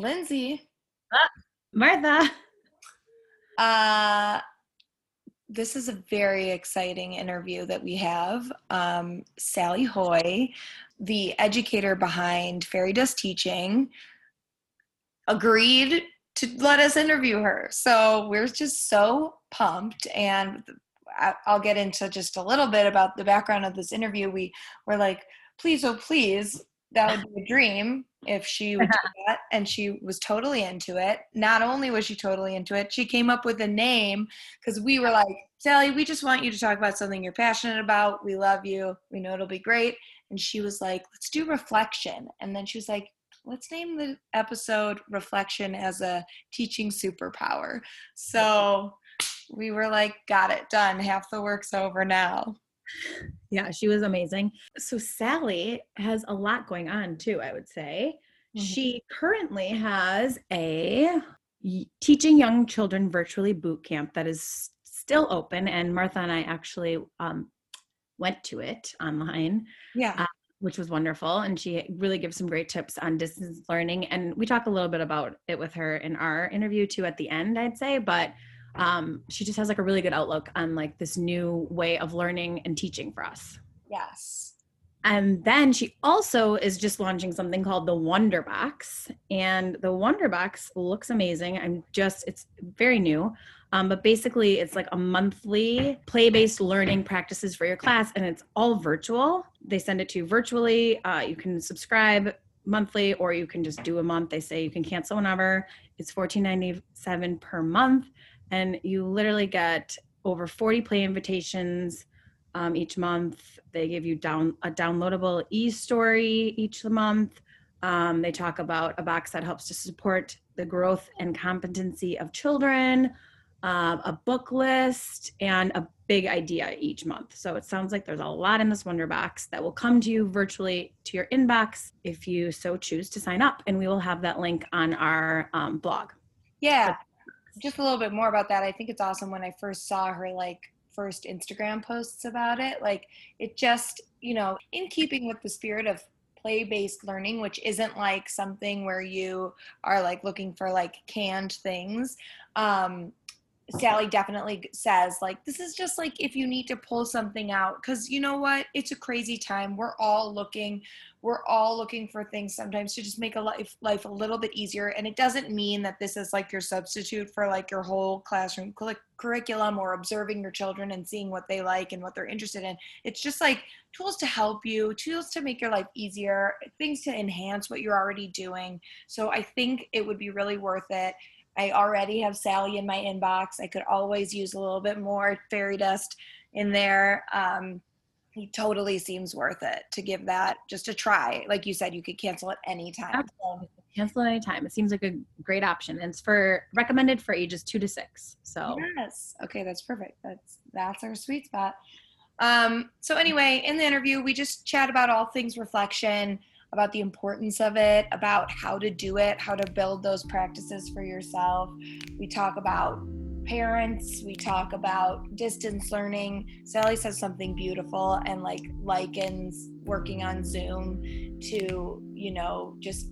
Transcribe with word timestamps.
Lindsay. 0.00 0.62
Uh, 1.12 1.28
Martha. 1.74 2.30
Uh, 3.58 4.40
this 5.48 5.76
is 5.76 5.88
a 5.88 6.02
very 6.08 6.50
exciting 6.50 7.14
interview 7.14 7.66
that 7.66 7.82
we 7.82 7.96
have. 7.96 8.50
Um, 8.70 9.24
Sally 9.38 9.86
Haughey, 9.86 10.54
the 10.98 11.38
educator 11.38 11.94
behind 11.94 12.64
Fairy 12.64 12.92
Dust 12.92 13.18
Teaching, 13.18 13.90
agreed 15.28 16.04
to 16.36 16.48
let 16.58 16.80
us 16.80 16.96
interview 16.96 17.40
her. 17.42 17.68
So 17.70 18.28
we're 18.28 18.46
just 18.46 18.88
so 18.88 19.34
pumped. 19.50 20.06
And 20.14 20.62
I'll 21.46 21.60
get 21.60 21.76
into 21.76 22.08
just 22.08 22.36
a 22.36 22.42
little 22.42 22.68
bit 22.68 22.86
about 22.86 23.16
the 23.16 23.24
background 23.24 23.66
of 23.66 23.74
this 23.74 23.92
interview. 23.92 24.30
We 24.30 24.52
were 24.86 24.96
like, 24.96 25.24
please, 25.58 25.84
oh, 25.84 25.96
please, 25.96 26.62
that 26.92 27.10
would 27.10 27.34
be 27.34 27.42
a 27.42 27.46
dream 27.46 28.04
if 28.26 28.46
she 28.46 28.76
would 28.76 28.90
do 28.90 28.98
that. 29.26 29.38
And 29.52 29.68
she 29.68 29.98
was 30.02 30.18
totally 30.18 30.62
into 30.62 30.96
it. 30.96 31.20
Not 31.34 31.62
only 31.62 31.90
was 31.90 32.06
she 32.06 32.16
totally 32.16 32.56
into 32.56 32.74
it, 32.74 32.92
she 32.92 33.04
came 33.04 33.30
up 33.30 33.44
with 33.44 33.60
a 33.60 33.66
name 33.66 34.26
because 34.60 34.80
we 34.80 34.98
were 34.98 35.10
like, 35.10 35.36
Sally, 35.58 35.90
we 35.90 36.04
just 36.04 36.24
want 36.24 36.42
you 36.42 36.50
to 36.50 36.58
talk 36.58 36.78
about 36.78 36.96
something 36.96 37.22
you're 37.22 37.32
passionate 37.32 37.80
about. 37.80 38.24
We 38.24 38.36
love 38.36 38.64
you. 38.64 38.96
We 39.10 39.20
know 39.20 39.34
it'll 39.34 39.46
be 39.46 39.58
great. 39.58 39.96
And 40.30 40.40
she 40.40 40.60
was 40.60 40.80
like, 40.80 41.02
let's 41.12 41.28
do 41.28 41.44
reflection. 41.44 42.28
And 42.40 42.54
then 42.54 42.64
she 42.64 42.78
was 42.78 42.88
like, 42.88 43.08
let's 43.44 43.70
name 43.70 43.96
the 43.96 44.16
episode 44.34 45.00
reflection 45.10 45.74
as 45.74 46.00
a 46.00 46.24
teaching 46.52 46.90
superpower. 46.90 47.80
So 48.14 48.94
we 49.50 49.70
were 49.70 49.88
like, 49.88 50.14
got 50.28 50.50
it 50.50 50.68
done. 50.70 50.98
Half 50.98 51.30
the 51.30 51.42
work's 51.42 51.74
over 51.74 52.04
now. 52.04 52.54
Yeah, 53.50 53.70
she 53.70 53.88
was 53.88 54.02
amazing. 54.02 54.52
So 54.78 54.98
Sally 54.98 55.82
has 55.96 56.24
a 56.28 56.34
lot 56.34 56.66
going 56.66 56.88
on 56.88 57.16
too, 57.16 57.40
I 57.40 57.52
would 57.52 57.68
say. 57.68 58.14
Mm-hmm. 58.56 58.64
She 58.64 59.02
currently 59.10 59.68
has 59.68 60.38
a 60.52 61.20
teaching 62.00 62.38
young 62.38 62.66
children 62.66 63.10
virtually 63.10 63.52
boot 63.52 63.84
camp 63.84 64.14
that 64.14 64.26
is 64.26 64.70
still 64.84 65.26
open 65.30 65.68
and 65.68 65.94
Martha 65.94 66.20
and 66.20 66.32
I 66.32 66.42
actually 66.42 66.98
um, 67.18 67.50
went 68.18 68.42
to 68.44 68.60
it 68.60 68.92
online. 69.00 69.66
Yeah. 69.94 70.14
Uh, 70.16 70.26
which 70.60 70.76
was 70.76 70.90
wonderful. 70.90 71.38
And 71.38 71.58
she 71.58 71.88
really 71.96 72.18
gives 72.18 72.36
some 72.36 72.46
great 72.46 72.68
tips 72.68 72.98
on 72.98 73.16
distance 73.16 73.62
learning. 73.68 74.04
And 74.06 74.36
we 74.36 74.44
talk 74.44 74.66
a 74.66 74.70
little 74.70 74.90
bit 74.90 75.00
about 75.00 75.36
it 75.48 75.58
with 75.58 75.72
her 75.72 75.96
in 75.96 76.16
our 76.16 76.48
interview 76.48 76.86
too 76.86 77.06
at 77.06 77.16
the 77.16 77.30
end, 77.30 77.58
I'd 77.58 77.78
say. 77.78 77.96
But 77.96 78.34
um, 78.74 79.22
she 79.28 79.44
just 79.44 79.58
has 79.58 79.68
like 79.68 79.78
a 79.78 79.82
really 79.82 80.02
good 80.02 80.12
outlook 80.12 80.50
on 80.54 80.74
like 80.74 80.98
this 80.98 81.16
new 81.16 81.66
way 81.70 81.98
of 81.98 82.14
learning 82.14 82.62
and 82.64 82.76
teaching 82.76 83.12
for 83.12 83.24
us. 83.24 83.58
Yes. 83.90 84.54
And 85.04 85.42
then 85.44 85.72
she 85.72 85.96
also 86.02 86.56
is 86.56 86.76
just 86.76 87.00
launching 87.00 87.32
something 87.32 87.64
called 87.64 87.86
the 87.86 87.94
Wonder 87.94 88.42
Box. 88.42 89.10
And 89.30 89.76
the 89.80 89.92
Wonder 89.92 90.28
Box 90.28 90.70
looks 90.76 91.10
amazing. 91.10 91.58
I'm 91.58 91.82
just, 91.92 92.24
it's 92.26 92.46
very 92.76 92.98
new. 92.98 93.32
Um, 93.72 93.88
but 93.88 94.02
basically, 94.02 94.58
it's 94.58 94.74
like 94.74 94.88
a 94.92 94.96
monthly 94.96 95.98
play 96.06 96.28
based 96.28 96.60
learning 96.60 97.04
practices 97.04 97.54
for 97.54 97.66
your 97.66 97.76
class, 97.76 98.10
and 98.16 98.24
it's 98.24 98.42
all 98.56 98.74
virtual. 98.74 99.46
They 99.64 99.78
send 99.78 100.00
it 100.00 100.08
to 100.10 100.18
you 100.18 100.26
virtually. 100.26 101.02
Uh, 101.04 101.20
you 101.20 101.36
can 101.36 101.60
subscribe 101.60 102.34
monthly 102.66 103.14
or 103.14 103.32
you 103.32 103.46
can 103.46 103.62
just 103.62 103.82
do 103.82 103.98
a 103.98 104.02
month. 104.02 104.30
They 104.30 104.40
say 104.40 104.62
you 104.62 104.70
can 104.70 104.84
cancel 104.84 105.16
whenever. 105.16 105.66
It's 105.98 106.12
$14.97 106.12 107.40
per 107.40 107.62
month 107.62 108.06
and 108.50 108.80
you 108.82 109.06
literally 109.06 109.46
get 109.46 109.96
over 110.24 110.46
40 110.46 110.82
play 110.82 111.02
invitations 111.02 112.06
um, 112.54 112.74
each 112.76 112.98
month. 112.98 113.58
They 113.72 113.88
give 113.88 114.04
you 114.04 114.16
down 114.16 114.56
a 114.62 114.70
downloadable 114.70 115.44
e-story 115.50 116.54
each 116.56 116.84
month. 116.84 117.40
Um, 117.82 118.20
they 118.20 118.32
talk 118.32 118.58
about 118.58 118.94
a 118.98 119.02
box 119.02 119.30
that 119.30 119.44
helps 119.44 119.66
to 119.68 119.74
support 119.74 120.36
the 120.56 120.64
growth 120.64 121.08
and 121.18 121.38
competency 121.38 122.18
of 122.18 122.32
children, 122.32 123.12
uh, 123.62 123.98
a 124.04 124.18
book 124.24 124.52
list, 124.52 125.32
and 125.40 125.70
a 125.74 125.88
big 126.06 126.26
idea 126.26 126.74
each 126.78 127.06
month. 127.06 127.34
So 127.36 127.54
it 127.54 127.64
sounds 127.64 127.92
like 127.92 128.04
there's 128.04 128.20
a 128.20 128.26
lot 128.26 128.60
in 128.60 128.68
this 128.68 128.84
Wonder 128.84 129.06
Box 129.06 129.46
that 129.46 129.62
will 129.62 129.72
come 129.72 130.00
to 130.02 130.10
you 130.10 130.28
virtually 130.28 130.92
to 131.04 131.16
your 131.16 131.26
inbox 131.32 131.92
if 132.04 132.26
you 132.26 132.52
so 132.52 132.76
choose 132.76 133.08
to 133.10 133.20
sign 133.20 133.40
up. 133.40 133.62
And 133.66 133.78
we 133.78 133.86
will 133.86 134.00
have 134.00 134.20
that 134.22 134.40
link 134.40 134.64
on 134.72 134.92
our 134.92 135.48
um, 135.54 135.78
blog. 135.78 136.10
Yeah 136.60 136.96
just 137.58 137.78
a 137.78 137.82
little 137.82 137.98
bit 137.98 138.12
more 138.12 138.28
about 138.28 138.48
that. 138.48 138.62
I 138.62 138.72
think 138.72 138.90
it's 138.90 139.00
awesome 139.00 139.30
when 139.30 139.42
I 139.42 139.54
first 139.58 139.88
saw 139.88 140.12
her 140.12 140.30
like 140.30 140.60
first 140.92 141.24
Instagram 141.24 141.82
posts 141.82 142.24
about 142.24 142.60
it. 142.60 142.82
Like 142.82 143.06
it 143.38 143.56
just, 143.56 144.00
you 144.20 144.34
know, 144.34 144.58
in 144.72 144.88
keeping 144.88 145.26
with 145.26 145.40
the 145.42 145.48
spirit 145.48 145.86
of 145.86 146.02
play 146.36 146.64
based 146.64 147.04
learning, 147.04 147.40
which 147.40 147.60
isn't 147.64 147.96
like 147.96 148.28
something 148.28 148.84
where 148.84 149.02
you 149.02 149.52
are 149.84 150.02
like 150.02 150.24
looking 150.24 150.54
for 150.54 150.70
like 150.70 150.96
canned 151.06 151.52
things. 151.52 152.16
Um, 152.56 153.12
Sally 153.78 154.08
definitely 154.08 154.68
says 154.72 155.18
like 155.22 155.44
this 155.44 155.60
is 155.60 155.74
just 155.74 155.96
like 155.96 156.18
if 156.18 156.34
you 156.34 156.46
need 156.46 156.66
to 156.66 156.76
pull 156.76 157.04
something 157.04 157.52
out 157.52 157.80
cuz 157.82 158.10
you 158.10 158.20
know 158.20 158.36
what 158.36 158.66
it's 158.74 158.90
a 158.90 158.96
crazy 158.96 159.38
time 159.38 159.76
we're 159.76 159.94
all 159.98 160.34
looking 160.34 160.82
we're 161.22 161.44
all 161.46 161.76
looking 161.76 162.08
for 162.08 162.24
things 162.24 162.54
sometimes 162.54 162.94
to 162.94 163.02
just 163.02 163.18
make 163.18 163.36
a 163.36 163.40
life 163.40 163.76
life 163.82 164.04
a 164.04 164.08
little 164.08 164.38
bit 164.38 164.54
easier 164.54 164.88
and 164.88 165.06
it 165.06 165.16
doesn't 165.16 165.50
mean 165.50 165.82
that 165.82 165.98
this 166.00 166.16
is 166.16 166.32
like 166.32 166.50
your 166.50 166.60
substitute 166.60 167.30
for 167.34 167.46
like 167.46 167.70
your 167.70 167.82
whole 167.82 168.20
classroom 168.20 168.74
curriculum 169.16 169.78
or 169.78 169.92
observing 169.92 170.40
your 170.40 170.50
children 170.50 170.92
and 170.92 171.06
seeing 171.06 171.30
what 171.30 171.46
they 171.48 171.60
like 171.60 171.92
and 171.92 172.02
what 172.02 172.14
they're 172.14 172.26
interested 172.26 172.62
in 172.62 172.76
it's 173.04 173.20
just 173.20 173.40
like 173.40 173.62
tools 173.92 174.16
to 174.16 174.26
help 174.26 174.64
you 174.64 174.94
tools 174.94 175.30
to 175.30 175.42
make 175.42 175.60
your 175.60 175.70
life 175.70 175.86
easier 175.94 176.54
things 176.78 177.02
to 177.02 177.10
enhance 177.10 177.68
what 177.68 177.80
you're 177.80 177.96
already 177.96 178.28
doing 178.28 178.80
so 179.06 179.30
i 179.30 179.42
think 179.42 179.88
it 179.92 180.06
would 180.06 180.18
be 180.18 180.30
really 180.30 180.56
worth 180.56 180.90
it 180.90 181.14
I 181.58 181.72
already 181.72 182.20
have 182.20 182.36
Sally 182.36 182.78
in 182.78 182.86
my 182.86 182.96
inbox. 182.96 183.60
I 183.60 183.66
could 183.66 183.82
always 183.90 184.32
use 184.32 184.54
a 184.54 184.60
little 184.60 184.80
bit 184.80 184.98
more 184.98 185.36
fairy 185.50 185.76
dust 185.76 186.16
in 186.54 186.72
there. 186.72 187.24
Um, 187.32 187.82
he 188.32 188.46
totally 188.48 188.98
seems 188.98 189.34
worth 189.34 189.62
it 189.62 189.82
to 189.92 190.02
give 190.02 190.24
that 190.26 190.58
just 190.68 190.88
a 190.88 190.94
try. 190.94 191.44
Like 191.48 191.66
you 191.66 191.74
said, 191.74 191.94
you 191.94 192.02
could 192.02 192.18
cancel 192.18 192.50
at 192.50 192.58
any 192.66 192.92
time. 192.92 193.10
Absolutely. 193.12 193.68
Cancel 193.94 194.22
at 194.22 194.28
any 194.28 194.40
time. 194.40 194.64
It 194.64 194.72
seems 194.72 194.92
like 194.92 195.02
a 195.02 195.18
great 195.42 195.64
option. 195.64 195.98
And 196.00 196.10
it's 196.10 196.20
for 196.20 196.64
recommended 196.74 197.20
for 197.20 197.34
ages 197.34 197.64
two 197.64 197.80
to 197.80 197.88
six. 197.88 198.36
So 198.44 198.76
yes. 198.96 199.34
Okay, 199.42 199.64
that's 199.64 199.82
perfect. 199.82 200.18
That's 200.22 200.58
that's 200.72 201.02
our 201.02 201.14
sweet 201.14 201.46
spot. 201.46 201.74
Um, 202.38 202.90
so 203.00 203.16
anyway, 203.16 203.62
in 203.66 203.76
the 203.76 203.84
interview, 203.84 204.22
we 204.22 204.32
just 204.32 204.64
chat 204.64 204.88
about 204.88 205.10
all 205.10 205.26
things 205.26 205.58
reflection 205.58 206.38
about 206.72 206.92
the 206.92 207.00
importance 207.00 207.60
of 207.60 207.76
it, 207.76 208.06
about 208.12 208.50
how 208.50 208.78
to 208.78 208.90
do 208.90 209.16
it, 209.16 209.40
how 209.40 209.54
to 209.54 209.72
build 209.72 210.02
those 210.02 210.24
practices 210.24 210.88
for 210.90 211.02
yourself. 211.02 211.70
We 212.18 212.28
talk 212.28 212.56
about 212.56 213.00
parents, 213.50 214.22
we 214.24 214.36
talk 214.36 214.74
about 214.74 215.34
distance 215.34 215.90
learning. 215.90 216.46
Sally 216.64 216.94
says 216.94 217.18
something 217.18 217.52
beautiful 217.56 218.20
and 218.24 218.44
like 218.44 218.62
likens 218.80 219.70
working 219.82 220.22
on 220.22 220.44
Zoom 220.44 221.02
to, 221.40 222.00
you 222.14 222.30
know, 222.32 222.76
just 222.78 223.08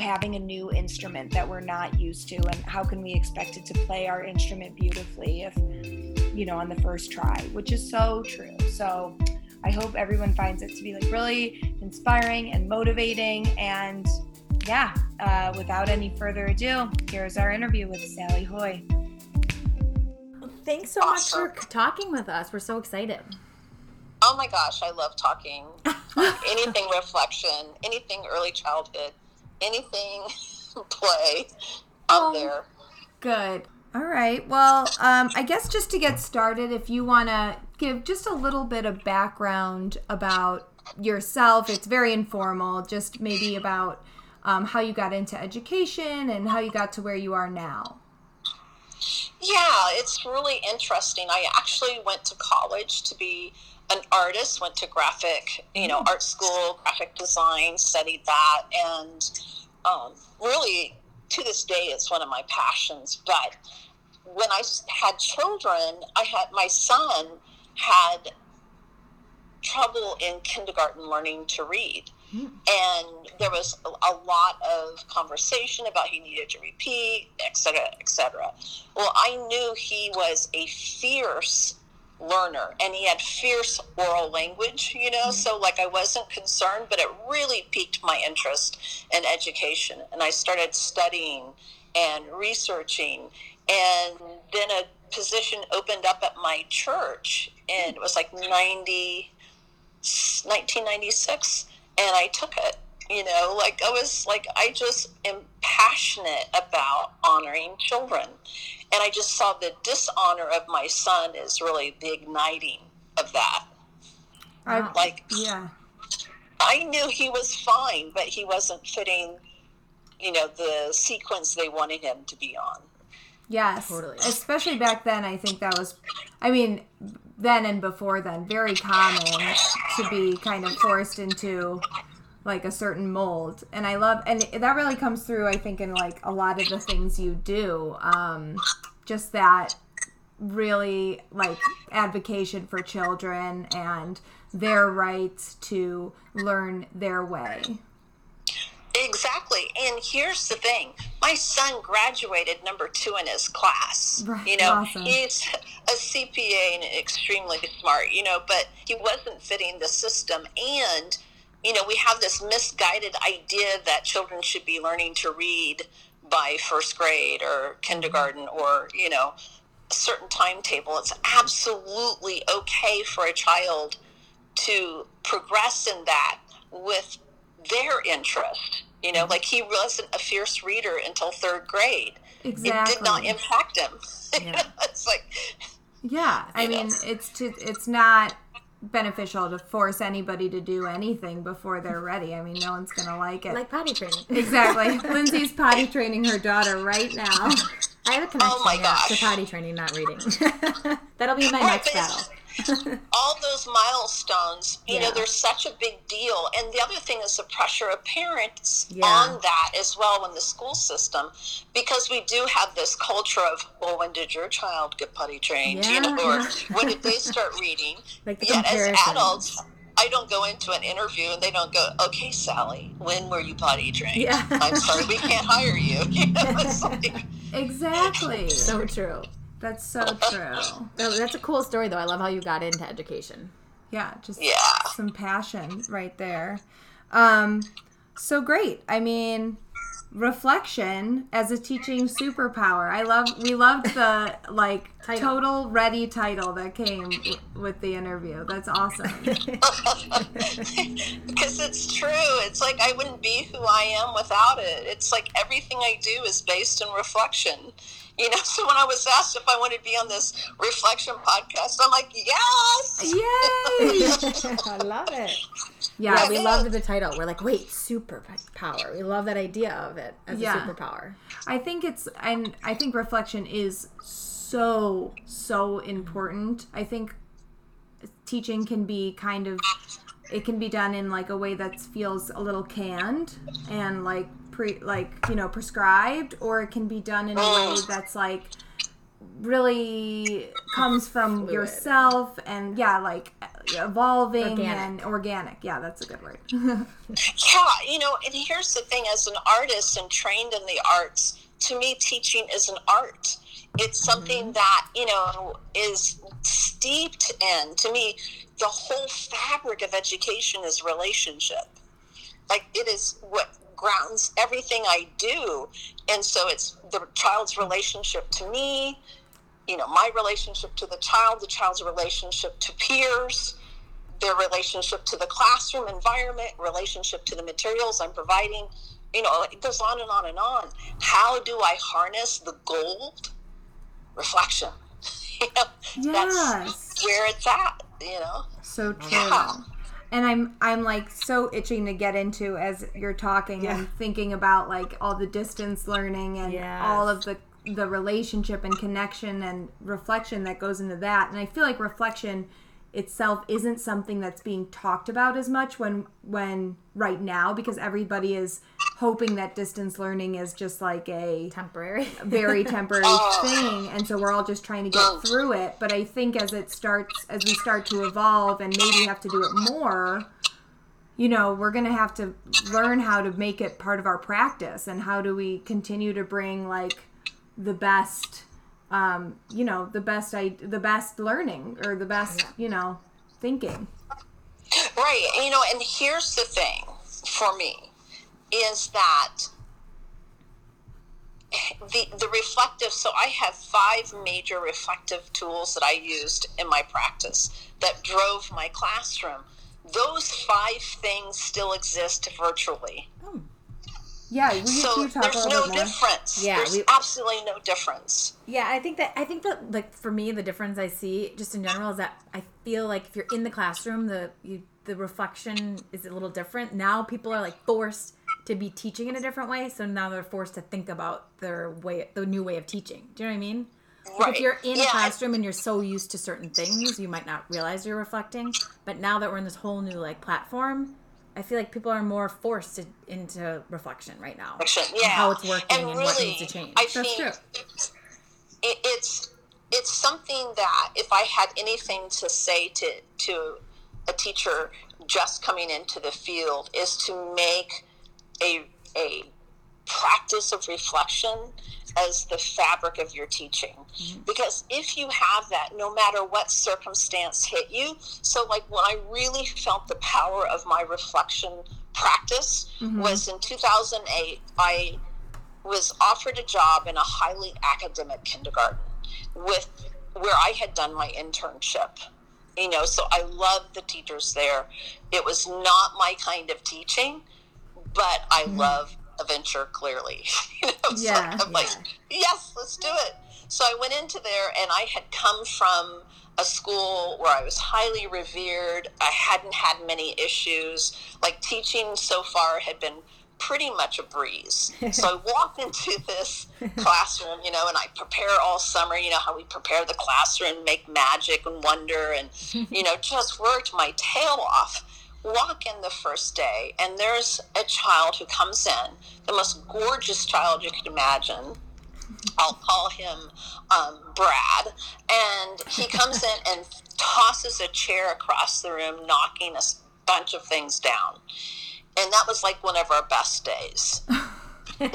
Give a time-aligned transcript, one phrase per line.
[0.00, 3.64] having a new instrument that we're not used to and how can we expect it
[3.66, 5.54] to play our instrument beautifully if
[6.34, 9.14] you know on the first try which is so true so
[9.64, 13.46] I hope everyone finds it to be like really inspiring and motivating.
[13.60, 14.04] And
[14.66, 19.01] yeah, uh, without any further ado, here's our interview with Sally Haughey.
[20.64, 21.44] Thanks so awesome.
[21.44, 22.52] much for talking with us.
[22.52, 23.20] We're so excited.
[24.22, 25.66] Oh my gosh, I love talking.
[26.48, 29.12] anything reflection, anything early childhood,
[29.60, 30.22] anything
[30.88, 31.46] play
[32.08, 32.64] out oh, there.
[33.20, 33.62] Good.
[33.94, 34.46] All right.
[34.48, 38.34] Well, um, I guess just to get started, if you want to give just a
[38.34, 44.04] little bit of background about yourself, it's very informal, just maybe about
[44.44, 47.98] um, how you got into education and how you got to where you are now.
[49.40, 51.26] Yeah, it's really interesting.
[51.30, 53.52] I actually went to college to be
[53.90, 56.08] an artist, went to graphic, you know, mm.
[56.08, 59.30] art school, graphic design, studied that, and
[59.84, 60.94] um, really
[61.30, 63.22] to this day, it's one of my passions.
[63.26, 63.56] But
[64.24, 67.26] when I had children, I had my son
[67.74, 68.32] had
[69.62, 72.04] trouble in kindergarten learning to read.
[72.34, 77.88] and there was a, a lot of conversation about he needed to repeat, et cetera,
[78.00, 78.52] et cetera.
[78.96, 81.76] Well, I knew he was a fierce
[82.20, 85.30] learner and he had fierce oral language, you know, mm-hmm.
[85.32, 88.78] so like I wasn't concerned, but it really piqued my interest
[89.12, 89.98] in education.
[90.12, 91.44] And I started studying
[91.94, 93.28] and researching.
[93.68, 94.18] And
[94.52, 94.82] then a
[95.14, 99.30] position opened up at my church, and it was like 90,
[100.02, 101.66] 1996,
[101.98, 102.76] and I took it.
[103.10, 108.26] You know, like I was like, I just am passionate about honoring children.
[108.92, 112.80] And I just saw the dishonor of my son is really the igniting
[113.18, 113.64] of that.
[114.66, 115.68] I, Like, yeah.
[116.60, 119.36] I knew he was fine, but he wasn't fitting,
[120.20, 122.80] you know, the sequence they wanted him to be on.
[123.48, 123.88] Yes.
[123.88, 124.18] Totally.
[124.18, 125.96] Especially back then, I think that was,
[126.40, 126.82] I mean,
[127.38, 129.24] then and before then, very common
[129.96, 131.80] to be kind of forced into
[132.44, 133.64] like a certain mold.
[133.72, 136.68] And I love, and that really comes through, I think, in like a lot of
[136.68, 137.96] the things you do.
[138.00, 138.56] Um,
[139.04, 139.74] just that
[140.38, 141.58] really like
[141.92, 144.20] advocation for children and
[144.52, 147.62] their rights to learn their way.
[148.94, 149.70] Exactly.
[149.80, 150.90] And here's the thing
[151.22, 154.22] my son graduated number two in his class.
[154.26, 154.46] Right.
[154.46, 155.02] You know, Awesome.
[155.02, 155.46] he's
[155.88, 160.42] a CPA and extremely smart, you know, but he wasn't fitting the system.
[160.56, 161.16] And,
[161.64, 165.82] you know, we have this misguided idea that children should be learning to read
[166.28, 167.80] by first grade or mm-hmm.
[167.82, 169.34] kindergarten or, you know,
[169.90, 170.98] a certain timetable.
[170.98, 173.96] It's absolutely okay for a child
[174.54, 176.38] to progress in that
[176.70, 177.18] with
[177.70, 178.84] their interest.
[179.02, 179.30] You know, mm-hmm.
[179.30, 182.14] like he wasn't a fierce reader until third grade.
[182.44, 182.70] Exactly.
[182.70, 183.92] It did not impact him.
[184.40, 184.62] Yeah.
[184.84, 185.24] it's like,
[186.00, 188.34] Yeah, I mean, it's to it's not
[188.82, 192.34] beneficial to force anybody to do anything before they're ready.
[192.34, 193.54] I mean, no one's gonna like it.
[193.54, 194.24] Like potty training.
[194.28, 194.98] exactly.
[195.12, 197.50] Lindsay's potty training her daughter right now.
[198.06, 199.08] I have a connection Oh my gosh.
[199.08, 200.18] to potty training, not reading.
[201.18, 202.16] That'll be my next battle.
[203.12, 205.10] All those milestones, you know, Yeah.
[205.14, 206.48] they're such a big deal.
[206.58, 209.06] And the other thing is the pressure of parents Yeah.
[209.06, 211.30] on that as well in the school system,
[211.74, 215.84] because we do have this culture of, well, when did your child get potty trained?
[215.86, 217.96] you know, Yeah, or when did they start reading?
[218.26, 219.58] Like Yet as adults,
[219.96, 223.54] I don't go into an interview and they don't go, okay, Sally, when were you
[223.54, 224.16] potty trained?
[224.16, 224.44] Yeah.
[224.50, 226.00] I'm sorry, we can't hire you.
[226.10, 228.48] You know, it's like, Exactly.
[228.48, 229.22] So true.
[229.62, 230.54] That's so true.
[230.54, 231.96] Oh, that's a cool story, though.
[231.96, 233.48] I love how you got into education.
[233.90, 234.52] Yeah, just Yeah.
[234.96, 236.58] some passion right there.
[237.12, 237.62] Um,
[238.16, 238.82] so great.
[238.88, 239.56] I mean,
[240.10, 242.90] reflection as a teaching superpower.
[242.90, 243.28] I love.
[243.42, 245.28] We loved the like Title.
[245.40, 248.44] total ready title that came w- with the interview.
[248.44, 249.10] That's awesome.
[251.26, 252.08] because it's true.
[252.46, 254.84] It's like I wouldn't be who I am without it.
[254.86, 257.72] It's like everything I do is based in reflection.
[258.18, 261.14] You know, so when I was asked if I wanted to be on this reflection
[261.14, 263.02] podcast, I'm like, yes.
[263.02, 264.56] Yay!
[264.72, 265.30] I love it.
[265.98, 267.14] Yeah, Yeah, we it loved the title.
[267.16, 268.94] We're like, wait, superpower.
[268.94, 270.56] We love that idea of it as Yeah.
[270.56, 271.14] a superpower.
[271.46, 276.66] I think it's and I think reflection is so so important.
[276.74, 277.14] I think
[278.26, 279.58] teaching can be kind of
[280.30, 283.34] it can be done in like a way that feels a little canned
[283.70, 287.46] and like pre like you know prescribed or it can be done in a way
[287.46, 287.84] oh.
[287.88, 288.44] that's like
[289.40, 291.52] really comes from Fluid.
[291.52, 293.32] yourself and yeah like
[293.74, 294.76] evolving Organic.
[294.76, 296.38] and organic yeah that's a good word
[297.52, 301.46] Yeah, you know, and here's the thing as an artist and trained in the arts,
[301.60, 303.36] to me, teaching is an art.
[303.78, 304.52] It's something mm-hmm.
[304.52, 307.74] that, you know, is steeped in.
[307.74, 308.16] To me,
[308.58, 311.68] the whole fabric of education is relationship.
[312.48, 313.50] Like, it is what
[313.82, 315.68] grounds everything I do.
[316.08, 318.98] And so it's the child's relationship to me,
[319.66, 323.56] you know, my relationship to the child, the child's relationship to peers,
[324.20, 328.66] their relationship to the classroom environment, relationship to the materials I'm providing.
[329.12, 330.68] You know, it goes on and on and on.
[331.00, 333.30] How do I harness the gold?
[334.14, 334.68] Reflection.
[335.40, 335.64] you know,
[336.00, 338.44] yes that's where it's at, you know?
[338.62, 339.10] So true.
[339.10, 339.56] Yeah.
[340.12, 344.68] And I'm I'm like so itching to get into as you're talking and thinking about
[344.68, 346.80] like all the distance learning and Yes.
[346.84, 351.30] all of the the relationship and connection and reflection that goes into that.
[351.30, 352.46] And I feel like reflection
[352.92, 358.34] itself isn't something that's being talked about as much when when right now because everybody
[358.34, 358.60] is
[358.96, 362.04] hoping that distance learning is just like a Temporary.
[362.24, 363.04] very temporary
[363.40, 366.52] thing and so we're all just trying to get through it but i think as
[366.52, 370.24] it starts as we start to evolve and maybe have to do it more
[371.14, 372.34] you know, we're going to have to
[372.72, 376.24] learn how to make it part of our practice and how do we continue to
[376.24, 376.98] bring like
[377.58, 378.44] the best
[378.90, 382.98] um, you know, the best I the best learning or the best, you know,
[383.40, 383.86] thinking.
[384.96, 385.28] Right.
[385.42, 386.84] You know, and here's the thing
[387.26, 387.91] for me
[388.52, 389.48] is that
[391.92, 396.82] the the reflective so I have five major reflective tools that I used in my
[396.88, 399.42] practice that drove my classroom.
[399.92, 403.08] Those five things still exist virtually.
[403.24, 403.42] Oh.
[404.30, 406.42] Yeah, we So there's no difference.
[406.42, 408.34] Yeah, there's we- absolutely no difference.
[408.46, 411.54] Yeah, I think that I think that like for me the difference I see just
[411.54, 414.96] in general is that I feel like if you're in the classroom the you the
[414.96, 416.74] reflection is a little different.
[416.74, 418.14] Now people are like forced
[418.46, 421.70] to be teaching in a different way, so now they're forced to think about their
[421.70, 423.08] way the new way of teaching.
[423.14, 423.66] Do you know what I mean?
[424.04, 424.34] Like Right.
[424.34, 427.06] if you're in Yeah, a I- classroom and you're so used to certain things, you
[427.08, 428.52] might not realize you're reflecting.
[428.84, 430.96] But now that we're in this whole new like platform,
[431.36, 434.52] I feel like people are more forced to, into reflection right now.
[434.54, 435.08] Reflection, and Yeah.
[435.10, 436.72] How it's working and, and what needs to change.
[436.76, 437.26] I That's true.
[438.62, 439.30] it, it's
[439.70, 443.56] it's something that if I had anything to say to to
[444.08, 444.70] a teacher
[445.06, 447.84] just coming into the field is to make
[448.42, 449.24] a a
[449.86, 451.32] practice of reflection
[451.98, 454.20] as the fabric of your teaching mm-hmm.
[454.26, 458.96] because if you have that no matter what circumstance hit you so like when i
[459.10, 461.52] really felt the power of my reflection
[461.94, 463.00] practice mm-hmm.
[463.00, 464.96] was in 2008 i
[465.64, 468.78] was offered a job in a highly academic kindergarten
[469.34, 469.68] with
[470.14, 471.98] where I had done my internship.
[472.56, 474.66] You know, so I loved the teachers there.
[475.10, 477.22] It was not my kind of teaching,
[477.94, 478.58] but I mm-hmm.
[478.58, 480.24] love adventure clearly.
[480.62, 481.68] you know, Yeah, so I'm like,
[482.10, 483.14] yes, let's do it.
[483.48, 486.02] So I went into there and I had come from
[486.38, 488.88] a school where I was highly revered.
[489.00, 490.96] I hadn't had many issues.
[491.22, 492.94] Like teaching so far had been
[493.38, 494.72] pretty much a breeze.
[494.92, 496.46] so I walked into this
[496.76, 500.64] classroom, you know, and I prepare all summer, you know, how we prepare the classroom,
[500.64, 502.28] make magic and wonder, and,
[502.70, 504.91] you know, just worked my tail off.
[505.24, 510.26] Walk in the first day, and there's a child who comes in, the most gorgeous
[510.26, 511.54] child you could imagine.
[512.38, 513.30] I'll call him
[513.70, 514.74] um, Brad.
[515.10, 519.60] And he comes in and tosses a chair across the room, knocking a
[520.06, 521.18] bunch of things down.
[521.98, 524.02] And that was like one of our best days.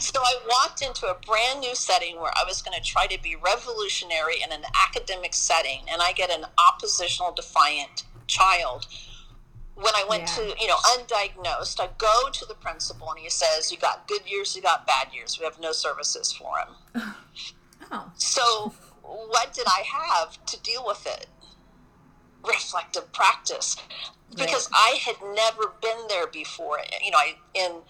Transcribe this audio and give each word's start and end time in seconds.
so 0.00 0.20
I 0.20 0.34
walked 0.48 0.82
into 0.82 1.06
a 1.06 1.16
brand 1.26 1.60
new 1.60 1.74
setting 1.74 2.16
where 2.16 2.32
I 2.34 2.44
was 2.46 2.62
going 2.62 2.76
to 2.76 2.84
try 2.84 3.06
to 3.06 3.22
be 3.22 3.36
revolutionary 3.36 4.36
in 4.42 4.50
an 4.50 4.62
academic 4.88 5.34
setting, 5.34 5.80
and 5.90 6.00
I 6.02 6.12
get 6.12 6.30
an 6.30 6.46
oppositional, 6.58 7.32
defiant 7.32 8.04
child. 8.26 8.86
When 9.78 9.94
I 9.94 10.04
went 10.08 10.24
Yeah. 10.24 10.34
to, 10.34 10.60
you 10.60 10.66
know, 10.66 10.76
undiagnosed, 10.96 11.78
I 11.78 11.88
go 11.98 12.30
to 12.30 12.44
the 12.44 12.54
principal 12.54 13.10
and 13.12 13.20
he 13.20 13.30
says, 13.30 13.70
You 13.70 13.78
got 13.78 14.08
good 14.08 14.26
years, 14.26 14.56
you 14.56 14.62
got 14.62 14.86
bad 14.86 15.12
years. 15.12 15.38
We 15.38 15.44
have 15.44 15.60
no 15.60 15.70
services 15.70 16.32
for 16.32 16.58
him. 16.58 16.76
oh. 17.92 18.10
So, 18.16 18.74
what 19.02 19.52
did 19.52 19.66
I 19.68 19.84
have 19.86 20.44
to 20.46 20.60
deal 20.62 20.84
with 20.84 21.06
it? 21.06 21.28
Reflective 22.44 23.12
practice, 23.12 23.76
because 24.34 24.68
I 24.72 24.98
had 25.04 25.16
never 25.34 25.74
been 25.80 26.06
there 26.08 26.26
before. 26.26 26.80
You 27.04 27.10
know, 27.10 27.18
I 27.18 27.36
in 27.54 27.82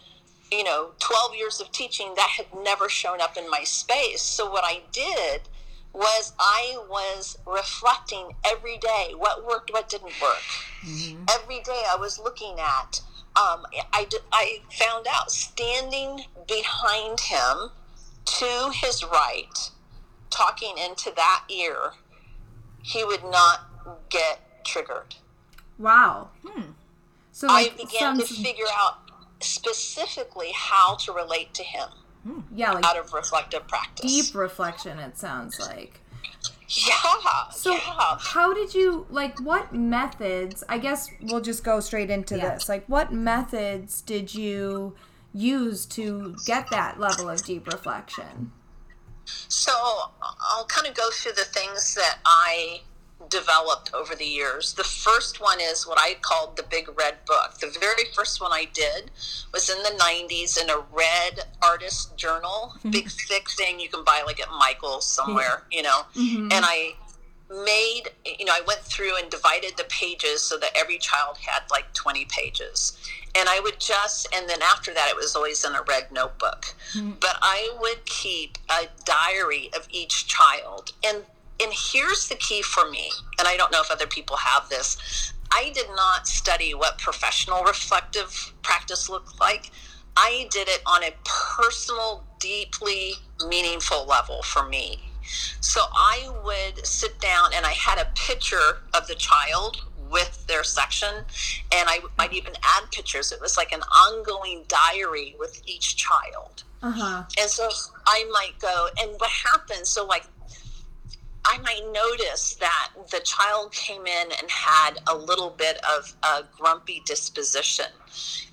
you 0.51 0.65
know 0.65 0.93
twelve 0.99 1.35
years 1.35 1.61
of 1.61 1.71
teaching 1.73 2.15
that 2.17 2.29
had 2.31 2.47
never 2.55 2.89
shown 2.89 3.21
up 3.21 3.37
in 3.37 3.49
my 3.51 3.65
space. 3.65 4.23
So 4.23 4.51
what 4.51 4.65
I 4.65 4.83
did 4.93 5.49
was 5.93 6.33
I 6.39 6.79
was 6.89 7.39
reflecting 7.47 8.31
every 8.45 8.79
day 8.79 9.13
what 9.17 9.47
worked, 9.47 9.73
what 9.73 9.89
didn't 9.89 10.13
work. 10.23 10.43
Every 11.31 11.61
day 11.61 11.83
I 11.91 11.97
was 11.97 12.19
looking 12.19 12.57
at. 12.59 13.01
Um, 13.37 13.67
I, 13.93 14.07
did- 14.09 14.23
I 14.33 14.61
found 14.73 15.07
out 15.09 15.31
standing 15.31 16.25
behind 16.49 17.21
him 17.21 17.71
to 18.25 18.71
his 18.75 19.05
right, 19.05 19.71
talking 20.31 20.75
into 20.77 21.13
that 21.15 21.45
ear, 21.49 21.93
he 22.83 23.05
would 23.05 23.25
not 23.25 23.61
get 24.11 24.65
triggered. 24.65 25.15
Wow. 25.79 26.31
Hmm. 26.45 26.73
So 27.33 27.47
like 27.47 27.73
I 27.73 27.77
began 27.77 28.17
some, 28.17 28.19
to 28.19 28.25
figure 28.25 28.65
out 28.77 28.99
specifically 29.41 30.51
how 30.55 30.97
to 30.97 31.13
relate 31.13 31.55
to 31.55 31.63
him 31.63 31.89
Hmm. 32.29 32.41
yeah, 32.55 32.73
like 32.73 32.85
out 32.85 32.99
of 32.99 33.13
reflective 33.15 33.67
practice. 33.67 34.11
deep 34.11 34.35
reflection 34.35 34.99
it 34.99 35.17
sounds 35.17 35.59
like. 35.59 36.01
Yeah. 36.69 36.93
So 37.53 37.73
yeah. 37.73 38.17
how 38.21 38.53
did 38.53 38.75
you 38.75 39.07
like 39.09 39.41
what 39.41 39.73
methods, 39.73 40.63
I 40.69 40.77
guess 40.79 41.09
we'll 41.23 41.41
just 41.41 41.65
go 41.65 41.81
straight 41.81 42.11
into 42.11 42.37
Yeah. 42.37 42.55
this. 42.55 42.69
Like 42.69 42.85
what 42.87 43.13
methods 43.13 44.03
did 44.03 44.35
you 44.35 44.95
use 45.33 45.87
to 45.87 46.37
get 46.45 46.69
that 46.71 47.01
level 47.01 47.31
of 47.31 47.43
deep 47.45 47.67
reflection? 47.67 48.53
So 49.25 49.73
I'll 50.23 50.67
kind 50.67 50.87
of 50.87 50.95
go 50.95 51.09
through 51.11 51.33
the 51.33 51.45
things 51.45 51.95
that 51.95 52.19
I 52.27 52.83
developed 53.29 53.93
over 53.95 54.15
the 54.15 54.25
years. 54.25 54.75
The 54.75 54.85
first 54.85 55.41
one 55.41 55.59
is 55.61 55.87
what 55.87 55.99
I 56.01 56.15
called 56.21 56.57
the 56.57 56.63
Big 56.63 56.89
Red 56.97 57.17
Book. 57.27 57.59
The 57.61 57.77
very 57.81 58.05
first 58.15 58.41
one 58.41 58.53
I 58.53 58.67
did 58.73 59.11
was 59.53 59.69
in 59.69 59.83
the 59.83 59.99
90s 59.99 60.61
in 60.61 60.71
a 60.71 60.79
red 60.93 61.45
artist 61.63 62.17
journal, 62.17 62.75
mm-hmm. 62.79 62.91
big 62.91 63.11
thick 63.11 63.51
thing 63.51 63.81
you 63.81 63.89
can 63.89 64.05
buy 64.05 64.23
like 64.25 64.41
at 64.41 64.49
Michael's 64.59 65.07
somewhere, 65.07 65.65
you 65.71 65.83
know. 65.83 66.03
Mm-hmm. 66.15 66.53
And 66.53 66.65
I 66.65 66.95
made, 67.51 68.11
you 68.39 68.45
know, 68.45 68.53
I 68.53 68.61
went 68.67 68.81
through 68.81 69.17
and 69.17 69.31
divided 69.31 69.73
the 69.77 69.85
pages 69.85 70.43
so 70.43 70.59
that 70.59 70.71
every 70.77 70.99
child 70.99 71.39
had 71.39 71.63
like 71.71 71.93
20 71.95 72.27
pages. 72.27 72.99
And 73.35 73.49
I 73.49 73.61
would 73.61 73.81
just, 73.81 74.29
and 74.35 74.49
then 74.49 74.61
after 74.63 74.93
that, 74.95 75.09
it 75.09 75.17
was 75.17 75.35
always 75.35 75.65
in 75.65 75.75
a 75.75 75.83
red 75.83 76.11
notebook. 76.13 76.67
Mm-hmm. 76.93 77.13
But 77.21 77.37
I 77.41 77.75
would 77.81 78.05
keep 78.07 78.59
a 78.71 78.87
diary 79.05 79.71
of 79.77 79.87
each 79.91 80.27
child. 80.27 80.93
And 81.05 81.25
and 81.63 81.73
here's 81.73 82.29
the 82.29 82.37
key 82.37 82.63
for 82.63 82.91
me, 82.91 83.11
and 83.39 83.49
I 83.49 83.57
don't 83.57 83.73
know 83.73 83.81
if 83.81 83.91
other 83.91 84.07
people 84.07 84.37
have 84.37 84.69
this. 84.69 85.33
I 85.53 85.71
did 85.75 85.89
not 85.97 86.29
study 86.29 86.75
what 86.75 86.99
professional 86.99 87.63
reflective 87.65 88.53
practice 88.63 89.09
looked 89.09 89.41
like. 89.41 89.71
I 90.17 90.49
did 90.51 90.69
it 90.69 90.83
on 90.87 91.05
a 91.05 91.13
personal, 91.25 92.25
deeply 92.41 93.13
meaningful 93.47 94.05
level 94.07 94.43
for 94.43 94.69
me. 94.69 95.01
So 95.61 95.81
I 95.93 96.31
would 96.45 96.85
sit 96.87 97.19
down 97.21 97.51
and 97.55 97.65
I 97.65 97.73
had 97.73 97.99
a 97.99 98.11
picture 98.15 98.79
of 98.95 99.07
the 99.07 99.15
child 99.15 99.83
with 100.11 100.47
their 100.47 100.65
section, 100.65 101.15
and 101.75 101.89
I 101.89 102.01
might 102.17 102.33
even 102.33 102.55
add 102.63 102.91
pictures. 102.91 103.31
It 103.33 103.41
was 103.41 103.57
like 103.57 103.73
an 103.73 103.83
ongoing 103.83 104.65
diary 104.69 105.37
with 105.39 105.61
each 105.67 105.97
child. 105.97 106.65
Uh-huh. 106.83 107.25
And 107.39 107.51
so 107.51 107.69
I 108.07 108.25
might 108.33 108.59
go, 108.61 108.89
and 109.01 109.11
what 109.19 109.31
happens? 109.31 109.89
So, 109.89 110.07
like, 110.07 110.25
I 111.49 111.57
might 111.59 111.83
notice 111.93 112.57
that 112.57 112.91
the 113.11 113.21
child 113.21 113.73
came 113.73 114.07
in 114.07 114.27
and 114.39 114.51
had 114.51 114.99
a 115.07 115.17
little 115.17 115.49
bit 115.49 115.81
of 115.97 116.15
a 116.23 116.45
grumpy 116.55 117.01
disposition. 117.07 117.87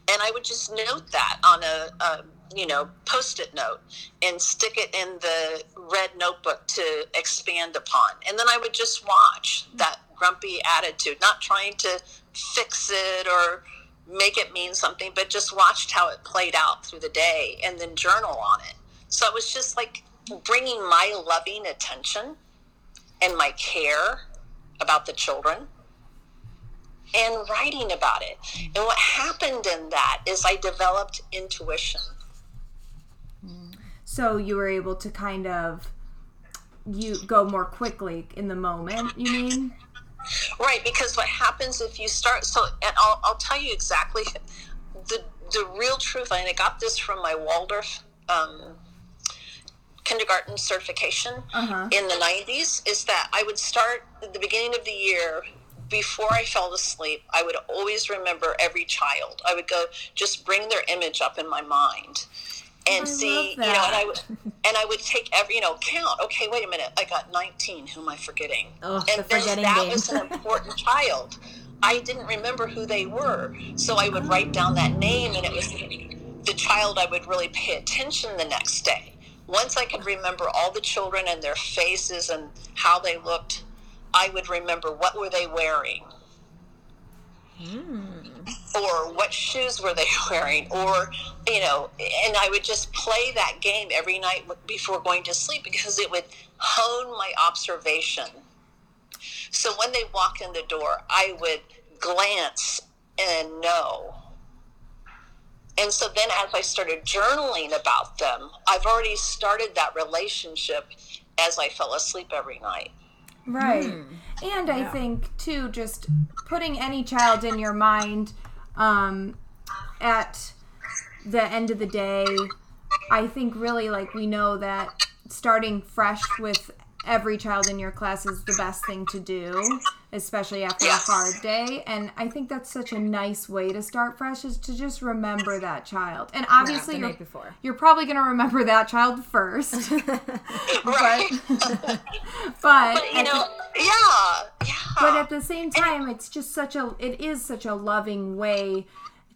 And 0.10 0.22
I 0.22 0.32
would 0.34 0.46
just 0.46 0.72
note 0.72 1.12
that 1.12 1.40
on 1.44 1.62
a, 1.62 1.90
a 2.00 2.24
you 2.56 2.66
know, 2.66 2.88
post 3.06 3.42
it 3.42 3.54
note 3.54 3.82
and 4.22 4.42
stick 4.42 4.78
it 4.78 4.96
in 4.96 5.20
the 5.20 5.64
red 5.92 6.12
notebook 6.18 6.68
to 6.68 7.06
expand 7.16 7.75
upon. 7.75 8.12
And 8.30 8.40
then 8.40 8.48
I 8.48 8.58
would 8.58 8.74
just 8.74 9.06
watch 9.06 9.68
that 9.75 9.98
grumpy 10.16 10.60
attitude, 10.78 11.18
not 11.20 11.42
trying 11.42 11.74
to 11.74 12.02
fix 12.34 12.90
it 12.94 13.28
or 13.28 13.64
make 14.08 14.38
it 14.38 14.54
mean 14.54 14.74
something, 14.74 15.12
but 15.16 15.30
just 15.30 15.54
watched 15.54 15.92
how 15.92 16.10
it 16.12 16.24
played 16.24 16.56
out 16.56 16.86
through 16.86 17.00
the 17.00 17.10
day 17.10 17.60
and 17.62 17.78
then 17.78 17.94
journal 17.96 18.38
on 18.38 18.62
it. 18.70 18.75
So 19.10 19.28
it 19.28 19.34
was 19.34 19.54
just 19.54 19.75
like 19.75 20.04
bringing 20.46 20.80
my 20.84 21.22
loving 21.28 21.68
attention 21.68 22.38
and 23.22 23.38
my 23.38 23.51
care 23.51 24.22
about 24.81 25.05
the 25.05 25.13
children 25.13 25.67
and 27.15 27.50
writing 27.50 27.91
about 27.91 28.22
it. 28.22 28.38
And 28.75 28.84
what 28.84 28.98
happened 28.98 29.65
in 29.65 29.89
that 29.89 30.22
is 30.27 30.43
I 30.45 30.55
developed 30.57 31.22
intuition. 31.31 32.01
So 34.03 34.38
you 34.38 34.55
were 34.55 34.67
able 34.67 34.95
to 34.95 35.10
kind 35.10 35.48
of 35.48 35.91
you 36.86 37.15
go 37.25 37.43
more 37.43 37.65
quickly 37.65 38.27
in 38.36 38.48
the 38.48 38.55
moment, 38.55 39.12
you 39.17 39.31
mean? 39.31 39.74
Right, 40.60 40.79
because 40.84 41.17
what 41.17 41.27
happens 41.27 41.81
if 41.81 42.00
you 42.00 42.07
start 42.07 42.45
so 42.45 42.65
and 42.84 42.95
I'll, 42.98 43.19
I'll 43.24 43.36
tell 43.36 43.60
you 43.60 43.74
exactly 43.74 44.24
the 45.07 45.24
the 45.51 45.67
real 45.77 45.98
truth 45.98 46.31
and 46.31 46.48
I 46.48 46.53
got 46.53 46.79
this 46.79 46.98
from 46.98 47.22
my 47.22 47.36
Waldorf 47.36 48.03
um, 48.29 48.75
kindergarten 50.05 50.57
certification 50.57 51.43
Uh-huh. 51.53 51.89
in 51.91 52.07
the 52.07 52.15
90s 52.15 52.81
is 52.88 53.03
that 53.05 53.27
I 53.33 53.43
would 53.43 53.59
start 53.59 54.07
at 54.24 54.33
the 54.33 54.39
beginning 54.39 54.74
of 54.79 54.85
the 54.85 54.91
year 54.91 55.43
before 55.89 56.31
I 56.31 56.45
fell 56.45 56.74
asleep 56.74 57.24
I 57.33 57.43
would 57.43 57.57
always 57.69 58.09
remember 58.09 58.55
every 58.59 58.85
child. 58.85 59.41
I 59.45 59.53
would 59.53 59.67
go 59.67 59.85
just 60.15 60.45
bring 60.45 60.69
their 60.69 60.83
image 60.88 61.21
up 61.21 61.38
in 61.38 61.50
my 61.50 61.62
mind 61.62 62.25
and 62.88 63.03
I 63.03 63.05
see 63.05 63.51
you 63.51 63.57
know 63.57 63.83
and 63.89 63.95
I 63.95 64.03
would 64.05 64.19
and 64.67 64.75
I 64.77 64.85
would 64.85 65.00
take 65.00 65.29
every 65.33 65.55
you 65.55 65.62
know 65.62 65.75
count. 65.81 66.19
Okay 66.25 66.47
wait 66.51 66.63
a 66.65 66.67
minute. 66.69 66.89
I 66.97 67.03
got 67.05 67.31
19 67.31 67.88
who 67.88 68.01
am 68.01 68.09
I 68.09 68.15
forgetting? 68.15 68.67
Oh, 68.83 68.97
and 69.09 69.24
the 69.24 69.27
then 69.29 69.41
forgetting 69.41 69.63
that 69.63 69.81
game. 69.83 69.91
was 69.91 70.09
an 70.09 70.21
important 70.31 70.75
child. 70.88 71.38
I 71.83 72.00
didn't 72.01 72.25
remember 72.27 72.67
who 72.67 72.85
they 72.88 73.05
were 73.05 73.53
so 73.75 73.95
I 74.00 74.09
would 74.09 74.27
write 74.27 74.53
down 74.53 74.74
that 74.75 74.97
name 75.00 75.33
and 75.35 75.45
it 75.45 75.51
was 75.53 75.67
the 76.45 76.53
child 76.53 76.97
I 77.00 77.07
would 77.12 77.27
really 77.27 77.50
pay 77.50 77.75
attention 77.77 78.31
the 78.38 78.45
next 78.45 78.85
day 78.85 79.14
once 79.48 79.78
I 79.78 79.86
could 79.86 80.06
remember 80.06 80.46
all 80.54 80.72
the 80.72 80.82
children 80.82 81.25
and 81.28 81.42
their 81.42 81.56
faces 81.56 82.30
and 82.30 82.50
how 82.75 83.00
they 83.00 83.18
looked 83.18 83.64
I 84.16 84.30
would 84.30 84.48
remember 84.50 84.94
what 84.94 85.20
were 85.20 85.30
they 85.30 85.46
wearing. 85.46 86.04
Hmm. 87.58 88.30
Or 88.74 89.14
what 89.14 89.34
shoes 89.34 89.82
were 89.82 89.94
they 89.94 90.08
wearing 90.32 90.68
or 90.72 91.10
you 91.48 91.60
know 91.62 91.90
and 92.00 92.36
i 92.36 92.50
would 92.50 92.64
just 92.64 92.92
play 92.92 93.32
that 93.34 93.58
game 93.62 93.90
every 93.94 94.20
night 94.20 94.46
before 94.68 95.00
going 95.00 95.24
to 95.24 95.34
sleep 95.34 95.64
because 95.64 96.00
it 96.00 96.10
would 96.12 96.25
hone 96.58 97.12
my 97.18 97.32
observation. 97.46 98.25
So 99.52 99.72
when 99.80 99.92
they 99.92 100.04
walk 100.14 100.42
in 100.42 100.52
the 100.54 100.64
door 100.68 101.02
i 101.10 101.36
would 101.40 101.62
glance 102.00 102.82
and 103.20 103.62
know 103.62 104.16
and 105.77 105.91
so 105.91 106.08
then 106.15 106.27
as 106.44 106.53
i 106.53 106.62
started 106.62 107.03
journaling 107.03 107.67
about 107.79 108.17
them 108.17 108.50
i've 108.67 108.86
already 108.86 109.15
started 109.15 109.70
that 109.75 109.94
relationship 109.96 110.86
as 111.39 111.58
i 111.60 111.67
fell 111.70 111.94
asleep 111.94 112.27
every 112.34 112.60
night 112.60 112.91
Right. 113.48 113.86
Hmm. 113.86 114.01
And 114.44 114.70
I 114.70 114.86
think 114.86 115.36
too, 115.38 115.70
just 115.70 116.08
putting 116.48 116.79
any 116.79 117.03
child 117.03 117.44
in 117.44 117.60
your 117.60 117.74
mind, 117.74 118.34
um, 118.75 119.38
at 120.01 120.53
the 121.25 121.44
end 121.44 121.72
of 121.72 121.79
the 121.79 121.86
day, 121.86 122.25
I 123.12 123.27
think 123.27 123.55
really 123.55 123.89
like 123.89 124.13
we 124.13 124.27
know 124.27 124.58
that 124.58 124.89
starting 125.29 125.82
fresh 125.82 126.22
with 126.39 126.72
every 127.05 127.38
child 127.38 127.67
in 127.70 127.79
your 127.79 127.92
class 127.92 128.25
is 128.25 128.44
the 128.44 128.55
best 128.57 128.85
thing 128.85 129.05
to 129.07 129.20
do, 129.20 129.79
especially 130.16 130.64
after 130.64 130.86
Yes. 130.86 131.08
a 131.08 131.12
hard 131.12 131.36
day. 131.42 131.84
And 131.86 132.12
I 132.18 132.28
think 132.28 132.50
that's 132.50 132.70
such 132.70 132.92
a 132.94 133.00
nice 133.00 133.48
way 133.48 133.72
to 133.74 133.82
start 133.82 134.18
fresh 134.18 134.44
is 134.46 134.58
to 134.58 134.75
just 134.75 135.01
remember 135.01 135.60
that 135.60 135.86
child. 135.86 136.32
And 136.34 136.46
obviously 136.50 136.96
the 137.00 137.16
you're, 137.20 137.54
you're 137.62 137.74
probably 137.75 138.06
going 138.06 138.18
to 138.18 138.24
remember 138.24 138.64
that 138.64 138.88
child 138.88 139.24
first. 139.25 139.92
right 140.86 141.30
but 141.50 142.01
but 142.62 143.04
you 143.14 143.20
at 143.20 143.25
the- 143.25 143.32
know 143.34 143.46
yeah 143.78 144.44
yeah 144.66 144.74
but 145.00 145.16
at 145.16 145.30
the 145.30 145.42
same 145.42 145.70
time 145.70 146.10
it's 146.10 146.30
just 146.30 146.51
such 146.54 146.75
a 146.75 146.96
it 147.00 147.20
is 147.22 147.44
such 147.44 147.66
a 147.66 147.74
loving 147.74 148.38
way 148.38 148.86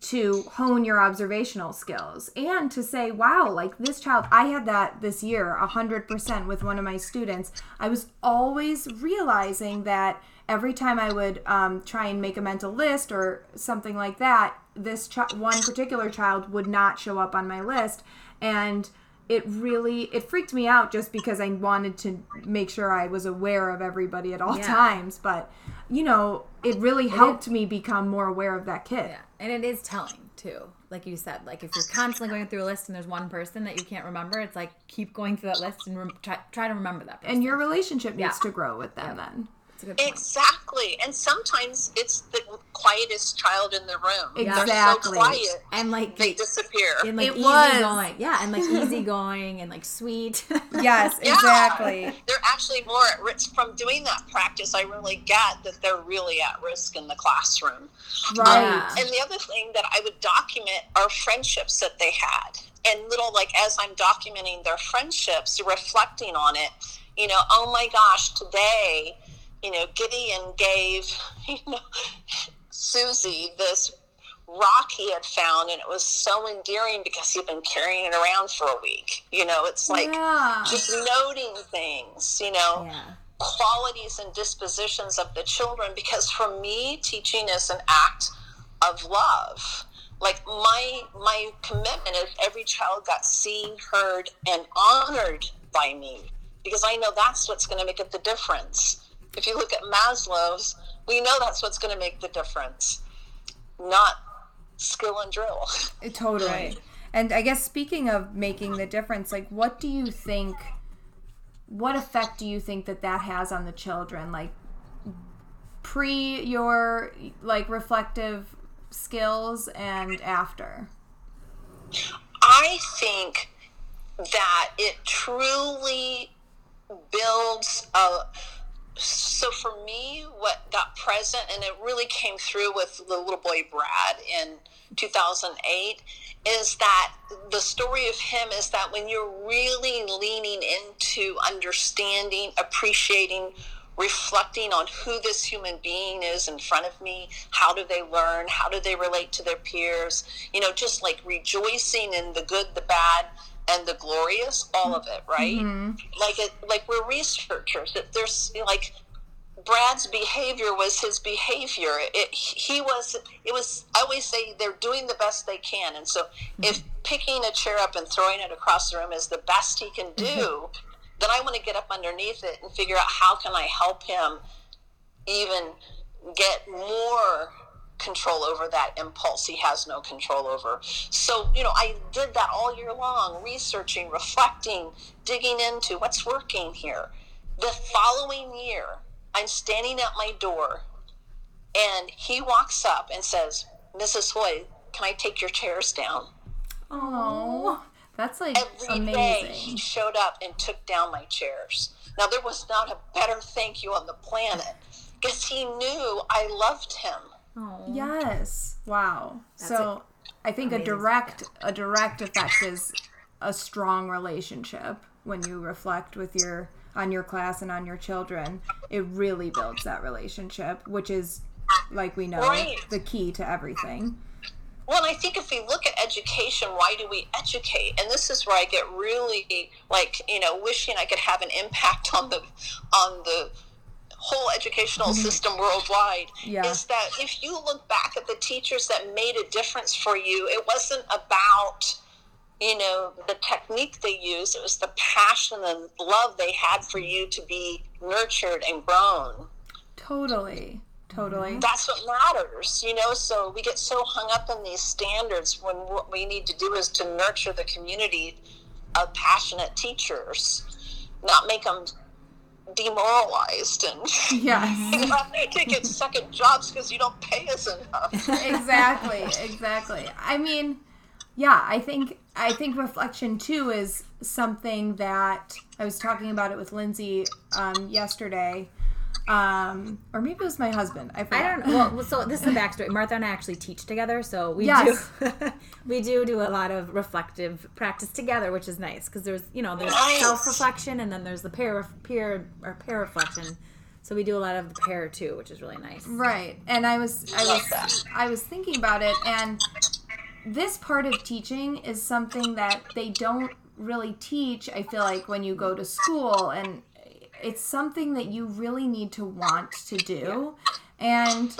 to 0.02 0.44
hone 0.54 0.86
your 0.86 1.00
observational 1.02 1.74
skills 1.74 2.30
and 2.38 2.72
to 2.72 2.82
say 2.82 3.12
wow 3.12 3.50
like 3.52 3.78
this 3.78 4.00
child 4.00 4.26
i 4.32 4.46
had 4.46 4.66
that 4.66 5.02
this 5.02 5.22
year 5.24 5.58
100% 5.62 6.46
with 6.48 6.64
one 6.64 6.78
of 6.80 6.86
my 6.86 6.96
students 6.98 7.52
i 7.80 7.90
was 7.90 8.08
always 8.24 8.88
realizing 9.02 9.84
that 9.84 10.22
every 10.50 10.74
time 10.74 11.00
i 11.00 11.12
would 11.14 11.42
um, 11.46 11.82
try 11.84 12.08
and 12.08 12.20
make 12.22 12.36
a 12.38 12.42
mental 12.42 12.72
list 12.74 13.12
or 13.12 13.46
something 13.56 13.96
like 13.96 14.18
that 14.18 14.54
this 14.76 15.08
ch- 15.08 15.34
one 15.36 15.62
particular 15.62 16.10
child 16.10 16.52
would 16.52 16.68
not 16.68 17.00
show 17.00 17.20
up 17.20 17.34
on 17.36 17.48
my 17.48 17.62
list 17.62 18.04
and 18.42 18.90
it 19.30 19.44
really 19.46 20.04
it 20.06 20.28
freaked 20.28 20.54
me 20.56 20.68
out 20.68 20.92
just 20.92 21.12
because 21.12 21.40
I 21.40 21.50
wanted 21.50 22.00
to 22.00 22.24
make 22.46 22.68
sure 22.72 22.92
I 22.92 23.06
was 23.06 23.28
aware 23.28 23.70
of 23.70 23.80
everybody 23.80 24.34
at 24.34 24.42
all 24.42 24.58
Yeah. 24.58 24.66
times. 24.66 25.20
But 25.22 25.52
you 25.88 26.02
know, 26.04 26.46
it 26.64 26.76
really 26.78 27.10
helped 27.10 27.48
me 27.48 27.68
become 27.68 28.08
more 28.08 28.26
aware 28.26 28.56
of 28.56 28.66
that 28.66 28.86
kid. 28.86 29.06
Yeah, 29.10 29.20
and 29.40 29.52
it 29.52 29.64
is 29.64 29.84
telling 29.84 30.32
too. 30.36 30.62
Like 30.90 31.06
you 31.06 31.16
said, 31.16 31.42
like 31.46 31.64
if 31.64 31.70
you're 31.76 31.86
constantly 31.94 32.30
going 32.36 32.48
through 32.48 32.64
a 32.64 32.66
list 32.66 32.90
and 32.90 32.96
there's 32.96 33.06
one 33.06 33.30
person 33.30 33.64
that 33.66 33.78
you 33.80 33.86
can't 33.86 34.06
remember, 34.06 34.40
it's 34.40 34.56
like 34.56 34.72
keep 34.88 35.14
going 35.14 35.38
through 35.38 35.50
that 35.52 35.60
list 35.60 35.86
and 35.86 35.96
rem- 35.96 36.18
try, 36.24 36.40
try 36.52 36.68
to 36.68 36.74
remember 36.74 37.06
that. 37.06 37.22
Person. 37.22 37.36
And 37.36 37.44
your 37.44 37.56
relationship 37.58 38.16
needs 38.16 38.40
Yeah. 38.44 38.50
to 38.50 38.50
grow 38.50 38.80
with 38.80 38.96
them 38.96 39.16
then. 39.18 39.48
It's 39.80 39.84
a 39.84 39.86
good 39.88 39.98
point. 39.98 40.10
Exactly. 40.10 40.98
And 41.04 41.16
sometimes 41.16 41.92
it's 41.96 42.22
the 42.22 42.42
quietest 42.74 43.38
child 43.38 43.74
in 43.74 43.86
the 43.88 43.98
room. 43.98 44.32
They're 44.36 44.54
so 44.56 44.62
Exactly. 44.64 45.18
quiet, 45.18 45.64
and 45.72 45.90
like 45.92 46.18
they 46.18 46.34
disappear. 46.34 46.96
and 47.06 47.16
like 47.18 47.28
It 47.28 47.34
easy 47.38 47.44
was. 47.44 47.80
going, 47.80 48.16
yeah, 48.18 48.40
and 48.42 48.52
like 48.52 48.64
easy 48.64 49.02
going 49.18 49.62
and 49.62 49.70
like 49.70 49.86
sweet. 49.86 50.46
Yes, 50.82 51.18
Yeah. 51.22 51.34
exactly. 51.34 52.14
They're 52.28 52.38
actually 52.46 52.84
more 52.86 53.06
at 53.14 53.22
risk 53.22 53.54
from 53.56 53.74
doing 53.76 54.04
that 54.04 54.24
practice. 54.32 54.76
I 54.76 54.82
really 54.82 55.18
get 55.18 55.64
that 55.64 55.80
they're 55.82 55.98
really 56.02 56.42
at 56.42 56.62
risk 56.64 56.96
in 56.96 57.08
the 57.08 57.16
classroom. 57.16 57.90
Right. 58.38 58.58
Um, 58.58 58.64
yeah. 58.64 58.96
And 59.00 59.10
the 59.10 59.20
other 59.24 59.38
thing 59.38 59.72
that 59.76 59.86
I 59.94 60.02
would 60.04 60.20
document 60.20 60.82
are 60.98 61.10
friendships 61.10 61.80
that 61.80 62.00
they 62.00 62.12
had. 62.12 62.60
And 62.88 63.02
little, 63.10 63.32
like, 63.34 63.52
as 63.58 63.78
I'm 63.80 63.92
documenting 63.96 64.64
their 64.64 64.78
friendships, 64.78 65.60
reflecting 65.66 66.36
on 66.36 66.56
it, 66.56 66.70
you 67.18 67.28
know, 67.28 67.40
oh 67.52 67.70
my 67.74 67.88
gosh, 67.92 68.34
today, 68.34 69.18
you 69.64 69.72
know, 69.72 69.86
Gideon 69.96 70.54
gave, 70.58 71.06
you 71.48 71.58
know, 71.68 71.80
Susie 72.70 73.50
this 73.58 73.92
rock 74.48 74.92
he 74.96 75.12
had 75.12 75.24
found, 75.26 75.70
and 75.70 75.80
it 75.80 75.88
was 75.88 76.04
so 76.04 76.50
endearing 76.50 77.02
because 77.04 77.32
he'd 77.32 77.46
been 77.46 77.62
carrying 77.62 78.06
it 78.06 78.14
around 78.14 78.50
for 78.50 78.66
a 78.68 78.82
week. 78.82 79.26
You 79.32 79.46
know, 79.46 79.66
it's 79.66 79.90
like 79.90 80.14
yeah. 80.14 80.64
just 80.68 80.92
noting 80.92 81.54
things, 81.72 82.42
you 82.44 82.52
know 82.52 82.86
yeah, 82.86 83.14
qualities 83.40 84.20
and 84.24 84.34
dispositions 84.34 85.18
of 85.18 85.34
the 85.34 85.44
children 85.44 85.92
because 85.96 86.30
for 86.30 86.60
me 86.60 86.98
teaching 86.98 87.48
is 87.50 87.70
an 87.70 87.80
act 87.88 88.30
of 88.82 89.04
love 89.06 89.86
like 90.22 90.42
my 90.46 91.02
my 91.18 91.50
commitment 91.62 92.16
is 92.18 92.30
every 92.46 92.66
child 92.66 93.06
got 93.06 93.26
seen 93.26 93.76
heard 93.92 94.30
and 94.50 94.64
honored 94.76 95.46
by 95.74 95.96
me 95.98 96.20
because 96.66 96.84
i 96.86 96.98
know 96.98 97.12
that's 97.16 97.48
what's 97.48 97.66
going 97.66 97.80
to 97.80 97.86
make 97.86 98.00
it 98.00 98.12
the 98.12 98.20
difference 98.20 99.09
if 99.38 99.48
you 99.48 99.56
look 99.56 99.72
at 99.74 99.82
maslow's 99.84 100.76
we 101.08 101.22
know 101.22 101.36
that's 101.40 101.62
what's 101.64 101.78
going 101.78 101.94
to 101.94 102.00
make 102.00 102.20
the 102.20 102.28
difference 102.30 103.02
not 103.80 104.16
skill 104.78 105.20
and 105.20 105.32
drill 105.32 105.68
Totally. 106.14 106.50
Right. 106.50 106.80
And 107.14 107.32
I 107.34 107.42
guess 107.42 107.64
speaking 107.64 108.10
of 108.10 108.36
making 108.36 108.74
the 108.74 108.86
difference, 108.86 109.32
like 109.32 109.50
what 109.50 109.80
do 109.80 109.88
you 109.88 110.08
think 110.08 110.56
what 111.68 111.96
effect 111.96 112.40
do 112.40 112.48
you 112.48 112.60
think 112.60 112.86
that 112.86 113.02
that 113.02 113.22
has 113.22 113.52
on 113.52 113.66
the 113.66 113.72
children 113.72 114.32
like 114.32 114.52
pre 115.84 116.42
your 116.42 117.14
like 117.42 117.70
reflective 117.70 118.56
skills 118.90 119.68
and 119.70 120.20
after? 120.22 120.88
I 122.42 122.78
think 123.00 123.50
that 124.18 124.72
it 124.78 124.98
truly 125.06 126.32
builds 127.12 127.88
a 127.94 128.20
so 129.00 129.50
for 129.52 129.72
me, 129.86 130.26
what 130.38 130.72
got 130.72 130.96
present, 130.96 131.44
and 131.54 131.64
it 131.64 131.74
really 131.84 132.06
came 132.06 132.38
through 132.38 132.74
with 132.76 133.02
the 133.08 133.18
little 133.18 133.38
boy 133.38 133.68
Brad 133.72 134.18
in 134.42 134.56
2008, 134.96 136.02
is 136.48 136.76
that 136.76 137.14
the 137.52 137.60
story 137.60 138.08
of 138.08 138.16
him 138.16 138.50
is 138.58 138.70
that 138.70 138.92
when 138.92 139.10
you're 139.10 139.32
really 139.48 140.04
leaning 140.20 140.62
into 140.62 141.36
understanding, 141.46 142.52
appreciating, 142.58 143.52
reflecting 143.98 144.72
on 144.72 144.86
who 145.04 145.20
this 145.22 145.44
human 145.44 145.78
being 145.84 146.24
is 146.24 146.48
in 146.48 146.58
front 146.58 146.86
of 146.86 147.00
me, 147.02 147.30
how 147.52 147.74
do 147.74 147.84
they 147.88 148.02
learn, 148.02 148.46
how 148.48 148.70
do 148.70 148.80
they 148.80 148.96
relate 148.96 149.32
to 149.34 149.44
their 149.44 149.58
peers, 149.58 150.24
you 150.54 150.60
know, 150.60 150.72
just 150.72 151.04
like 151.04 151.22
rejoicing 151.26 152.14
in 152.14 152.32
the 152.34 152.44
good, 152.44 152.68
the 152.76 152.82
bad, 152.82 153.26
and 153.70 153.88
the 153.88 153.96
glorious, 154.00 154.70
all 154.74 154.96
of 154.96 155.06
it, 155.08 155.24
right? 155.28 155.58
Mm-hmm. 155.58 155.92
Like 156.20 156.40
it, 156.40 156.52
like 156.68 156.84
we're 156.88 157.06
researchers. 157.08 157.94
That 157.94 158.12
there's 158.14 158.52
like 158.66 158.94
Brad's 159.66 160.08
behavior 160.08 160.74
was 160.74 161.00
his 161.00 161.20
behavior. 161.20 161.92
It, 162.14 162.34
he 162.34 162.82
was, 162.82 163.16
it 163.46 163.54
was, 163.54 163.86
I 163.96 164.02
always 164.02 164.26
say 164.26 164.56
they're 164.58 164.76
doing 164.80 165.08
the 165.08 165.16
best 165.16 165.46
they 165.46 165.58
can. 165.58 165.96
And 165.96 166.08
so 166.08 166.28
if 166.62 166.82
picking 167.04 167.42
a 167.46 167.52
chair 167.52 167.78
up 167.78 167.96
and 167.96 168.08
throwing 168.08 168.40
it 168.40 168.52
across 168.52 168.92
the 168.92 168.98
room 168.98 169.12
is 169.12 169.28
the 169.28 169.42
best 169.48 169.80
he 169.80 169.92
can 169.92 170.08
do, 170.16 170.70
then 171.20 171.30
I 171.32 171.42
want 171.42 171.56
to 171.56 171.62
get 171.62 171.76
up 171.76 171.88
underneath 171.92 172.44
it 172.44 172.60
and 172.64 172.72
figure 172.72 172.96
out 172.96 173.08
how 173.08 173.36
can 173.36 173.54
I 173.54 173.64
help 173.64 174.04
him 174.04 174.40
even 175.28 175.72
get 176.36 176.64
more 176.70 177.50
control 178.00 178.44
over 178.44 178.68
that 178.72 178.92
impulse 178.98 179.46
he 179.46 179.58
has 179.58 179.86
no 179.88 180.00
control 180.02 180.48
over. 180.48 180.80
So, 180.82 181.50
you 181.54 181.64
know, 181.64 181.72
I 181.76 181.96
did 182.12 182.34
that 182.34 182.50
all 182.54 182.76
year 182.76 182.94
long, 182.94 183.44
researching, 183.44 184.10
reflecting, 184.10 184.90
digging 185.26 185.60
into 185.60 185.98
what's 186.00 186.26
working 186.26 186.74
here. 186.74 187.10
The 187.60 187.72
following 187.94 188.56
year, 188.56 188.86
I'm 189.36 189.48
standing 189.48 190.00
at 190.00 190.14
my 190.18 190.34
door 190.40 190.82
and 191.78 192.10
he 192.10 192.42
walks 192.42 192.86
up 192.86 193.10
and 193.14 193.24
says, 193.24 193.66
Mrs. 193.96 194.34
Haughey, 194.34 194.64
can 194.92 195.06
I 195.06 195.12
take 195.12 195.42
your 195.42 195.50
chairs 195.50 195.92
down? 195.92 196.28
Oh, 196.90 197.84
that's 198.18 198.42
like 198.42 198.58
Every 198.58 199.06
day 199.06 199.42
amazing. 199.42 199.54
he 199.54 199.78
showed 199.78 200.16
up 200.18 200.38
and 200.42 200.58
took 200.58 200.84
down 200.86 201.12
my 201.12 201.26
chairs. 201.26 201.94
Now, 202.18 202.28
there 202.28 202.42
was 202.42 202.66
not 202.68 202.90
a 202.92 202.98
better 203.18 203.40
thank 203.40 203.84
you 203.84 203.94
on 203.94 204.08
the 204.08 204.14
planet 204.14 204.74
because 205.22 205.46
he 205.46 205.66
knew 205.66 206.22
I 206.30 206.48
loved 206.52 206.94
him. 206.94 207.20
Oh. 207.62 207.86
Yes. 207.92 208.78
Wow. 208.86 209.42
so 209.56 210.04
I 210.46 210.52
think 210.52 210.72
a 210.72 210.76
amazing 210.76 210.96
direct 210.96 211.44
a 211.62 211.72
direct 211.72 212.22
effect 212.22 212.64
is 212.64 212.94
a 213.42 213.52
strong 213.54 214.10
relationship 214.10 214.98
when 215.26 215.44
you 215.44 215.60
reflect 215.60 216.16
with 216.16 216.36
your 216.36 216.70
on 216.96 217.12
your 217.12 217.24
class 217.24 217.62
and 217.62 217.72
on 217.72 217.86
your 217.86 217.98
children. 217.98 218.62
It 218.90 219.06
really 219.12 219.50
builds 219.50 219.84
that 219.84 220.02
relationship, 220.04 220.88
which 220.88 221.10
is 221.10 221.42
like 221.92 222.16
we 222.18 222.28
know 222.28 222.40
Right. 222.40 222.78
the 222.90 223.00
key 223.00 223.32
to 223.34 223.48
everything. 223.48 224.18
Well, 224.88 225.04
and 225.04 225.06
I 225.06 225.14
think 225.14 225.38
if 225.38 225.52
we 225.52 225.60
look 225.68 225.86
at 225.86 225.94
education, 226.04 226.70
why 226.70 226.96
do 226.98 227.08
we 227.12 227.28
educate? 227.38 227.94
And 228.00 228.10
this 228.10 228.32
is 228.32 228.48
where 228.48 228.58
I 228.58 228.66
get 228.66 228.90
really 228.92 229.70
like, 229.92 230.20
you 230.28 230.40
know, 230.40 230.60
wishing 230.64 230.96
I 230.98 231.06
could 231.06 231.20
have 231.20 231.42
an 231.44 231.50
impact 231.64 232.10
on 232.16 232.30
the 232.30 232.42
on 232.94 233.22
the 233.24 233.52
whole 234.20 234.50
educational 234.56 235.08
mm-hmm. 235.08 235.22
system 235.22 235.58
worldwide. 235.58 236.28
Yeah. 236.44 236.66
Is 236.66 236.86
that 236.86 237.10
if 237.20 237.42
you 237.42 237.54
look 237.54 237.88
back 237.88 238.14
at 238.18 238.28
the 238.28 238.36
teachers 238.40 238.88
that 238.88 239.14
made 239.16 239.36
a 239.36 239.50
difference 239.50 239.96
for 239.96 240.18
you, 240.18 240.48
it 240.50 240.66
wasn't 240.68 241.06
about 241.06 241.96
you 242.60 242.78
know 242.78 243.14
the 243.28 243.36
technique 243.36 244.02
they 244.02 244.20
used 244.22 244.54
it 244.54 244.62
was 244.62 244.76
the 244.76 244.92
passion 244.98 245.60
and 245.64 245.88
love 245.98 246.36
they 246.38 246.52
had 246.52 246.84
for 246.84 247.00
you 247.00 247.26
to 247.28 247.42
be 247.48 247.82
nurtured 248.02 248.62
and 248.70 248.86
grown 248.86 249.48
Totally. 249.96 250.82
Totally. 251.10 251.58
that's 251.58 251.88
what 251.88 252.18
matters, 252.36 252.84
you 252.86 252.94
know. 252.94 253.14
So 253.14 253.52
we 253.54 253.62
get 253.62 253.80
so 253.80 254.04
hung 254.06 254.30
up 254.32 254.50
in 254.56 254.64
these 254.64 254.82
standards 254.82 255.62
when 255.62 255.76
what 255.76 256.12
we 256.12 256.26
need 256.26 256.46
to 256.48 256.58
do 256.58 256.74
is 256.74 256.88
to 256.90 257.18
nurture 257.18 257.52
the 257.52 257.64
community 257.64 258.38
of 259.00 259.14
passionate 259.14 259.76
teachers, 259.76 261.08
not 261.24 261.48
make 261.48 261.64
them 261.64 261.86
demoralized 262.76 263.86
and 263.86 264.44
Yes. 264.44 265.12
to 265.52 265.66
get 265.66 265.86
second 265.86 266.32
jobs 266.32 266.72
because 266.72 266.92
you 266.92 267.00
don't 267.00 267.20
pay 267.22 267.48
us 267.48 267.68
enough. 267.68 268.14
exactly 268.46 269.24
exactly 269.44 270.06
i 270.20 270.38
mean 270.38 270.78
yeah 271.36 271.64
i 271.66 271.80
think 271.80 272.18
i 272.36 272.52
think 272.54 272.78
reflection 272.78 273.38
too 273.38 273.70
is 273.70 274.04
something 274.22 274.96
that 274.96 275.56
i 275.80 275.86
was 275.86 275.98
talking 276.00 276.32
about 276.32 276.52
it 276.52 276.58
with 276.58 276.72
lindsay 276.72 277.26
um, 277.58 277.88
yesterday 277.90 278.68
um, 279.30 280.00
or 280.14 280.22
maybe 280.22 280.36
it 280.42 280.44
was 280.44 280.58
my 280.60 280.72
husband 280.72 281.12
i, 281.16 281.22
I 281.32 281.44
don't 281.44 281.68
know. 281.68 281.92
Well, 281.94 282.04
so 282.04 282.26
this 282.26 282.40
is 282.42 282.46
the 282.48 282.52
backstory. 282.60 282.90
Martha 282.90 283.14
and 283.16 283.24
I 283.24 283.30
actually 283.30 283.56
teach 283.56 283.86
together, 283.86 284.24
so 284.24 284.52
we 284.52 284.66
Yes. 284.66 285.10
do 285.20 285.32
we 285.86 286.02
do 286.02 286.26
do 286.26 286.42
a 286.42 286.50
lot 286.50 286.72
of 286.72 286.94
reflective 286.96 287.68
practice 287.76 288.10
together, 288.10 288.52
which 288.52 288.68
is 288.68 288.80
nice 288.80 289.06
because 289.06 289.24
there's 289.24 289.44
you 289.54 289.62
know 289.62 289.76
there's 289.76 289.92
Nice. 289.94 290.20
self 290.20 290.46
reflection 290.48 291.00
and 291.00 291.12
then 291.12 291.24
there's 291.24 291.42
the 291.44 291.50
peer 291.50 291.86
peer 292.04 292.48
or 292.64 292.78
peer 292.86 293.00
reflection. 293.00 293.56
So 294.02 294.16
we 294.16 294.24
do 294.24 294.36
a 294.36 294.40
lot 294.40 294.56
of 294.56 294.74
the 294.74 294.82
pair 294.82 295.08
too, 295.10 295.36
which 295.38 295.52
is 295.52 295.62
really 295.62 295.78
nice. 295.78 296.08
right 296.08 296.58
and 296.68 296.86
i 296.88 296.98
was 296.98 297.32
i 297.38 297.44
was 297.46 298.06
i 298.16 298.28
was 298.28 298.42
thinking 298.42 298.78
about 298.78 299.02
it 299.04 299.16
and 299.28 299.62
this 300.46 300.78
part 300.78 301.06
of 301.06 301.24
teaching 301.24 301.78
is 301.78 302.02
something 302.02 302.56
that 302.56 302.82
they 302.96 303.10
don't 303.10 303.52
really 303.78 304.14
teach 304.14 304.70
i 304.70 304.82
feel 304.84 305.02
like 305.02 305.28
when 305.28 305.44
you 305.44 305.54
go 305.54 305.76
to 305.76 305.86
school 305.86 306.50
and 306.50 306.82
it's 307.42 307.62
something 307.62 308.14
that 308.14 308.26
you 308.28 308.46
really 308.46 308.88
need 308.88 309.12
to 309.14 309.26
want 309.26 309.72
to 309.88 309.98
do 309.98 310.56
and 311.00 311.56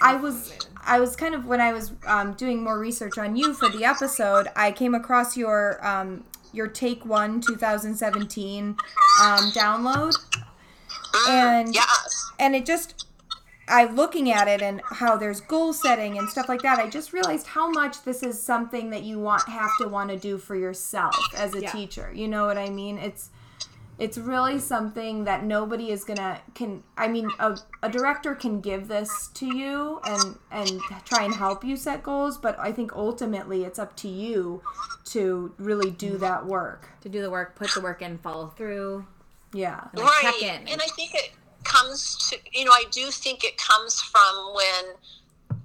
I 0.00 0.16
was 0.16 0.52
I 0.82 0.98
was 1.00 1.14
kind 1.16 1.34
of 1.34 1.44
when 1.46 1.60
I 1.60 1.72
was 1.72 1.92
um, 2.06 2.32
doing 2.32 2.62
more 2.62 2.78
research 2.78 3.18
on 3.18 3.36
you 3.36 3.52
for 3.52 3.68
the 3.68 3.84
episode, 3.84 4.48
I 4.56 4.72
came 4.72 4.94
across 4.94 5.36
your 5.36 5.84
um, 5.86 6.24
your 6.52 6.66
Take 6.66 7.04
One 7.04 7.40
2017 7.42 8.68
um, 8.68 8.76
download, 9.52 10.14
and 11.28 11.74
Yes. 11.74 12.32
and 12.38 12.54
it 12.56 12.64
just 12.66 13.06
I 13.68 13.84
looking 13.84 14.32
at 14.32 14.48
it 14.48 14.62
and 14.62 14.80
how 14.90 15.16
there's 15.16 15.40
goal 15.42 15.72
setting 15.72 16.18
and 16.18 16.28
stuff 16.28 16.48
like 16.48 16.62
that. 16.62 16.78
I 16.78 16.88
just 16.88 17.12
realized 17.12 17.46
how 17.46 17.70
much 17.70 18.02
this 18.02 18.22
is 18.22 18.42
something 18.42 18.90
that 18.90 19.02
you 19.04 19.18
want 19.20 19.48
have 19.48 19.70
to 19.80 19.88
want 19.88 20.10
to 20.10 20.16
do 20.18 20.38
for 20.38 20.56
yourself 20.56 21.14
as 21.36 21.54
a 21.54 21.60
Yeah. 21.60 21.70
teacher. 21.70 22.10
You 22.12 22.26
know 22.28 22.46
what 22.46 22.58
I 22.58 22.68
mean? 22.70 22.98
It's 22.98 23.28
it's 24.00 24.16
really 24.16 24.58
something 24.58 25.24
that 25.24 25.44
nobody 25.44 25.90
is 25.90 26.04
gonna 26.04 26.40
can 26.54 26.82
i 26.96 27.06
mean 27.06 27.30
a, 27.38 27.56
a 27.82 27.88
director 27.88 28.34
can 28.34 28.60
give 28.60 28.88
this 28.88 29.28
to 29.34 29.46
you 29.54 30.00
and 30.06 30.36
and 30.50 30.80
try 31.04 31.22
and 31.22 31.34
help 31.34 31.62
you 31.62 31.76
set 31.76 32.02
goals 32.02 32.38
but 32.38 32.58
i 32.58 32.72
think 32.72 32.92
ultimately 32.96 33.62
it's 33.64 33.78
up 33.78 33.94
to 33.94 34.08
you 34.08 34.62
to 35.10 35.52
really 35.58 35.90
do 35.90 36.18
that 36.18 36.46
work. 36.46 36.88
To 37.00 37.08
do 37.08 37.20
the 37.20 37.30
work, 37.30 37.56
put 37.56 37.70
the 37.74 37.80
work 37.80 38.00
in, 38.00 38.18
follow 38.18 38.48
through. 38.48 39.06
yeah. 39.52 39.88
Like, 39.92 40.04
right. 40.04 40.20
check 40.22 40.42
in. 40.42 40.68
and 40.68 40.80
i 40.80 40.86
think 40.94 41.14
it 41.14 41.32
comes 41.64 42.16
to 42.30 42.38
you 42.52 42.64
know 42.64 42.70
i 42.72 42.84
do 42.90 43.10
think 43.10 43.44
it 43.44 43.56
comes 43.58 44.00
from 44.00 44.54
when 44.54 44.94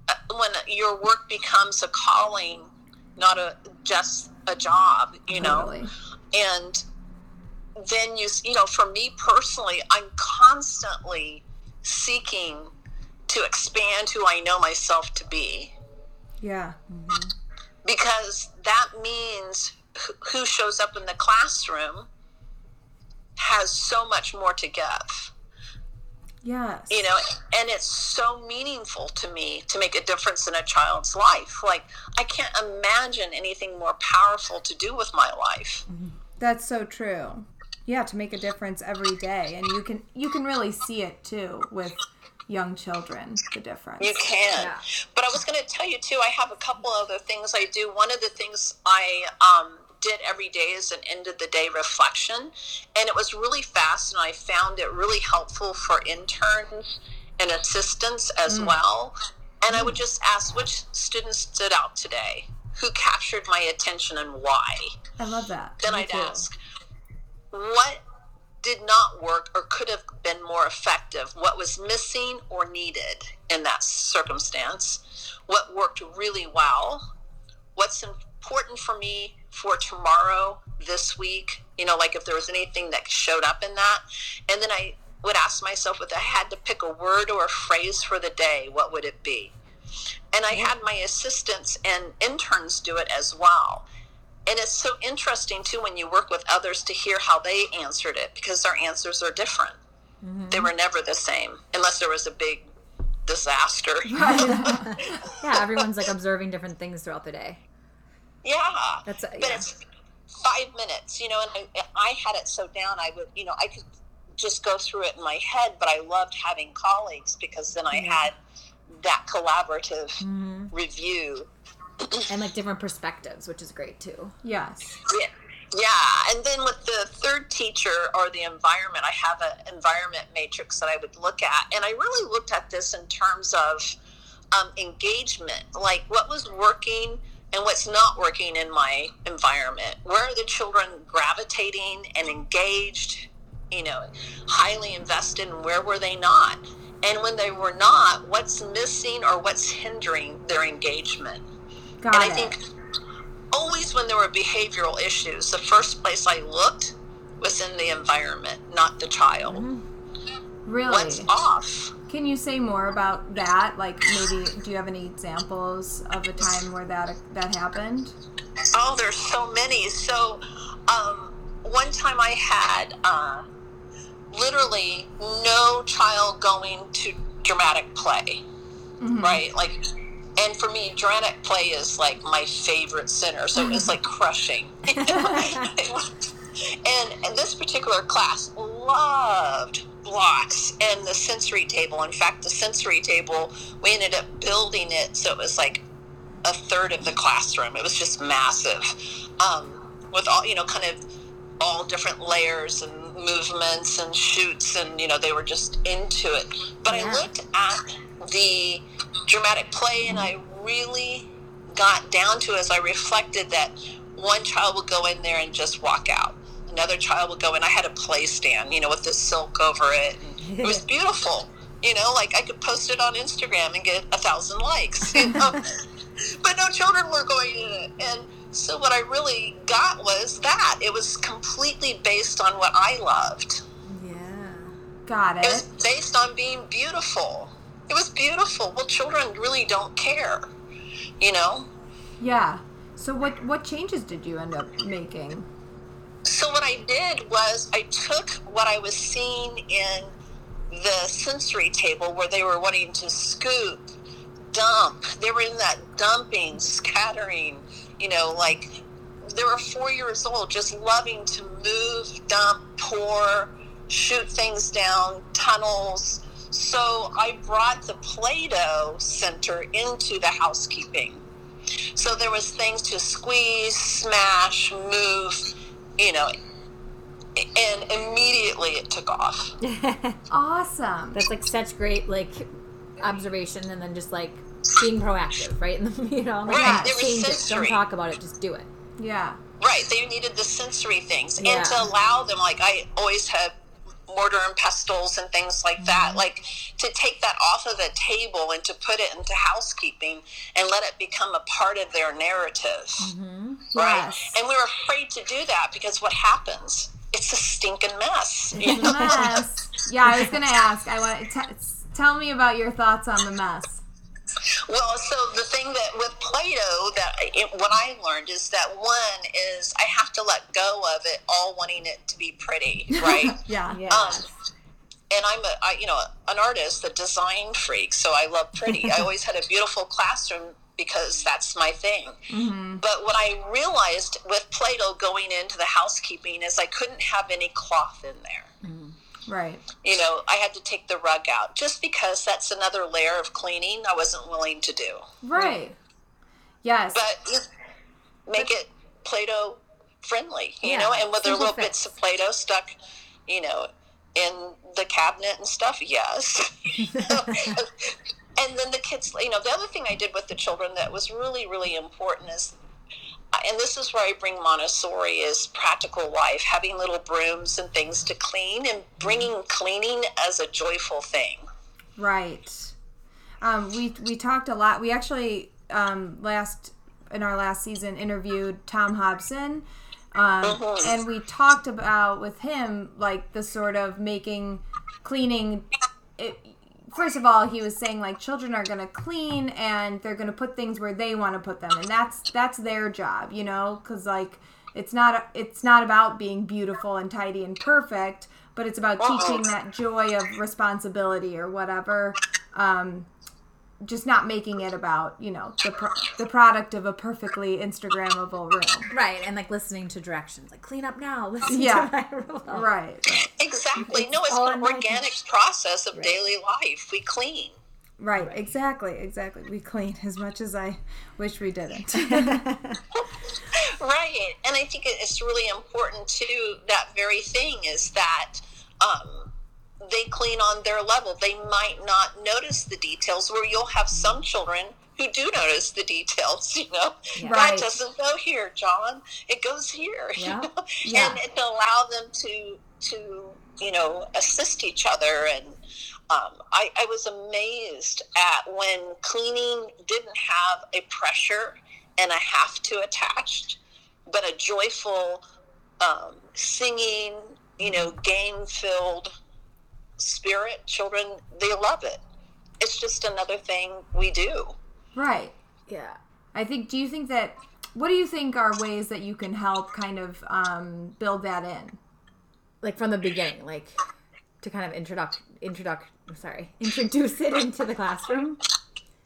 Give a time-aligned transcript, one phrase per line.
[0.08, 2.60] uh, when your work becomes a calling
[3.16, 5.60] not a just a job you know?
[5.60, 5.86] Totally.
[6.34, 6.84] And
[7.84, 11.42] then you you know for me personally i'm constantly
[11.82, 12.56] seeking
[13.28, 15.72] to expand who i know myself to be.
[16.40, 16.74] Yeah.
[16.92, 17.28] Mm-hmm.
[17.84, 19.72] Because that means
[20.32, 22.06] who shows up in the classroom
[23.36, 25.32] has so much more to give.
[26.42, 26.86] Yes.
[26.90, 27.16] You know
[27.58, 31.62] and it's so meaningful to me to make a difference in a child's life.
[31.64, 31.84] Like
[32.18, 35.84] i can't imagine anything more powerful to do with my life.
[35.90, 36.08] Mm-hmm.
[36.38, 37.44] That's so true
[37.86, 39.54] yeah to make a difference every day.
[39.56, 41.94] And you can you can really see it too with
[42.48, 44.06] young children the difference.
[44.06, 44.64] You can.
[44.66, 44.74] Yeah.
[45.16, 47.64] but i was going to tell you too i have a couple other things i
[47.72, 47.90] do.
[47.92, 51.68] One of the things i um, did every day is an end of the day
[51.74, 52.36] reflection.
[52.36, 57.00] And it was really fast and i found it really helpful for interns
[57.40, 59.14] and assistants as well.
[59.64, 62.46] And i would just ask which students stood out today?
[62.80, 64.76] Who captured my attention and why?
[65.18, 65.80] I love that.
[65.82, 66.18] Then Me I'd too.
[66.18, 66.58] ask,
[67.50, 68.00] what
[68.62, 73.62] did not work or could have been more effective, what was missing or needed in
[73.62, 77.14] that circumstance, what worked really well,
[77.76, 82.90] what's important for me for tomorrow, this week, you know, like if there was anything
[82.90, 84.00] that showed up in that.
[84.50, 87.48] And then I would ask myself if I had to pick a word or a
[87.48, 89.52] phrase for the day, what would it be?
[90.34, 93.86] And I had my assistants and interns do it as well.
[94.48, 98.16] And it's so interesting too when you work with others to hear how they answered
[98.16, 99.74] it because their answers are different.
[100.24, 100.50] Mm-hmm.
[100.50, 102.62] They were never the same unless there was a big
[103.26, 103.92] disaster.
[104.06, 104.94] yeah,
[105.44, 107.58] everyone's like observing different things throughout the day.
[108.44, 108.56] Yeah.
[109.04, 109.38] That's a, yeah.
[109.40, 109.84] but it's
[110.28, 113.54] five minutes, you know, and I, I had it so down I would, you know,
[113.60, 113.84] I could
[114.36, 117.96] just go through it in my head, but I loved having colleagues because then I
[117.96, 118.34] had
[119.02, 120.66] that collaborative mm-hmm.
[120.70, 121.46] review
[122.30, 124.30] and like different perspectives, which is great too.
[124.44, 124.98] Yes.
[125.20, 125.26] Yeah.
[125.74, 130.78] Yeah, and then with the third teacher or the environment, I have an environment matrix
[130.78, 133.96] that I would look at, and I really looked at this in terms of
[134.58, 137.18] um, engagement, like what was working
[137.52, 139.96] and what's not working in my environment.
[140.04, 143.28] Where are the children gravitating and engaged?
[143.72, 144.04] You know,
[144.46, 146.58] highly invested, and where were they not?
[147.02, 151.42] And when they were not, what's missing or what's hindering their engagement?
[152.06, 152.56] Got and I think
[153.52, 156.94] always when there were behavioral issues, the first place I looked
[157.40, 159.56] was in the environment, not the child.
[159.56, 160.70] Mm-hmm.
[160.70, 160.92] Really?
[160.92, 161.92] What's off?
[162.08, 163.74] Can you say more about that?
[163.76, 168.12] Like maybe, do you have any examples of a time where that that happened?
[168.76, 169.88] Oh, there's so many.
[169.88, 170.38] So,
[170.86, 173.42] um, one time I had uh,
[174.38, 178.44] literally no child going to dramatic play,
[179.00, 179.20] mm-hmm.
[179.20, 179.52] right?
[179.56, 179.80] Like
[180.38, 183.48] and for me, dramatic play is like my favorite center.
[183.48, 184.66] So it's like crushing.
[186.86, 192.02] and, and this particular class loved blocks and the sensory table.
[192.02, 195.82] In fact, the sensory table, we ended up building it so it was like
[196.44, 197.76] a third of the classroom.
[197.76, 198.82] It was just massive
[199.40, 199.70] um,
[200.12, 201.04] with all, you know, kind of
[201.60, 204.76] all different layers and movements and shoots.
[204.76, 206.46] And, you know, they were just into it.
[206.84, 207.04] But yeah.
[207.06, 207.96] I looked at
[208.30, 208.80] the
[209.26, 211.28] dramatic play, and I really
[211.74, 213.70] got down to as I reflected that
[214.16, 216.34] one child would go in there and just walk out.
[216.70, 217.62] Another child would go in.
[217.62, 220.16] I had a play stand, you know, with the silk over it.
[220.48, 221.48] And it was beautiful.
[221.82, 225.14] You know, like I could post it on Instagram and get a thousand likes.
[225.14, 225.52] You know?
[226.42, 227.90] but no children were going in it.
[228.00, 232.98] And so what I really got was that it was completely based on what I
[233.00, 233.62] loved.
[234.04, 234.14] Yeah,
[235.04, 235.44] got it.
[235.44, 237.45] It was based on being beautiful
[237.88, 238.72] it was beautiful.
[238.76, 240.42] Well, children really don't care,
[241.20, 241.66] you know.
[242.20, 242.58] Yeah.
[242.94, 245.44] So what what changes did you end up making?
[246.22, 250.04] So what I did was I took what I was seeing in
[250.70, 253.78] the sensory table where they were wanting to scoop,
[254.52, 255.04] dump.
[255.20, 257.58] They were in that dumping, scattering,
[258.00, 258.68] you know, like
[259.34, 263.48] they were four years old, just loving to move, dump, pour,
[263.88, 266.20] shoot things down, tunnels,
[266.56, 271.20] so I brought the Play-Doh center into the housekeeping.
[271.94, 275.54] So there was things to squeeze, smash, move,
[275.98, 276.28] you know,
[277.36, 279.56] and immediately it took off.
[280.30, 281.12] awesome.
[281.12, 282.30] That's like such great like
[283.02, 284.30] observation and then just like
[284.80, 285.80] being proactive, right?
[285.98, 286.82] And you know, like right.
[286.84, 287.66] There was sensory.
[287.66, 287.68] It.
[287.70, 288.64] Don't talk about it, just do it.
[289.00, 289.34] Yeah.
[289.62, 289.84] Right.
[289.90, 291.40] They needed the sensory things.
[291.40, 291.56] Yeah.
[291.56, 293.52] And to allow them, like I always have
[294.08, 296.08] mortar and pestles and things like that.
[296.10, 296.18] Mm-hmm.
[296.18, 296.44] Like
[296.78, 300.20] to take that off of the table and to put it into housekeeping
[300.56, 302.86] and let it become a part of their narrative.
[302.86, 303.54] Mm-hmm.
[303.74, 304.12] Right.
[304.38, 306.90] And we're afraid to do that because what happens?
[307.12, 308.54] It's a stinking mess.
[308.58, 309.90] It's a mess.
[309.90, 310.88] yeah, I was going to ask.
[310.88, 311.56] I want to
[311.94, 313.75] tell me about your thoughts on the mess.
[314.68, 319.30] Well, so the thing that with Play-Doh that it, what I learned is that one
[319.58, 323.32] is I have to let go of it all wanting it to be pretty, right?
[323.46, 323.76] yeah.
[323.76, 323.88] Yeah.
[323.88, 324.12] Um,
[325.14, 328.90] and I'm a, I, you know, an artist, a design freak, so I love pretty.
[328.90, 332.08] I always had a beautiful classroom because that's my thing.
[332.28, 332.76] Mm-hmm.
[332.76, 337.50] But what I realized with Play-Doh going into the housekeeping is I couldn't have any
[337.54, 338.70] cloth in there.
[338.70, 338.88] Mm-hmm.
[339.28, 339.58] Right.
[339.84, 343.32] You know, I had to take the rug out just because that's another layer of
[343.32, 344.98] cleaning I wasn't willing to do.
[345.22, 345.74] Right.
[346.62, 346.94] Yes.
[346.94, 347.50] But
[348.30, 348.68] make it
[349.04, 349.56] Play-Doh
[350.00, 350.78] friendly, you yeah.
[350.78, 351.66] know, and with their little fix.
[351.66, 352.70] bits of Play-Doh stuck,
[353.28, 353.68] you know,
[354.14, 356.52] in the cabinet and stuff, yes.
[356.96, 360.92] and then the kids, you know, the other thing I did with the children that
[360.92, 362.54] was really, really important is
[363.46, 368.02] and this is where I bring Montessori is practical life, having little brooms and things
[368.04, 371.38] to clean, and bringing cleaning as a joyful thing.
[371.96, 372.72] Right.
[373.42, 374.80] Um, we we talked a lot.
[374.80, 376.72] We actually um, last
[377.12, 379.62] in our last season interviewed Tom Hobson,
[380.14, 380.86] um, Mhm.
[380.86, 384.60] and we talked about with him like the sort of making
[385.02, 385.64] cleaning.
[386.18, 386.38] It,
[386.96, 390.26] first of all, he was saying like children are going to clean and they're going
[390.26, 393.44] to put things where they want to put them, and that's that's their job, you
[393.44, 394.40] know, because like
[394.74, 399.42] it's not it's not about being beautiful and tidy and perfect, but it's about teaching
[399.42, 402.14] that joy of responsibility or whatever.
[402.54, 403.06] Um,
[403.84, 408.50] just not making it about you know the pro- the product of a perfectly Instagrammable
[408.52, 408.96] room.
[408.96, 411.28] Right, and like listening to directions, like clean up now.
[411.36, 411.88] Listen Yeah.
[411.88, 412.58] to my.
[412.58, 413.06] Right.
[413.40, 414.02] Exactly.
[414.02, 416.88] It's no, it's all an in my organic process of daily life.
[416.90, 417.50] We clean.
[417.98, 419.42] Right, exactly, exactly.
[419.48, 420.76] We clean as much as I
[421.16, 421.94] wish we didn't.
[423.80, 424.34] Right.
[424.46, 428.34] And I think it's really important too, that very thing is that
[428.80, 429.25] um,
[429.90, 431.16] they clean on their level.
[431.20, 434.66] They might not notice the details, where you'll have some children
[434.98, 436.94] who do notice the details, you know.
[437.20, 437.30] Yeah.
[437.30, 437.50] Right.
[437.50, 439.02] That doesn't go here, John.
[439.28, 440.10] It goes here.
[440.16, 440.40] you Yeah.
[440.40, 440.50] know?
[440.84, 441.10] Yeah.
[441.10, 445.46] And to allow them to to you know assist each other and
[446.08, 451.54] um, I, I was amazed at when cleaning didn't have a pressure
[451.98, 453.58] and a have to attached,
[454.12, 455.24] but a joyful
[455.80, 457.14] um, singing,
[457.58, 459.18] you know, game filled
[459.96, 460.62] spirit.
[460.66, 461.04] Children,
[461.40, 461.98] they love it.
[462.60, 464.46] It's just another thing we do.
[464.94, 465.32] right.
[465.68, 465.96] yeah.
[466.34, 466.68] I think.
[466.68, 467.36] Do you think that?
[467.74, 471.44] What do you think are ways that you can help kind of um, build that
[471.44, 471.78] in?
[472.62, 473.66] Like from the beginning, like
[474.42, 478.38] to kind of introduct introduct sorry, introduce it into the classroom.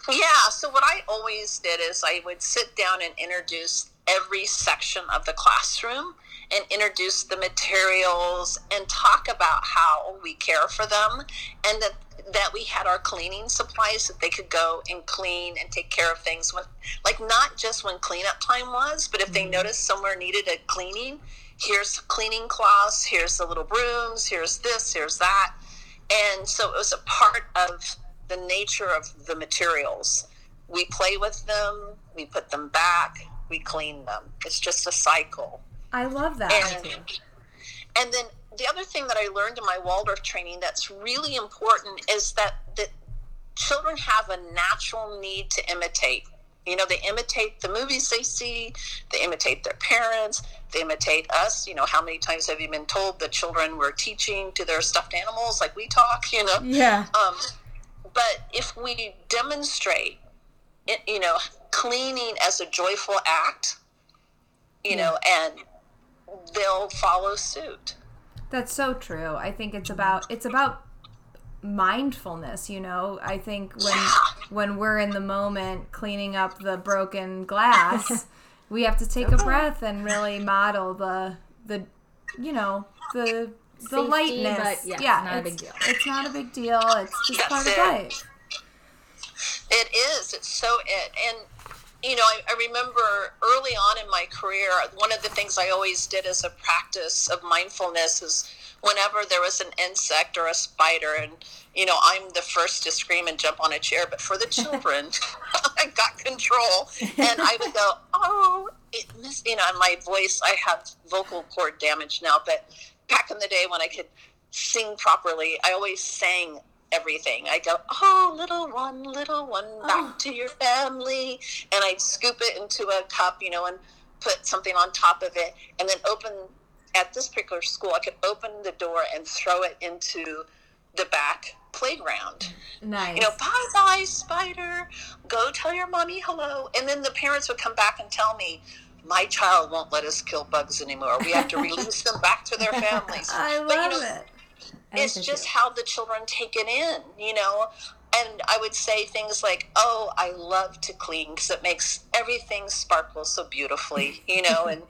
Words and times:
Yeah, 0.09 0.48
so 0.50 0.70
what 0.70 0.83
I 0.85 1.03
always 1.09 1.59
did 1.59 1.79
is 1.81 2.03
I 2.05 2.20
would 2.24 2.42
sit 2.42 2.74
down 2.74 3.00
and 3.03 3.12
introduce 3.18 3.90
every 4.09 4.46
section 4.46 5.03
of 5.14 5.24
the 5.24 5.35
classroom 5.35 6.14
and 6.52 6.64
introduce 6.70 7.24
the 7.24 7.36
materials 7.36 8.58
and 8.72 8.88
talk 8.88 9.28
about 9.28 9.60
how 9.62 10.16
we 10.22 10.34
care 10.34 10.68
for 10.68 10.86
them 10.86 11.20
and 11.66 11.82
that 11.82 11.92
that 12.32 12.50
we 12.52 12.64
had 12.64 12.86
our 12.86 12.98
cleaning 12.98 13.48
supplies 13.48 14.06
that 14.06 14.20
they 14.20 14.28
could 14.28 14.48
go 14.50 14.82
and 14.90 15.04
clean 15.06 15.54
and 15.60 15.70
take 15.70 15.90
care 15.90 16.12
of 16.12 16.18
things 16.18 16.54
when 16.54 16.64
like 17.04 17.18
not 17.20 17.56
just 17.56 17.84
when 17.84 17.98
cleanup 17.98 18.38
time 18.40 18.66
was, 18.68 19.08
but 19.08 19.20
if 19.20 19.32
they 19.32 19.42
mm-hmm. 19.42 19.52
noticed 19.52 19.84
somewhere 19.84 20.16
needed 20.16 20.46
a 20.48 20.58
cleaning, 20.66 21.18
here's 21.58 21.98
cleaning 22.00 22.46
cloths, 22.48 23.04
here's 23.04 23.38
the 23.38 23.46
little 23.46 23.64
brooms, 23.64 24.26
here's 24.26 24.58
this, 24.58 24.92
here's 24.92 25.18
that. 25.18 25.54
And 26.12 26.48
so 26.48 26.70
it 26.70 26.76
was 26.76 26.92
a 26.92 26.98
part 27.06 27.44
of 27.56 27.96
the 28.28 28.36
nature 28.48 28.88
of 28.88 29.26
the 29.26 29.36
materials. 29.36 30.26
We 30.68 30.84
play 30.86 31.16
with 31.16 31.44
them, 31.46 31.94
we 32.14 32.26
put 32.26 32.50
them 32.50 32.68
back, 32.68 33.18
we 33.48 33.58
clean 33.58 34.04
them. 34.04 34.24
It's 34.44 34.60
just 34.60 34.86
a 34.86 34.92
cycle. 34.92 35.60
I 35.92 36.07
love 36.07 36.38
that. 36.38 36.53
And, 36.53 36.94
and 38.00 38.12
then 38.12 38.24
the 38.59 38.66
other 38.68 38.85
thing 38.85 39.07
that 39.09 39.16
I 39.16 39.29
learned 39.29 39.59
in 39.59 39.64
my 39.64 39.79
Waldorf 39.85 40.22
training 40.22 40.59
that's 40.61 40.90
really 40.90 41.37
important 41.37 42.00
is 42.11 42.33
that 42.33 42.55
that 42.76 42.88
children 43.57 43.96
have 43.96 44.29
a 44.31 44.38
natural 44.53 45.20
need 45.20 45.50
to 45.50 45.70
imitate. 45.70 46.24
You 46.66 46.76
know, 46.76 46.85
they 46.88 47.00
imitate 47.09 47.61
the 47.61 47.68
movies 47.68 48.09
they 48.11 48.22
see, 48.22 48.74
they 49.12 49.24
imitate 49.24 49.64
their 49.64 49.76
parents, 49.81 50.42
they 50.72 50.83
imitate 50.83 51.31
us. 51.31 51.66
You 51.66 51.74
know, 51.74 51.87
how 51.87 52.03
many 52.03 52.18
times 52.18 52.46
have 52.48 52.61
you 52.61 52.70
been 52.70 52.87
told 52.87 53.18
that 53.20 53.33
children 53.33 53.76
were 53.76 53.92
teaching 53.92 54.53
to 54.53 54.64
their 54.64 54.83
stuffed 54.83 55.14
animals 55.14 55.61
like 55.61 55.74
we 55.74 55.88
talk, 55.88 56.33
you 56.33 56.44
know? 56.44 56.59
Yeah. 56.62 57.07
Um, 57.14 57.35
but 58.12 58.46
if 58.53 58.76
we 58.76 59.14
demonstrate, 59.29 60.18
it, 60.87 61.00
you 61.07 61.20
know, 61.20 61.38
cleaning 61.70 62.35
as 62.46 62.61
a 62.61 62.66
joyful 62.66 63.16
act, 63.26 63.76
you 64.85 64.96
know, 64.96 65.16
and 65.26 65.55
they'll 66.54 66.88
follow 66.88 67.34
suit. 67.36 67.96
That's 68.50 68.72
so 68.72 68.94
true. 68.94 69.36
I 69.36 69.52
think 69.52 69.74
it's 69.74 69.90
about 69.90 70.30
it's 70.30 70.44
about 70.46 70.84
mindfulness, 71.62 72.68
you 72.68 72.80
know. 72.80 73.18
I 73.22 73.38
think 73.38 73.74
when 73.82 73.98
when 74.50 74.76
we're 74.76 74.98
in 74.98 75.10
the 75.10 75.20
moment 75.20 75.92
cleaning 75.92 76.36
up 76.36 76.58
the 76.58 76.76
broken 76.76 77.44
glass, 77.44 78.26
we 78.70 78.82
have 78.82 78.96
to 78.98 79.08
take 79.08 79.28
a 79.28 79.36
breath 79.36 79.82
and 79.82 80.04
really 80.04 80.38
model 80.38 80.94
the 80.94 81.36
the 81.66 81.84
you 82.38 82.52
know, 82.52 82.86
the 83.12 83.50
the 83.80 83.88
Safety, 83.88 84.10
lightness. 84.10 84.58
but 84.58 84.88
yeah, 84.88 85.00
yeah, 85.00 85.22
not 85.24 85.34
a 85.34 85.38
it's, 85.38 85.50
big 85.50 85.58
deal. 85.58 85.72
It's 85.86 86.06
not 86.06 86.26
a 86.26 86.30
big 86.30 86.52
deal. 86.52 86.80
It's 86.96 87.28
just 87.28 87.40
That's 87.40 87.48
part 87.48 87.66
of 87.66 87.72
it. 87.72 87.78
life. 87.78 88.26
It 89.70 89.88
is. 89.94 90.34
It's 90.34 90.48
so 90.48 90.68
it. 90.84 91.12
And, 91.28 91.38
you 92.02 92.16
know, 92.16 92.22
I, 92.22 92.40
I 92.48 92.66
remember 92.66 93.34
early 93.42 93.72
on 93.72 93.98
in 94.02 94.10
my 94.10 94.26
career, 94.30 94.70
one 94.94 95.12
of 95.12 95.22
the 95.22 95.28
things 95.28 95.58
I 95.58 95.70
always 95.70 96.06
did 96.06 96.26
as 96.26 96.44
a 96.44 96.50
practice 96.50 97.28
of 97.28 97.42
mindfulness 97.42 98.22
is 98.22 98.50
whenever 98.80 99.20
there 99.28 99.40
was 99.40 99.60
an 99.60 99.68
insect 99.78 100.38
or 100.38 100.46
a 100.46 100.54
spider, 100.54 101.14
and, 101.20 101.32
you 101.74 101.84
know, 101.84 101.96
I'm 102.02 102.28
the 102.34 102.42
first 102.42 102.82
to 102.84 102.90
scream 102.90 103.26
and 103.26 103.38
jump 103.38 103.62
on 103.62 103.72
a 103.72 103.78
chair, 103.78 104.06
but 104.08 104.20
for 104.20 104.38
the 104.38 104.46
children, 104.50 105.06
I 105.76 105.86
got 105.94 106.18
control. 106.18 106.88
And 107.00 107.40
I 107.40 107.56
would 107.60 107.74
go, 107.74 107.92
oh, 108.14 108.68
it 108.92 109.06
missed, 109.20 109.46
you 109.46 109.56
know, 109.56 109.64
and 109.68 109.78
my 109.78 109.96
voice, 110.04 110.40
I 110.42 110.56
have 110.66 110.88
vocal 111.08 111.44
cord 111.54 111.78
damage 111.78 112.20
now, 112.22 112.36
but 112.44 112.70
back 113.08 113.30
in 113.30 113.38
the 113.38 113.48
day 113.48 113.66
when 113.68 113.82
I 113.82 113.88
could 113.88 114.06
sing 114.50 114.94
properly, 114.96 115.58
I 115.64 115.72
always 115.72 116.00
sang 116.00 116.60
everything. 116.92 117.46
I 117.50 117.59
go, 117.59 117.76
oh, 118.03 118.35
little 118.37 118.68
one, 118.68 119.03
little 119.03 119.46
one, 119.46 119.64
oh. 119.66 119.87
back 119.87 120.18
to 120.20 120.35
your 120.35 120.48
family. 120.48 121.40
And 121.72 121.83
I'd 121.85 122.00
scoop 122.00 122.37
it 122.40 122.61
into 122.61 122.85
a 122.88 123.03
cup, 123.09 123.38
you 123.42 123.50
know, 123.50 123.66
and 123.66 123.79
put 124.20 124.46
something 124.46 124.74
on 124.74 124.92
top 124.92 125.22
of 125.22 125.31
it. 125.37 125.55
And 125.79 125.88
then 125.88 125.98
open, 126.09 126.33
at 126.94 127.12
this 127.14 127.29
particular 127.29 127.62
school, 127.62 127.92
I 127.94 128.00
could 128.00 128.14
open 128.24 128.50
the 128.64 128.72
door 128.72 129.03
and 129.14 129.24
throw 129.26 129.62
it 129.62 129.76
into 129.81 130.44
the 130.96 131.07
back 131.07 131.55
playground. 131.72 132.53
Nice. 132.83 133.16
You 133.16 133.22
know, 133.22 133.31
bye 133.38 133.66
bye, 133.72 134.05
spider. 134.05 134.88
Go 135.29 135.50
tell 135.53 135.72
your 135.72 135.87
mommy 135.87 136.20
hello. 136.20 136.68
And 136.76 136.88
then 136.88 137.03
the 137.03 137.12
parents 137.12 137.48
would 137.48 137.59
come 137.59 137.74
back 137.74 138.00
and 138.00 138.11
tell 138.11 138.37
me, 138.37 138.61
my 139.07 139.24
child 139.26 139.70
won't 139.70 139.92
let 139.92 140.05
us 140.05 140.20
kill 140.20 140.44
bugs 140.44 140.83
anymore. 140.83 141.16
We 141.24 141.33
have 141.33 141.48
to 141.48 141.59
release 141.62 142.03
them 142.03 142.20
back 142.20 142.44
to 142.46 142.59
their 142.59 142.72
families. 142.72 143.31
I 143.33 143.59
love 143.59 143.68
But, 143.68 143.92
you 143.92 144.00
know, 144.00 144.16
it. 144.16 144.26
It's 144.92 145.14
just 145.24 145.46
how 145.46 145.70
the 145.70 145.83
children 145.83 146.20
take 146.26 146.57
it 146.57 146.66
in, 146.68 147.03
you 147.24 147.35
know. 147.35 147.66
And 148.18 148.42
I 148.48 148.59
would 148.61 148.74
say 148.74 149.05
things 149.05 149.42
like, 149.42 149.70
"Oh, 149.76 150.11
I 150.16 150.33
love 150.33 150.81
to 150.81 150.92
clean 150.92 151.31
because 151.31 151.50
it 151.50 151.62
makes 151.62 152.00
everything 152.12 152.68
sparkle 152.68 153.24
so 153.24 153.44
beautifully," 153.44 154.22
you 154.26 154.42
know. 154.42 154.66
And 154.68 154.83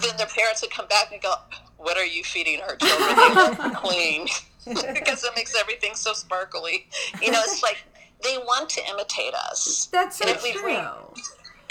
then 0.00 0.16
their 0.16 0.26
parents 0.26 0.62
would 0.62 0.70
come 0.70 0.86
back 0.88 1.12
and 1.12 1.20
go, 1.20 1.34
"What 1.76 1.98
are 1.98 2.06
you 2.06 2.24
feeding 2.24 2.60
our 2.62 2.76
children? 2.80 3.16
They 3.16 3.34
love 3.34 3.56
to 3.58 3.70
clean 3.76 4.26
because 4.94 5.22
it 5.24 5.32
makes 5.36 5.54
everything 5.54 5.94
so 5.94 6.14
sparkly." 6.14 6.86
You 7.20 7.30
know, 7.30 7.40
it's 7.44 7.62
like 7.62 7.84
they 8.22 8.38
want 8.38 8.70
to 8.70 8.80
imitate 8.88 9.34
us, 9.34 9.88
That's 9.92 10.16
so 10.18 10.26
and 10.26 10.36
if 10.36 10.42
we 10.42 10.52
true. 10.52 10.78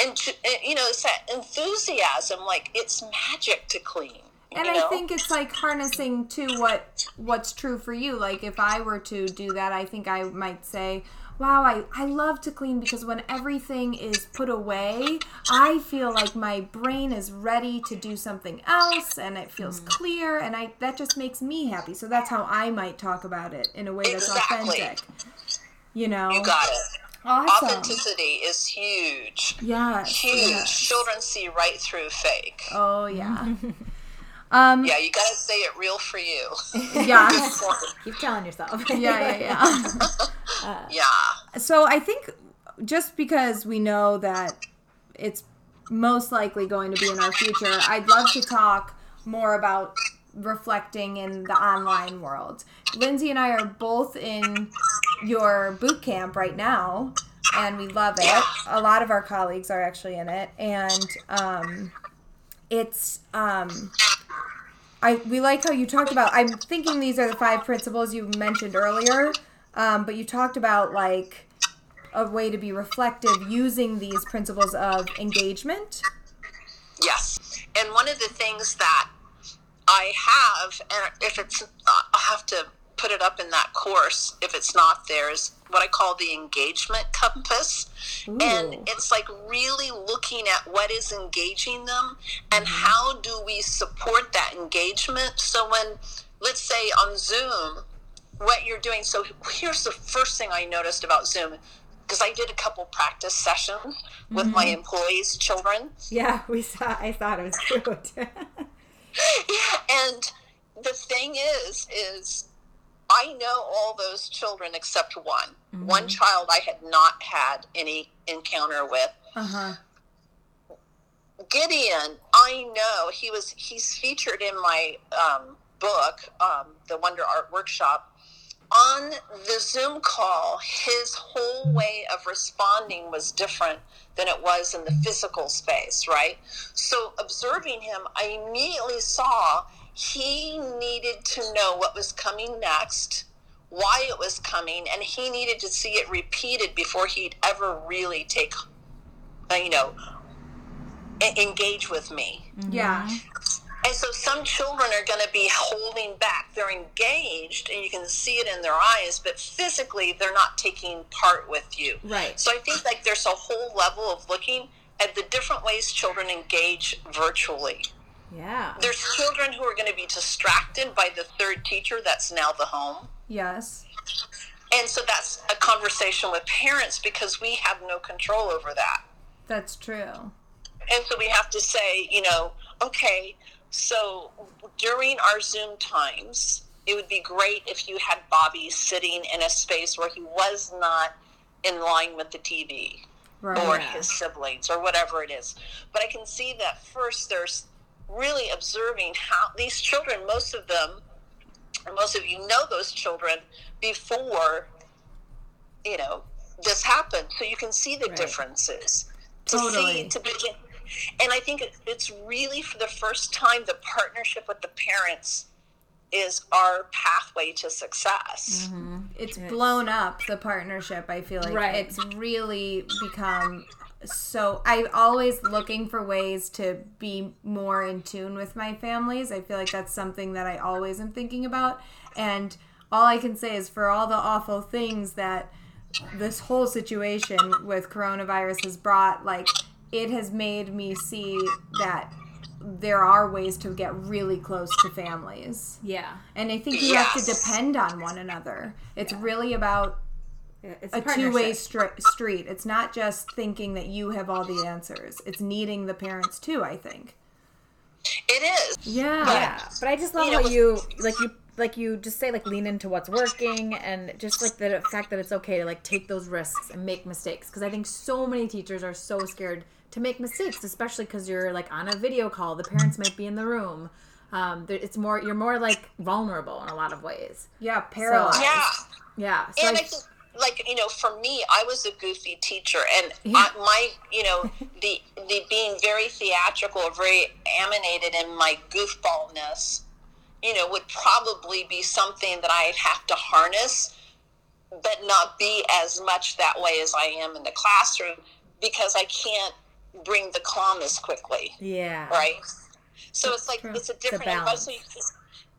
and, 0.04 0.28
you 0.64 0.76
know, 0.76 0.86
it's 0.88 1.02
that 1.04 1.24
enthusiasm. 1.34 2.42
Like 2.46 2.70
it's 2.76 3.02
magic 3.32 3.68
to 3.70 3.80
clean. 3.80 4.22
And 4.54 4.66
you 4.66 4.74
I 4.74 4.88
think 4.90 5.12
it's 5.12 5.32
like 5.32 5.52
harnessing 5.52 6.28
to 6.30 6.60
what 6.60 7.06
what's 7.16 7.54
true 7.54 7.78
for 7.78 7.94
you. 7.94 8.20
Like 8.20 8.44
if 8.44 8.60
I 8.60 8.82
were 8.82 9.00
to 9.00 9.28
do 9.28 9.54
that, 9.54 9.72
I 9.72 9.86
think 9.86 10.08
I 10.08 10.24
might 10.24 10.66
say, 10.66 11.04
wow, 11.40 11.64
I, 11.64 11.84
I 11.96 12.06
love 12.06 12.42
to 12.42 12.52
clean 12.52 12.80
because 12.80 13.06
when 13.06 13.24
everything 13.30 13.94
is 13.94 14.28
put 14.34 14.50
away, 14.50 15.20
I 15.50 15.80
feel 15.80 16.14
like 16.14 16.36
my 16.36 16.62
brain 16.62 17.12
is 17.14 17.32
ready 17.32 17.82
to 17.88 17.96
do 17.96 18.18
something 18.18 18.62
else 18.68 19.18
and 19.18 19.38
it 19.38 19.52
feels 19.52 19.80
mm. 19.80 19.88
clear 19.88 20.40
and 20.40 20.56
I 20.56 20.74
that 20.80 20.98
just 20.98 21.18
makes 21.18 21.42
me 21.42 21.68
happy. 21.68 21.94
So 21.94 22.08
that's 22.08 22.30
how 22.30 22.46
I 22.50 22.72
might 22.72 22.98
talk 22.98 23.24
about 23.24 23.54
it 23.54 23.70
in 23.74 23.88
a 23.88 23.94
way 23.94 24.04
that's 24.12 24.28
Exactly. 24.28 24.82
authentic. 24.82 25.00
You 25.94 26.10
know? 26.10 26.30
You 26.30 26.44
got 26.44 26.68
it. 26.68 27.00
awesome. 27.24 27.70
Authenticity 27.70 28.42
is 28.44 28.68
huge. 28.68 29.56
Yeah. 29.62 30.04
Huge. 30.06 30.50
yes. 30.50 30.88
Children 30.88 31.22
see 31.22 31.48
right 31.48 31.80
through 31.80 32.10
fake. 32.10 32.64
Oh 32.74 33.06
yeah. 33.06 33.56
um 34.52 34.86
Yeah, 34.86 34.98
you 34.98 35.12
got 35.12 35.28
to 35.30 35.36
say 35.36 35.56
it 35.56 35.76
real 35.78 35.98
for 35.98 36.20
you. 36.20 36.50
Yeah, 37.06 37.30
Keep 38.04 38.18
telling 38.20 38.46
yourself. 38.46 38.84
yeah, 38.90 39.38
yeah, 39.38 39.86
yeah. 40.64 40.86
yeah. 40.92 41.58
so 41.58 41.86
I 41.88 42.00
think 42.00 42.30
just 42.84 43.16
because 43.16 43.66
we 43.66 43.80
know 43.80 44.18
that 44.18 44.54
it's 45.16 45.44
most 45.90 46.32
likely 46.32 46.68
going 46.68 46.94
to 46.94 47.00
be 47.00 47.10
in 47.12 47.20
our 47.20 47.32
future, 47.32 47.78
I'd 47.88 48.08
love 48.08 48.32
to 48.34 48.42
talk 48.42 48.98
more 49.26 49.56
about 49.56 49.96
reflecting 50.34 51.18
in 51.18 51.44
the 51.44 51.54
online 51.54 52.22
world. 52.22 52.64
Lindsay 52.96 53.30
and 53.30 53.38
I 53.38 53.52
are 53.52 53.66
both 53.66 54.16
in 54.16 54.70
your 55.26 55.78
boot 55.80 56.02
camp 56.02 56.36
right 56.36 56.56
now, 56.56 57.14
and 57.56 57.78
we 57.78 57.88
love 57.88 58.16
it. 58.20 58.44
A 58.68 58.82
lot 58.82 59.02
of 59.02 59.12
our 59.12 59.22
colleagues 59.22 59.70
are 59.70 59.82
actually 59.82 60.16
in 60.18 60.30
it, 60.30 60.50
and 60.58 61.08
um, 61.30 61.92
it's 62.70 63.20
um, 63.34 63.92
I 65.02 65.16
we 65.16 65.40
like 65.42 65.64
how 65.64 65.72
you 65.72 65.86
talked 65.86 66.12
about. 66.12 66.32
I'm 66.34 66.50
thinking 66.50 67.00
these 67.00 67.18
are 67.18 67.28
the 67.28 67.36
five 67.36 67.64
principles 67.66 68.14
you 68.14 68.30
mentioned 68.38 68.76
earlier, 68.76 69.34
um, 69.74 70.06
but 70.06 70.16
you 70.16 70.24
talked 70.24 70.58
about 70.58 70.94
like 70.94 71.48
a 72.14 72.28
way 72.28 72.50
to 72.50 72.58
be 72.58 72.72
reflective 72.72 73.50
using 73.50 74.00
these 74.00 74.24
principles 74.26 74.74
of 74.74 75.08
engagement. 75.18 76.02
Yes. 77.02 77.40
And 77.80 77.92
one 77.94 78.08
of 78.08 78.20
the 78.20 78.28
things 78.28 78.76
that 78.76 79.10
I 79.88 80.14
have, 80.16 80.82
and 80.92 81.12
if 81.22 81.40
it's, 81.40 81.64
I'll 81.88 82.20
have 82.20 82.46
to 82.48 82.68
put 83.02 83.12
it 83.12 83.22
up 83.22 83.40
in 83.40 83.50
that 83.50 83.72
course 83.74 84.36
if 84.42 84.54
it's 84.54 84.76
not 84.76 85.08
there, 85.08 85.32
is 85.32 85.52
what 85.70 85.82
I 85.82 85.88
call 85.88 86.16
the 86.16 86.34
engagement 86.34 87.06
compass. 87.14 87.88
And 88.28 88.76
it's 88.88 89.12
like 89.12 89.28
really 89.48 89.90
looking 89.90 90.46
at 90.48 90.72
what 90.72 90.92
is 90.92 91.12
engaging 91.12 91.86
them 91.86 92.18
and 92.52 92.66
mm-hmm. 92.66 92.86
how 92.86 93.20
do 93.22 93.42
we 93.46 93.62
support 93.62 94.32
that 94.34 94.54
engagement. 94.56 95.34
So 95.38 95.68
when, 95.70 95.98
let's 96.40 96.62
say 96.62 96.92
on 97.00 97.18
Zoom, 97.18 97.84
what 98.38 98.66
you're 98.66 98.80
doing. 98.80 99.04
So 99.04 99.24
here's 99.52 99.84
the 99.84 99.92
first 99.92 100.38
thing 100.38 100.50
I 100.52 100.66
noticed 100.66 101.04
about 101.04 101.28
Zoom 101.28 101.54
because 102.04 102.22
I 102.22 102.34
did 102.34 102.50
a 102.50 102.54
couple 102.54 102.86
practice 102.86 103.34
sessions 103.34 103.96
with 104.30 104.48
my 104.48 104.66
mm-hmm. 104.66 104.80
employees' 104.80 105.38
children. 105.38 105.92
Yeah, 106.10 106.42
we 106.48 106.62
saw. 106.62 106.98
I 107.00 107.14
thought 107.14 107.40
it 107.40 107.44
was 107.44 107.58
cute. 107.58 108.12
Yeah, 109.50 109.98
and 110.08 110.32
the 110.84 110.94
thing 110.94 111.36
is, 111.36 111.88
is 111.94 112.46
I 113.14 113.34
know 113.34 113.66
all 113.70 113.94
those 113.98 114.30
children 114.30 114.72
except 114.74 115.16
one. 115.16 115.50
One 115.86 116.08
child 116.08 116.48
I 116.50 116.60
had 116.66 116.78
not 116.84 117.22
had 117.22 117.66
any 117.76 118.10
encounter 118.28 118.86
with. 118.86 119.10
Uh 119.36 119.44
huh. 119.44 119.74
Gideon, 121.50 122.18
I 122.34 122.64
know 122.76 123.10
he 123.12 123.30
was. 123.32 123.54
He's 123.58 123.98
featured 123.98 124.42
in 124.42 124.56
my 124.56 124.98
um, 125.12 125.58
book, 125.80 126.30
um, 126.40 126.68
the 126.88 126.98
Wonder 126.98 127.24
Art 127.24 127.50
Workshop. 127.52 128.08
On 128.74 129.10
the 129.10 129.60
Zoom 129.60 130.00
call, 130.00 130.60
his 130.64 131.14
whole 131.14 131.74
way 131.74 132.06
of 132.14 132.26
responding 132.26 133.12
was 133.12 133.34
different 133.34 133.80
than 134.16 134.30
it 134.30 134.42
was 134.42 134.74
in 134.74 134.86
the 134.86 134.92
physical 135.04 135.50
space, 135.50 136.08
right? 136.08 136.38
So, 136.74 137.12
observing 137.20 137.82
him, 137.82 138.02
I 138.16 138.40
immediately 138.42 139.02
saw 139.02 139.64
he 139.94 140.60
needed 140.80 141.24
to 141.24 141.42
know 141.54 141.76
what 141.78 141.96
was 141.96 142.12
coming 142.12 142.60
next, 142.60 143.26
why 143.70 144.06
it 144.10 144.18
was 144.20 144.40
coming, 144.40 144.86
and 144.92 145.02
he 145.02 145.30
needed 145.30 145.60
to 145.60 145.68
see 145.68 145.92
it 145.92 146.10
repeated 146.10 146.76
before 146.76 147.08
he'd 147.08 147.36
ever 147.44 147.80
really 147.88 148.24
take, 148.24 148.54
uh, 149.50 149.56
you 149.56 149.70
know, 149.70 149.94
engage 151.38 151.90
with 151.90 152.12
me. 152.12 152.52
Yeah. 152.70 153.08
And 153.84 153.96
so 153.96 154.12
some 154.12 154.44
children 154.44 154.90
are 154.92 155.06
going 155.06 155.22
to 155.22 155.30
be 155.34 155.50
holding 155.52 156.16
back. 156.18 156.54
They're 156.54 156.72
engaged 156.72 157.70
and 157.74 157.84
you 157.84 157.90
can 157.90 158.06
see 158.08 158.34
it 158.34 158.48
in 158.48 158.62
their 158.62 158.74
eyes, 158.74 159.20
but 159.24 159.40
physically 159.40 160.16
they're 160.20 160.34
not 160.34 160.58
taking 160.58 161.04
part 161.10 161.50
with 161.50 161.80
you. 161.80 161.98
Right. 162.04 162.40
So 162.40 162.52
I 162.52 162.60
think 162.60 162.86
like 162.86 163.04
there's 163.04 163.26
a 163.26 163.30
whole 163.30 163.76
level 163.76 164.04
of 164.04 164.30
looking 164.30 164.68
at 165.02 165.16
the 165.16 165.24
different 165.32 165.64
ways 165.64 165.92
children 165.92 166.30
engage 166.30 167.02
virtually. 167.12 167.82
Yeah. 168.36 168.74
There's 168.82 169.04
children 169.16 169.54
who 169.54 169.64
are 169.64 169.76
going 169.76 169.90
to 169.90 169.96
be 169.96 170.06
distracted 170.06 170.94
by 170.96 171.10
the 171.16 171.24
third 171.40 171.66
teacher 171.66 172.00
that's 172.04 172.32
now 172.32 172.52
the 172.58 172.66
home. 172.66 173.08
Yes. 173.28 173.86
And 174.74 174.88
so 174.88 175.02
that's 175.08 175.44
a 175.52 175.56
conversation 175.56 176.32
with 176.32 176.46
parents 176.46 177.00
because 177.00 177.42
we 177.42 177.56
have 177.56 177.78
no 177.88 178.00
control 178.00 178.50
over 178.50 178.72
that. 178.76 179.04
That's 179.48 179.76
true. 179.76 180.32
And 180.94 181.04
so 181.10 181.16
we 181.20 181.28
have 181.28 181.50
to 181.50 181.60
say, 181.60 182.08
you 182.10 182.22
know, 182.22 182.52
okay, 182.82 183.36
so 183.70 184.32
during 184.78 185.18
our 185.32 185.42
Zoom 185.42 185.78
times, 185.78 186.64
it 186.88 186.96
would 186.96 187.08
be 187.08 187.22
great 187.22 187.64
if 187.68 187.88
you 187.88 187.98
had 187.98 188.20
Bobby 188.30 188.70
sitting 188.70 189.24
in 189.34 189.44
a 189.44 189.50
space 189.50 189.98
where 189.98 190.10
he 190.10 190.22
was 190.22 190.74
not 190.80 191.16
in 191.64 191.80
line 191.82 192.16
with 192.16 192.32
the 192.32 192.40
TV 192.40 193.02
Right. 193.42 193.58
or 193.68 193.80
his 193.80 194.08
siblings 194.20 194.70
or 194.70 194.82
whatever 194.82 195.24
it 195.24 195.32
is. 195.32 195.56
But 195.94 196.04
I 196.04 196.08
can 196.08 196.26
see 196.28 196.56
that 196.60 196.84
first 196.86 197.28
there's 197.30 197.66
really 198.16 198.50
observing 198.52 199.14
how 199.18 199.48
these 199.58 199.80
children, 199.80 200.20
most 200.28 200.54
of 200.54 200.68
them, 200.68 201.02
and 201.86 201.96
most 201.96 202.16
of 202.16 202.26
you 202.26 202.46
know 202.48 202.64
those 202.70 202.92
children 202.92 203.38
before, 203.82 204.68
you 205.86 205.98
know, 205.98 206.24
this 206.64 206.84
happened. 206.84 207.28
So 207.40 207.46
you 207.46 207.56
can 207.56 207.72
see 207.72 207.96
the 207.96 208.08
Right. 208.08 208.16
differences. 208.16 209.06
To 209.46 209.58
Totally. 209.58 210.04
see, 210.04 210.10
to 210.10 210.20
begin. 210.20 210.54
And 211.22 211.32
I 211.32 211.40
think 211.40 211.64
it's 211.88 212.10
really 212.26 212.62
for 212.62 212.78
the 212.78 212.88
first 212.88 213.34
time 213.34 213.64
the 213.66 213.78
partnership 213.82 214.48
with 214.48 214.62
the 214.62 214.68
parents 214.70 215.46
is 216.12 216.42
our 216.52 216.88
pathway 216.92 217.54
to 217.54 217.70
success. 217.70 218.68
Mm-hmm. 218.68 219.00
It's 219.18 219.38
blown 219.38 219.88
up 219.90 220.26
the 220.28 220.38
partnership. 220.38 221.10
I 221.10 221.22
feel 221.22 221.42
like 221.42 221.54
Right. 221.54 221.76
it's 221.76 221.98
really 222.16 222.86
become 223.02 223.66
so. 224.06 224.62
I'm 224.66 224.88
always 224.94 225.42
looking 225.44 225.88
for 225.88 226.06
ways 226.06 226.50
to 226.52 226.80
be 227.00 227.34
more 227.44 227.84
in 227.84 228.02
tune 228.02 228.36
with 228.36 228.56
my 228.56 228.74
families. 228.76 229.32
I 229.32 229.42
feel 229.42 229.58
like 229.58 229.72
that's 229.72 229.94
something 229.94 230.34
that 230.34 230.48
I 230.48 230.58
always 230.58 231.00
am 231.00 231.12
thinking 231.12 231.46
about. 231.46 231.82
And 232.16 232.56
all 232.92 233.06
I 233.06 233.18
can 233.18 233.36
say 233.36 233.56
is 233.56 233.70
for 233.70 233.90
all 233.90 234.08
the 234.08 234.16
awful 234.16 234.62
things 234.62 235.14
that 235.14 235.52
this 236.16 236.40
whole 236.40 236.68
situation 236.68 237.66
with 237.66 237.90
coronavirus 237.90 238.64
has 238.64 238.78
brought, 238.78 239.26
like 239.26 239.48
it 239.92 240.10
has 240.10 240.32
made 240.32 240.74
me 240.74 240.96
see 240.96 241.40
that 241.80 242.14
there 242.62 243.00
are 243.04 243.32
ways 243.32 243.58
to 243.58 243.74
get 243.74 243.96
really 243.96 244.38
close 244.38 244.70
to 244.82 244.90
families. 244.90 245.80
Yeah. 245.84 246.18
And 246.36 246.52
I 246.52 246.60
think 246.60 246.82
you 246.82 246.96
have 246.96 247.14
to 247.14 247.26
depend 247.26 247.76
on 247.76 248.00
one 248.00 248.18
another. 248.18 248.76
It's 248.96 249.14
really 249.14 249.54
about 249.54 250.00
Yeah, 250.11 250.11
It's 250.64 250.94
a 250.94 251.02
partnership. 251.02 251.32
two 251.32 251.34
way 251.34 251.52
stri- 251.52 252.02
street. 252.02 252.46
It's 252.48 252.66
not 252.66 252.94
just 252.94 253.32
thinking 253.34 253.74
that 253.74 253.88
you 253.88 254.12
have 254.12 254.30
all 254.30 254.44
the 254.46 254.66
answers, 254.68 255.22
it's 255.26 255.42
needing 255.42 255.86
the 255.86 255.94
parents 255.94 256.40
too, 256.40 256.64
I 256.64 256.78
think. 256.78 257.16
It 258.28 258.44
is. 258.44 258.78
Yeah. 258.86 259.26
Yeah, 259.26 259.70
but 259.80 259.90
I 259.90 259.96
just 259.96 260.14
love 260.16 260.26
You 260.26 260.32
know, 260.32 260.42
how 260.44 260.50
you 260.50 260.80
like 261.00 261.20
you 261.20 261.32
like 261.58 261.78
you 261.78 261.98
just 261.98 262.20
say 262.20 262.32
like 262.32 262.46
lean 262.48 262.66
into 262.66 262.90
what's 262.90 263.10
working 263.10 263.76
and 263.76 264.14
just 264.18 264.42
like 264.42 264.58
the 264.58 264.82
fact 264.92 265.10
that 265.10 265.20
it's 265.20 265.32
okay 265.32 265.58
to 265.60 265.66
like 265.66 265.84
take 265.84 266.08
those 266.08 266.28
risks 266.28 266.70
and 266.72 266.86
make 266.86 267.06
mistakes 267.06 267.48
because 267.48 267.62
I 267.62 267.70
think 267.70 267.86
so 267.86 268.26
many 268.26 268.48
teachers 268.48 268.84
are 268.84 268.94
so 268.94 269.20
scared 269.26 269.64
to 269.92 270.00
make 270.00 270.20
mistakes, 270.20 270.64
especially 270.64 271.06
because 271.06 271.28
you're 271.28 271.52
like 271.52 271.72
on 271.72 271.90
a 271.90 271.96
video 271.98 272.30
call. 272.30 272.56
The 272.56 272.64
parents 272.64 272.98
might 272.98 273.16
be 273.18 273.26
in 273.26 273.36
the 273.36 273.46
room. 273.46 273.90
Um, 274.32 274.66
it's 274.70 274.98
more 274.98 275.22
you're 275.22 275.36
more 275.36 275.60
like 275.60 275.90
vulnerable 276.00 276.64
in 276.64 276.70
a 276.70 276.76
lot 276.76 276.94
of 276.94 277.04
ways. 277.04 277.48
Yeah, 277.60 277.82
paralyzed. 277.82 278.42
Yeah. 278.42 278.62
Yeah, 279.18 279.52
so 279.58 279.68
and 279.68 279.78
I, 279.78 279.82
I 279.82 279.84
think, 279.84 280.04
like 280.40 280.64
you 280.68 280.76
know, 280.76 280.88
for 280.88 281.20
me, 281.20 281.44
I 281.50 281.64
was 281.66 281.86
a 281.86 281.92
goofy 282.00 282.38
teacher, 282.42 282.80
and 282.98 283.14
Yeah. 283.24 283.38
I, 283.38 283.58
my, 283.58 283.90
you 284.12 284.24
know, 284.24 284.50
the 284.82 285.02
the 285.28 285.46
being 285.50 285.78
very 285.82 286.08
theatrical, 286.08 286.90
very 286.92 287.28
animated 287.60 288.16
in 288.16 288.36
my 288.38 288.58
goofballness, 288.70 289.82
you 290.42 290.54
know, 290.54 290.68
would 290.70 290.88
probably 290.88 291.66
be 291.70 291.82
something 291.82 292.40
that 292.42 292.52
I'd 292.52 292.76
have 292.76 293.06
to 293.08 293.16
harness, 293.16 293.96
but 294.70 294.98
not 295.04 295.38
be 295.38 295.66
as 295.72 296.02
much 296.02 296.38
that 296.38 296.54
way 296.58 296.80
as 296.82 296.94
I 296.98 297.06
am 297.06 297.36
in 297.36 297.44
the 297.44 297.54
classroom 297.54 298.18
because 298.62 298.96
I 298.96 299.06
can't 299.06 299.54
bring 300.06 300.32
the 300.34 300.40
calm 300.46 300.82
as 300.82 300.98
quickly 300.98 301.52
yeah, 301.60 302.08
right? 302.10 302.40
So 303.12 303.34
it's 303.34 303.50
like 303.50 303.62
it's 303.76 303.90
a 303.90 303.96
different 303.96 304.32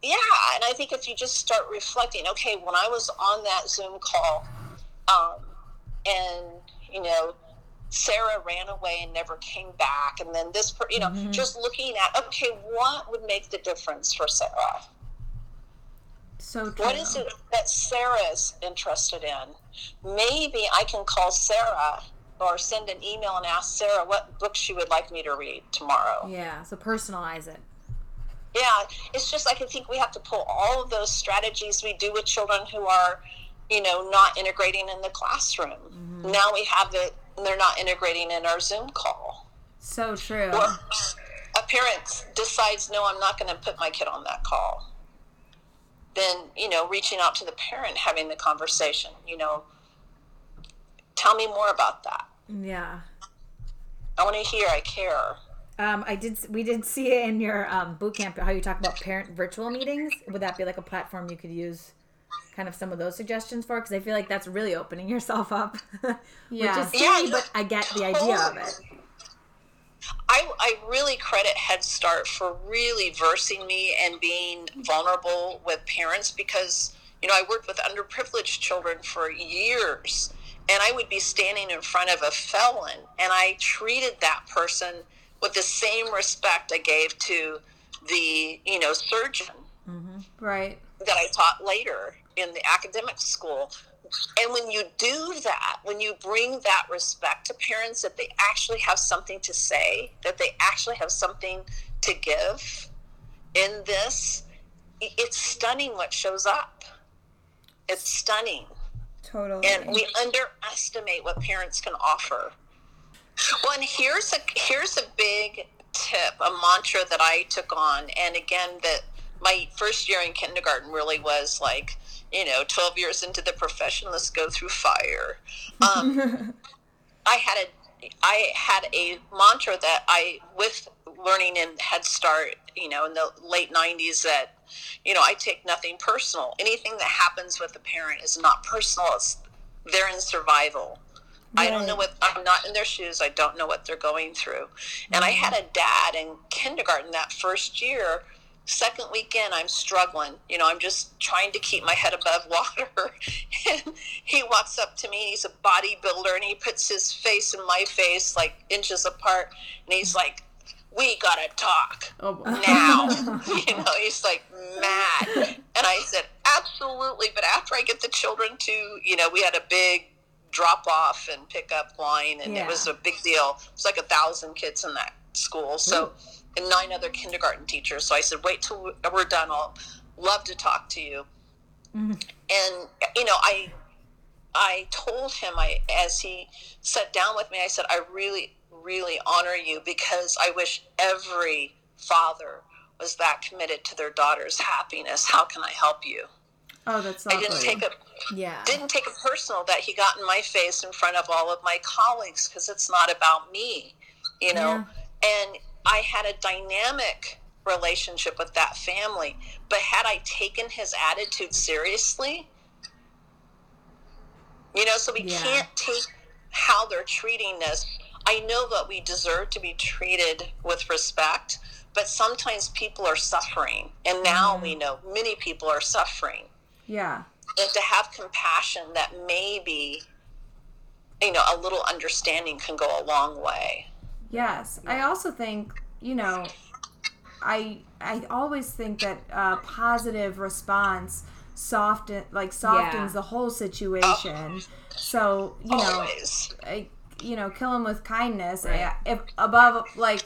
yeah, 0.03 0.17
and 0.55 0.65
I 0.65 0.73
think 0.73 0.91
if 0.93 1.09
you 1.09 1.15
just 1.15 1.37
start 1.37 1.63
reflecting, 1.71 2.25
okay, 2.31 2.57
when 2.57 2.75
I 2.75 2.89
was 2.91 3.09
on 3.21 3.45
that 3.45 3.69
Zoom 3.69 3.99
call, 4.01 4.45
um, 5.09 5.37
and 6.07 6.47
you 6.91 7.03
know 7.03 7.35
Sarah 7.91 8.43
ran 8.47 8.69
away 8.69 9.01
and 9.03 9.13
never 9.13 9.37
came 9.37 9.71
back, 9.79 10.21
and 10.21 10.35
then 10.35 10.51
this, 10.53 10.71
per- 10.73 10.87
you 10.91 10.99
know, 10.99 11.09
Mhm. 11.11 11.31
just 11.31 11.57
looking 11.57 11.95
at 11.97 12.17
okay, 12.27 12.49
what 12.71 13.11
would 13.11 13.23
make 13.25 13.51
the 13.51 13.59
difference 13.59 14.15
for 14.15 14.27
Sarah? 14.29 14.83
So 16.39 16.71
true. 16.73 16.85
What 16.85 16.97
is 16.97 17.15
it 17.17 17.33
that 17.53 17.69
Sarah's 17.69 18.55
interested 18.63 19.23
in? 19.25 19.55
Maybe 20.03 20.67
I 20.75 20.85
can 20.85 21.05
call 21.05 21.31
Sarah 21.31 22.03
or 22.41 22.59
send 22.59 22.89
an 22.89 23.03
email 23.05 23.37
and 23.37 23.47
ask 23.47 23.77
Sarah 23.79 24.05
what 24.05 24.37
book 24.41 24.57
she 24.57 24.73
would 24.73 24.89
like 24.91 25.13
me 25.13 25.23
to 25.23 25.37
read 25.37 25.63
tomorrow. 25.71 26.27
Yeah. 26.29 26.63
So 26.65 26.77
personalize 26.77 27.47
it. 27.47 27.61
Yeah, 28.55 28.83
it's 29.15 29.31
just 29.31 29.47
like 29.47 29.63
I 29.63 29.67
think 29.67 29.89
we 29.89 29.97
have 29.99 30.11
to 30.13 30.21
pull 30.21 30.43
all 30.49 30.83
of 30.83 30.91
those 30.91 31.11
strategies 31.11 31.83
we 31.83 31.93
do 31.95 32.13
with 32.13 32.25
children 32.27 32.67
who 32.67 32.87
are, 32.87 33.23
you 33.73 33.83
know, 33.83 34.09
not 34.11 34.37
integrating 34.37 34.87
in 34.95 35.01
the 35.01 35.09
classroom. 35.09 36.23
Now 36.23 36.51
we 36.53 36.65
have 36.65 36.91
it, 36.93 37.15
and 37.37 37.47
they're 37.47 37.57
not 37.57 37.79
integrating 37.79 38.31
in 38.31 38.45
our 38.47 38.61
Zoom 38.61 38.91
call. 38.91 39.51
So 39.79 40.15
true. 40.15 40.51
Or 40.53 40.79
a 41.59 41.63
parent 41.69 42.27
decides, 42.35 42.91
no, 42.91 43.05
I'm 43.07 43.19
not 43.19 43.39
going 43.39 43.51
to 43.51 43.61
put 43.61 43.79
my 43.79 43.91
kid 43.91 44.09
on 44.09 44.25
that 44.25 44.45
call. 44.45 44.93
Then, 46.15 46.37
you 46.57 46.69
know, 46.69 46.87
reaching 46.89 47.19
out 47.21 47.35
to 47.37 47.45
the 47.45 47.53
parent, 47.53 47.97
having 47.97 48.29
the 48.29 48.37
conversation, 48.37 49.11
you 49.27 49.37
know, 49.37 49.63
tell 51.17 51.35
me 51.35 51.47
more 51.47 51.71
about 51.71 52.05
that. 52.05 52.27
Yeah. 52.49 53.01
I 54.19 54.25
want 54.25 54.37
to 54.37 54.43
hear, 54.43 54.69
I 54.69 54.81
care. 54.81 55.37
Um, 55.79 56.05
I 56.07 56.17
did. 56.17 56.39
We 56.51 56.63
did 56.63 56.85
see 56.85 57.13
it 57.13 57.29
in 57.29 57.41
your 57.41 57.67
um, 57.73 57.95
boot 57.95 58.17
camp 58.17 58.39
how 58.39 58.51
you 58.51 58.61
talk 58.61 58.79
about 58.79 59.01
parent 59.01 59.31
virtual 59.31 59.71
meetings. 59.71 60.13
Would 60.29 60.43
that 60.43 60.59
be 60.59 60.67
like 60.67 60.77
a 60.77 60.83
platform 60.83 61.31
you 61.31 61.37
could 61.37 61.51
use, 61.51 61.93
kind 62.55 62.69
of 62.69 62.75
some 62.75 62.93
of 62.93 62.99
those 62.99 63.17
suggestions 63.17 63.65
for? 63.65 63.77
Because 63.81 63.93
I 63.93 64.01
feel 64.01 64.15
like 64.15 64.29
that's 64.29 64.47
really 64.47 64.75
opening 64.75 65.09
yourself 65.09 65.53
up, 65.53 65.77
Yeah. 66.51 66.77
which 66.77 66.95
is 66.95 67.01
Yeah, 67.01 67.27
but 67.31 67.51
I 67.55 67.63
get 67.63 67.91
the 67.95 68.05
idea 68.05 68.39
of 68.39 68.57
it. 68.57 68.81
I, 70.29 70.51
I 70.59 70.79
really 70.89 71.17
credit 71.17 71.57
Head 71.57 71.85
Start 71.85 72.27
for 72.27 72.57
really 72.67 73.11
versing 73.11 73.67
me 73.67 73.97
and 74.03 74.19
being 74.21 74.69
vulnerable 74.79 75.61
with 75.65 75.85
parents 75.87 76.31
because, 76.31 76.97
you 77.21 77.29
know, 77.29 77.35
I 77.35 77.45
worked 77.49 77.69
with 77.69 77.77
underprivileged 77.79 78.61
children 78.61 78.99
for 79.03 79.31
years 79.31 80.33
and 80.69 80.81
I 80.83 80.93
would 80.93 81.09
be 81.09 81.19
standing 81.19 81.71
in 81.71 81.81
front 81.83 82.11
of 82.11 82.23
a 82.23 82.31
felon 82.31 82.99
and 83.19 83.31
I 83.33 83.57
treated 83.61 84.15
that 84.21 84.45
person 84.53 84.95
with 85.41 85.53
the 85.55 85.63
same 85.63 86.13
respect 86.13 86.73
I 86.75 86.79
gave 86.79 87.19
to 87.19 87.59
the, 88.09 88.61
you 88.65 88.79
know, 88.79 88.93
surgeon 88.93 89.55
mm-hmm. 89.89 90.45
Right. 90.45 90.79
that 91.01 91.17
I 91.17 91.27
taught 91.33 91.65
later 91.65 92.17
in 92.37 92.53
the 92.55 92.63
academic 92.71 93.19
school. 93.19 93.71
And 94.43 94.53
when 94.53 94.71
you 94.71 94.85
do 94.99 95.35
that, 95.45 95.79
when 95.85 96.01
you 96.01 96.15
bring 96.23 96.61
that 96.61 96.87
respect 96.91 97.47
to 97.47 97.55
parents, 97.55 98.03
that 98.03 98.17
they 98.17 98.29
actually 98.39 98.81
have 98.81 98.99
something 98.99 99.41
to 99.41 99.55
say, 99.55 100.13
that 100.25 100.39
they 100.39 100.55
actually 100.61 100.97
have 100.97 101.11
something 101.11 101.61
to 102.03 102.15
give 102.15 102.89
in 103.55 103.83
this, 103.87 104.45
it's 105.01 105.37
stunning 105.37 105.93
what 105.93 106.13
shows 106.13 106.47
up. 106.47 106.85
It's 107.89 108.09
stunning. 108.09 108.65
Totally. 109.23 109.67
And 109.67 109.91
we 109.91 110.07
underestimate 110.21 111.25
what 111.25 111.41
parents 111.41 111.81
can 111.81 111.95
offer. 111.95 112.53
Well, 113.65 113.73
and 113.75 113.83
here's 113.83 114.33
a 114.33 114.37
here's 114.55 114.99
a 114.99 115.03
big 115.17 115.67
tip, 115.93 116.35
a 116.41 116.51
mantra 116.51 117.01
that 117.09 117.21
I 117.21 117.47
took 117.49 117.75
on, 117.75 118.05
and 118.11 118.37
again 118.37 118.71
that 118.83 119.01
my 119.41 119.69
first 119.77 120.09
year 120.09 120.21
in 120.25 120.33
kindergarten 120.33 120.93
really 120.93 121.19
was 121.19 121.61
like, 121.61 121.97
you 122.33 122.45
know, 122.45 122.63
12 122.67 122.99
years 122.99 123.23
into 123.23 123.43
the 123.43 123.53
profession, 123.53 124.09
let's 124.11 124.31
go 124.31 124.49
through 124.49 124.69
fire. 124.69 125.39
Um, 125.81 126.55
I 127.27 127.37
had 127.37 127.59
a 127.59 127.67
I 128.23 128.49
had 128.55 128.89
a 128.93 129.19
mantra 129.37 129.79
that 129.81 130.05
I 130.09 130.41
with 130.57 130.89
learning 131.25 131.57
in 131.57 131.69
Head 131.79 132.05
Start, 132.05 132.57
you 132.75 132.89
know, 132.89 133.07
in 133.07 133.15
the 133.15 133.31
late 133.45 133.73
90s 133.73 134.23
that 134.25 134.57
you 135.05 135.15
know, 135.15 135.21
I 135.23 135.35
take 135.35 135.65
nothing 135.67 135.97
personal. 135.99 136.55
Anything 136.59 136.93
that 136.99 137.09
happens 137.09 137.61
with 137.61 137.77
a 137.77 137.81
parent 137.81 138.23
is 138.23 138.39
not 138.39 138.65
personal. 138.65 139.09
It's 139.15 139.37
they're 139.91 140.09
in 140.09 140.21
survival. 140.21 140.99
I 141.57 141.69
don't 141.69 141.87
know 141.87 141.97
what 141.97 142.15
I'm 142.23 142.45
not 142.45 142.67
in 142.67 142.73
their 142.73 142.85
shoes. 142.85 143.21
I 143.21 143.29
don't 143.29 143.59
know 143.59 143.67
what 143.67 143.85
they're 143.85 143.97
going 143.97 144.33
through. 144.33 144.69
And 145.11 145.23
I 145.23 145.31
had 145.31 145.53
a 145.53 145.67
dad 145.75 146.15
in 146.15 146.29
kindergarten 146.49 147.11
that 147.11 147.33
first 147.33 147.83
year. 147.83 148.23
Second 148.65 149.07
weekend, 149.13 149.53
I'm 149.53 149.67
struggling. 149.69 150.35
You 150.49 150.59
know, 150.59 150.67
I'm 150.69 150.79
just 150.79 151.19
trying 151.19 151.51
to 151.53 151.59
keep 151.59 151.85
my 151.85 151.95
head 151.95 152.15
above 152.15 152.47
water. 152.49 152.89
and 153.71 153.83
he 154.25 154.43
walks 154.45 154.79
up 154.79 154.97
to 154.99 155.09
me. 155.11 155.31
He's 155.31 155.45
a 155.45 155.51
bodybuilder, 155.65 156.35
and 156.35 156.45
he 156.45 156.55
puts 156.55 156.89
his 156.89 157.13
face 157.13 157.55
in 157.55 157.61
my 157.67 157.85
face, 157.89 158.37
like 158.37 158.55
inches 158.71 159.05
apart. 159.05 159.51
And 159.87 159.93
he's 159.95 160.15
like, 160.15 160.43
"We 160.97 161.19
gotta 161.19 161.49
talk." 161.57 162.05
oh, 162.21 162.41
now. 162.67 163.09
you 163.67 163.77
know, 163.77 163.93
he's 164.01 164.23
like 164.23 164.45
mad. 164.81 165.57
And 165.75 165.87
I 165.87 166.01
said, 166.07 166.23
absolutely. 166.59 167.29
But 167.35 167.45
after 167.45 167.75
I 167.75 167.83
get 167.83 168.01
the 168.01 168.09
children 168.09 168.51
to, 168.59 168.73
you 169.03 169.17
know, 169.17 169.29
we 169.33 169.43
had 169.43 169.57
a 169.57 169.63
big 169.69 170.07
drop 170.53 170.85
off 170.87 171.29
and 171.33 171.49
pick 171.49 171.73
up 171.73 171.99
line, 171.99 172.41
and 172.43 172.55
Yeah. 172.55 172.65
it 172.65 172.69
was 172.69 172.87
a 172.87 172.95
big 172.95 173.15
deal. 173.25 173.59
It's 173.73 173.85
like 173.85 173.97
a 173.97 174.03
thousand 174.03 174.55
kids 174.55 174.85
in 174.85 174.95
that 174.95 175.15
school. 175.33 175.79
So, 175.79 176.13
and 176.57 176.69
nine 176.69 176.93
other 176.93 177.09
kindergarten 177.09 177.67
teachers. 177.67 178.05
So 178.05 178.15
I 178.15 178.21
said, 178.21 178.39
wait 178.45 178.63
till 178.63 178.93
we're 179.13 179.25
done. 179.25 179.49
I'll 179.51 179.75
love 180.17 180.45
to 180.45 180.55
talk 180.55 180.89
to 180.91 181.01
you. 181.01 181.25
Mhm. 181.95 182.23
And, 182.51 182.89
you 183.17 183.25
know, 183.25 183.37
I, 183.43 183.73
I 184.55 184.87
told 184.91 185.33
him, 185.33 185.55
I, 185.57 185.79
as 186.05 186.21
he 186.21 186.49
sat 186.81 187.13
down 187.13 187.37
with 187.37 187.51
me, 187.51 187.59
I 187.63 187.69
said, 187.69 187.87
I 187.89 188.01
really, 188.13 188.55
really 188.71 189.19
honor 189.27 189.55
you 189.55 189.81
because 189.85 190.37
I 190.41 190.51
wish 190.55 190.83
every 190.99 191.75
father 191.97 192.63
was 193.01 193.17
that 193.17 193.43
committed 193.43 193.85
to 193.85 193.97
their 193.97 194.11
daughter's 194.11 194.61
happiness. 194.61 195.27
How 195.27 195.45
can 195.45 195.63
I 195.63 195.71
help 195.71 196.07
you? 196.07 196.25
oh, 196.87 197.01
that's 197.01 197.27
I 197.27 197.39
didn't 197.39 197.61
take 197.61 197.83
it 197.83 197.93
Yeah. 198.35 198.63
didn't 198.65 198.89
take 198.89 199.07
it 199.07 199.13
personal 199.25 199.65
that 199.65 199.79
he 199.79 199.95
got 199.95 200.19
in 200.19 200.27
my 200.27 200.41
face 200.41 200.83
in 200.83 200.93
front 200.93 201.17
of 201.17 201.27
all 201.31 201.53
of 201.53 201.63
my 201.63 201.79
colleagues 201.83 202.49
because 202.49 202.69
it's 202.69 202.91
not 202.91 203.11
about 203.11 203.53
me, 203.53 203.95
you 204.41 204.53
know. 204.55 204.85
And 205.25 205.59
I 205.85 205.99
had 205.99 206.27
a 206.27 206.35
dynamic 206.41 207.41
relationship 207.67 208.39
with 208.39 208.55
that 208.55 208.77
family, 208.77 209.37
but 209.69 209.79
had 209.79 210.07
I 210.07 210.21
taken 210.25 210.69
his 210.69 210.95
attitude 211.11 211.55
seriously, 211.55 212.49
you 214.75 214.85
know, 214.85 214.97
so 214.97 215.13
we 215.13 215.23
Yeah. 215.23 215.41
can't 215.43 215.77
take 215.77 216.07
how 216.51 216.87
they're 216.87 217.05
treating 217.05 217.63
us. 217.63 217.87
I 218.27 218.41
know 218.41 218.69
that 218.69 218.89
we 218.89 219.01
deserve 219.01 219.51
to 219.51 219.61
be 219.61 219.75
treated 219.75 220.51
with 220.63 220.89
respect, 220.89 221.59
but 221.95 222.09
sometimes 222.09 222.69
people 222.71 223.07
are 223.07 223.17
suffering, 223.17 223.93
and 224.05 224.23
now 224.23 224.57
we 224.57 224.71
mm-hmm. 224.71 224.79
know 224.81 224.99
many 225.07 225.35
people 225.37 225.69
are 225.69 225.81
suffering 225.81 226.49
yeah. 226.87 227.23
and 227.59 227.71
to 227.71 227.81
have 227.81 228.11
compassion 228.13 228.83
that 228.95 229.13
maybe 229.27 230.03
you 231.21 231.33
know 231.33 231.43
a 231.55 231.57
little 231.57 231.83
understanding 231.89 232.59
can 232.59 232.77
go 232.77 233.01
a 233.01 233.05
long 233.05 233.41
way 233.41 233.87
Yes. 234.33 234.81
I 234.87 235.03
also 235.03 235.31
think, 235.31 235.73
you 236.01 236.15
know, 236.17 236.47
I 237.41 237.79
I 238.01 238.23
always 238.31 238.71
think 238.73 238.99
that 239.01 239.19
uh, 239.31 239.57
positive 239.59 240.39
response 240.39 241.23
soften 241.55 242.25
like 242.33 242.53
softens 242.53 243.11
Yeah. 243.11 243.21
the 243.21 243.23
whole 243.23 243.51
situation. 243.51 244.61
So, 244.97 245.57
you 245.63 245.77
know, 245.77 246.07
I, 246.65 246.89
you 247.23 247.37
know, 247.37 247.51
kill 247.51 247.75
him 247.77 247.85
with 247.85 248.03
kindness. 248.05 248.65
I, 248.67 248.95
if 249.07 249.21
above, 249.39 249.85
like, 249.97 250.23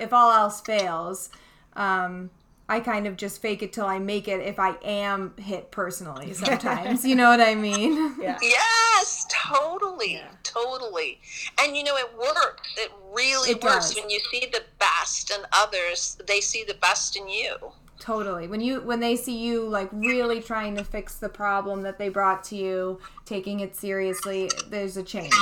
if 0.00 0.12
all 0.12 0.32
else 0.32 0.60
fails, 0.60 1.30
um, 1.76 2.30
I 2.68 2.80
kind 2.80 3.06
of 3.06 3.16
just 3.16 3.42
fake 3.42 3.62
it 3.62 3.72
till 3.72 3.84
I 3.86 3.98
make 3.98 4.26
it. 4.26 4.40
If 4.40 4.58
I 4.58 4.76
am 4.82 5.34
hit 5.38 5.70
personally, 5.70 6.32
sometimes, 6.34 7.04
you 7.04 7.14
know 7.14 7.28
what 7.28 7.40
I 7.40 7.54
mean? 7.54 8.14
Yeah. 8.24 8.38
yes 8.40 9.26
totally 9.28 10.22
totally 10.42 11.20
and 11.60 11.76
you 11.76 11.84
know 11.84 11.96
it 11.96 12.10
works 12.16 12.72
it 12.78 12.90
really 13.12 13.50
It 13.50 13.62
works 13.62 13.88
does. 13.90 13.96
when 13.96 14.08
you 14.08 14.18
see 14.30 14.46
the 14.50 14.62
best 14.78 15.30
in 15.30 15.40
others 15.52 16.16
they 16.26 16.40
see 16.40 16.64
the 16.64 16.74
best 16.74 17.16
in 17.16 17.28
you 17.28 17.56
Totally. 18.00 18.48
When 18.48 18.60
you 18.60 18.80
when 18.82 19.00
they 19.00 19.16
see 19.16 19.38
you 19.38 19.66
like 19.66 19.88
really 19.92 20.40
trying 20.42 20.76
to 20.76 20.84
fix 20.84 21.14
the 21.14 21.28
problem 21.28 21.82
that 21.82 21.96
they 21.96 22.10
brought 22.10 22.44
to 22.44 22.56
you, 22.56 23.00
taking 23.24 23.60
it 23.60 23.74
seriously, 23.76 24.50
there's 24.68 24.96
a 24.98 25.02
change. 25.02 25.32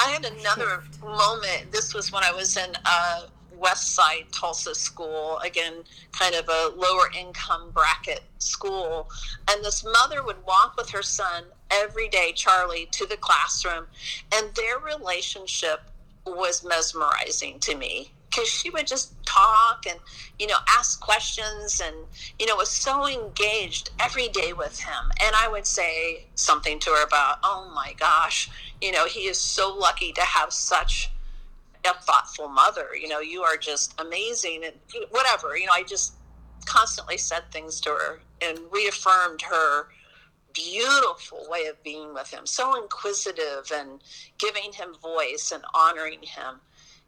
I 0.00 0.10
had 0.10 0.26
another 0.26 0.82
moment. 1.00 1.70
This 1.72 1.94
was 1.94 2.12
when 2.12 2.24
I 2.24 2.32
was 2.32 2.56
in 2.58 2.70
uh, 2.84 3.22
West 3.64 3.94
Side 3.94 4.26
Tulsa 4.30 4.74
school, 4.74 5.38
again, 5.38 5.74
kind 6.12 6.34
of 6.34 6.48
a 6.48 6.72
lower 6.76 7.10
income 7.18 7.70
bracket 7.72 8.22
school. 8.38 9.08
And 9.50 9.64
this 9.64 9.82
mother 9.82 10.22
would 10.22 10.44
walk 10.46 10.76
with 10.76 10.90
her 10.90 11.02
son 11.02 11.44
every 11.70 12.08
day, 12.08 12.32
Charlie, 12.36 12.86
to 12.92 13.06
the 13.06 13.16
classroom, 13.16 13.86
and 14.34 14.54
their 14.54 14.78
relationship 14.78 15.80
was 16.26 16.62
mesmerizing 16.64 17.58
to 17.60 17.74
me. 17.74 18.10
because 18.30 18.48
she 18.48 18.68
would 18.70 18.86
just 18.86 19.12
talk 19.24 19.84
and 19.88 19.98
you 20.40 20.46
know 20.46 20.56
ask 20.68 21.00
questions 21.00 21.80
and 21.84 21.94
you 22.38 22.46
know 22.46 22.56
was 22.56 22.70
so 22.70 23.06
engaged 23.06 23.90
every 24.00 24.28
day 24.28 24.52
with 24.52 24.78
him 24.80 25.04
and 25.24 25.34
i 25.36 25.46
would 25.48 25.66
say 25.66 26.24
something 26.34 26.78
to 26.80 26.90
her 26.90 27.04
about 27.04 27.38
oh 27.44 27.70
my 27.74 27.94
gosh 27.98 28.50
you 28.80 28.90
know 28.90 29.06
he 29.06 29.20
is 29.28 29.38
so 29.38 29.72
lucky 29.76 30.12
to 30.12 30.22
have 30.22 30.52
such 30.52 31.10
a 31.84 31.94
thoughtful 32.02 32.48
mother 32.48 32.88
you 32.98 33.08
know 33.08 33.20
you 33.20 33.42
are 33.42 33.56
just 33.56 33.98
amazing 34.00 34.62
and 34.64 34.74
whatever 35.10 35.56
you 35.56 35.66
know 35.66 35.72
i 35.74 35.82
just 35.82 36.14
constantly 36.64 37.18
said 37.18 37.42
things 37.50 37.80
to 37.80 37.90
her 37.90 38.20
and 38.40 38.58
reaffirmed 38.70 39.42
her 39.42 39.88
beautiful 40.54 41.44
way 41.50 41.66
of 41.66 41.82
being 41.82 42.14
with 42.14 42.30
him 42.32 42.46
so 42.46 42.80
inquisitive 42.80 43.70
and 43.74 44.02
giving 44.38 44.72
him 44.72 44.94
voice 45.02 45.52
and 45.52 45.64
honoring 45.74 46.22
him 46.22 46.60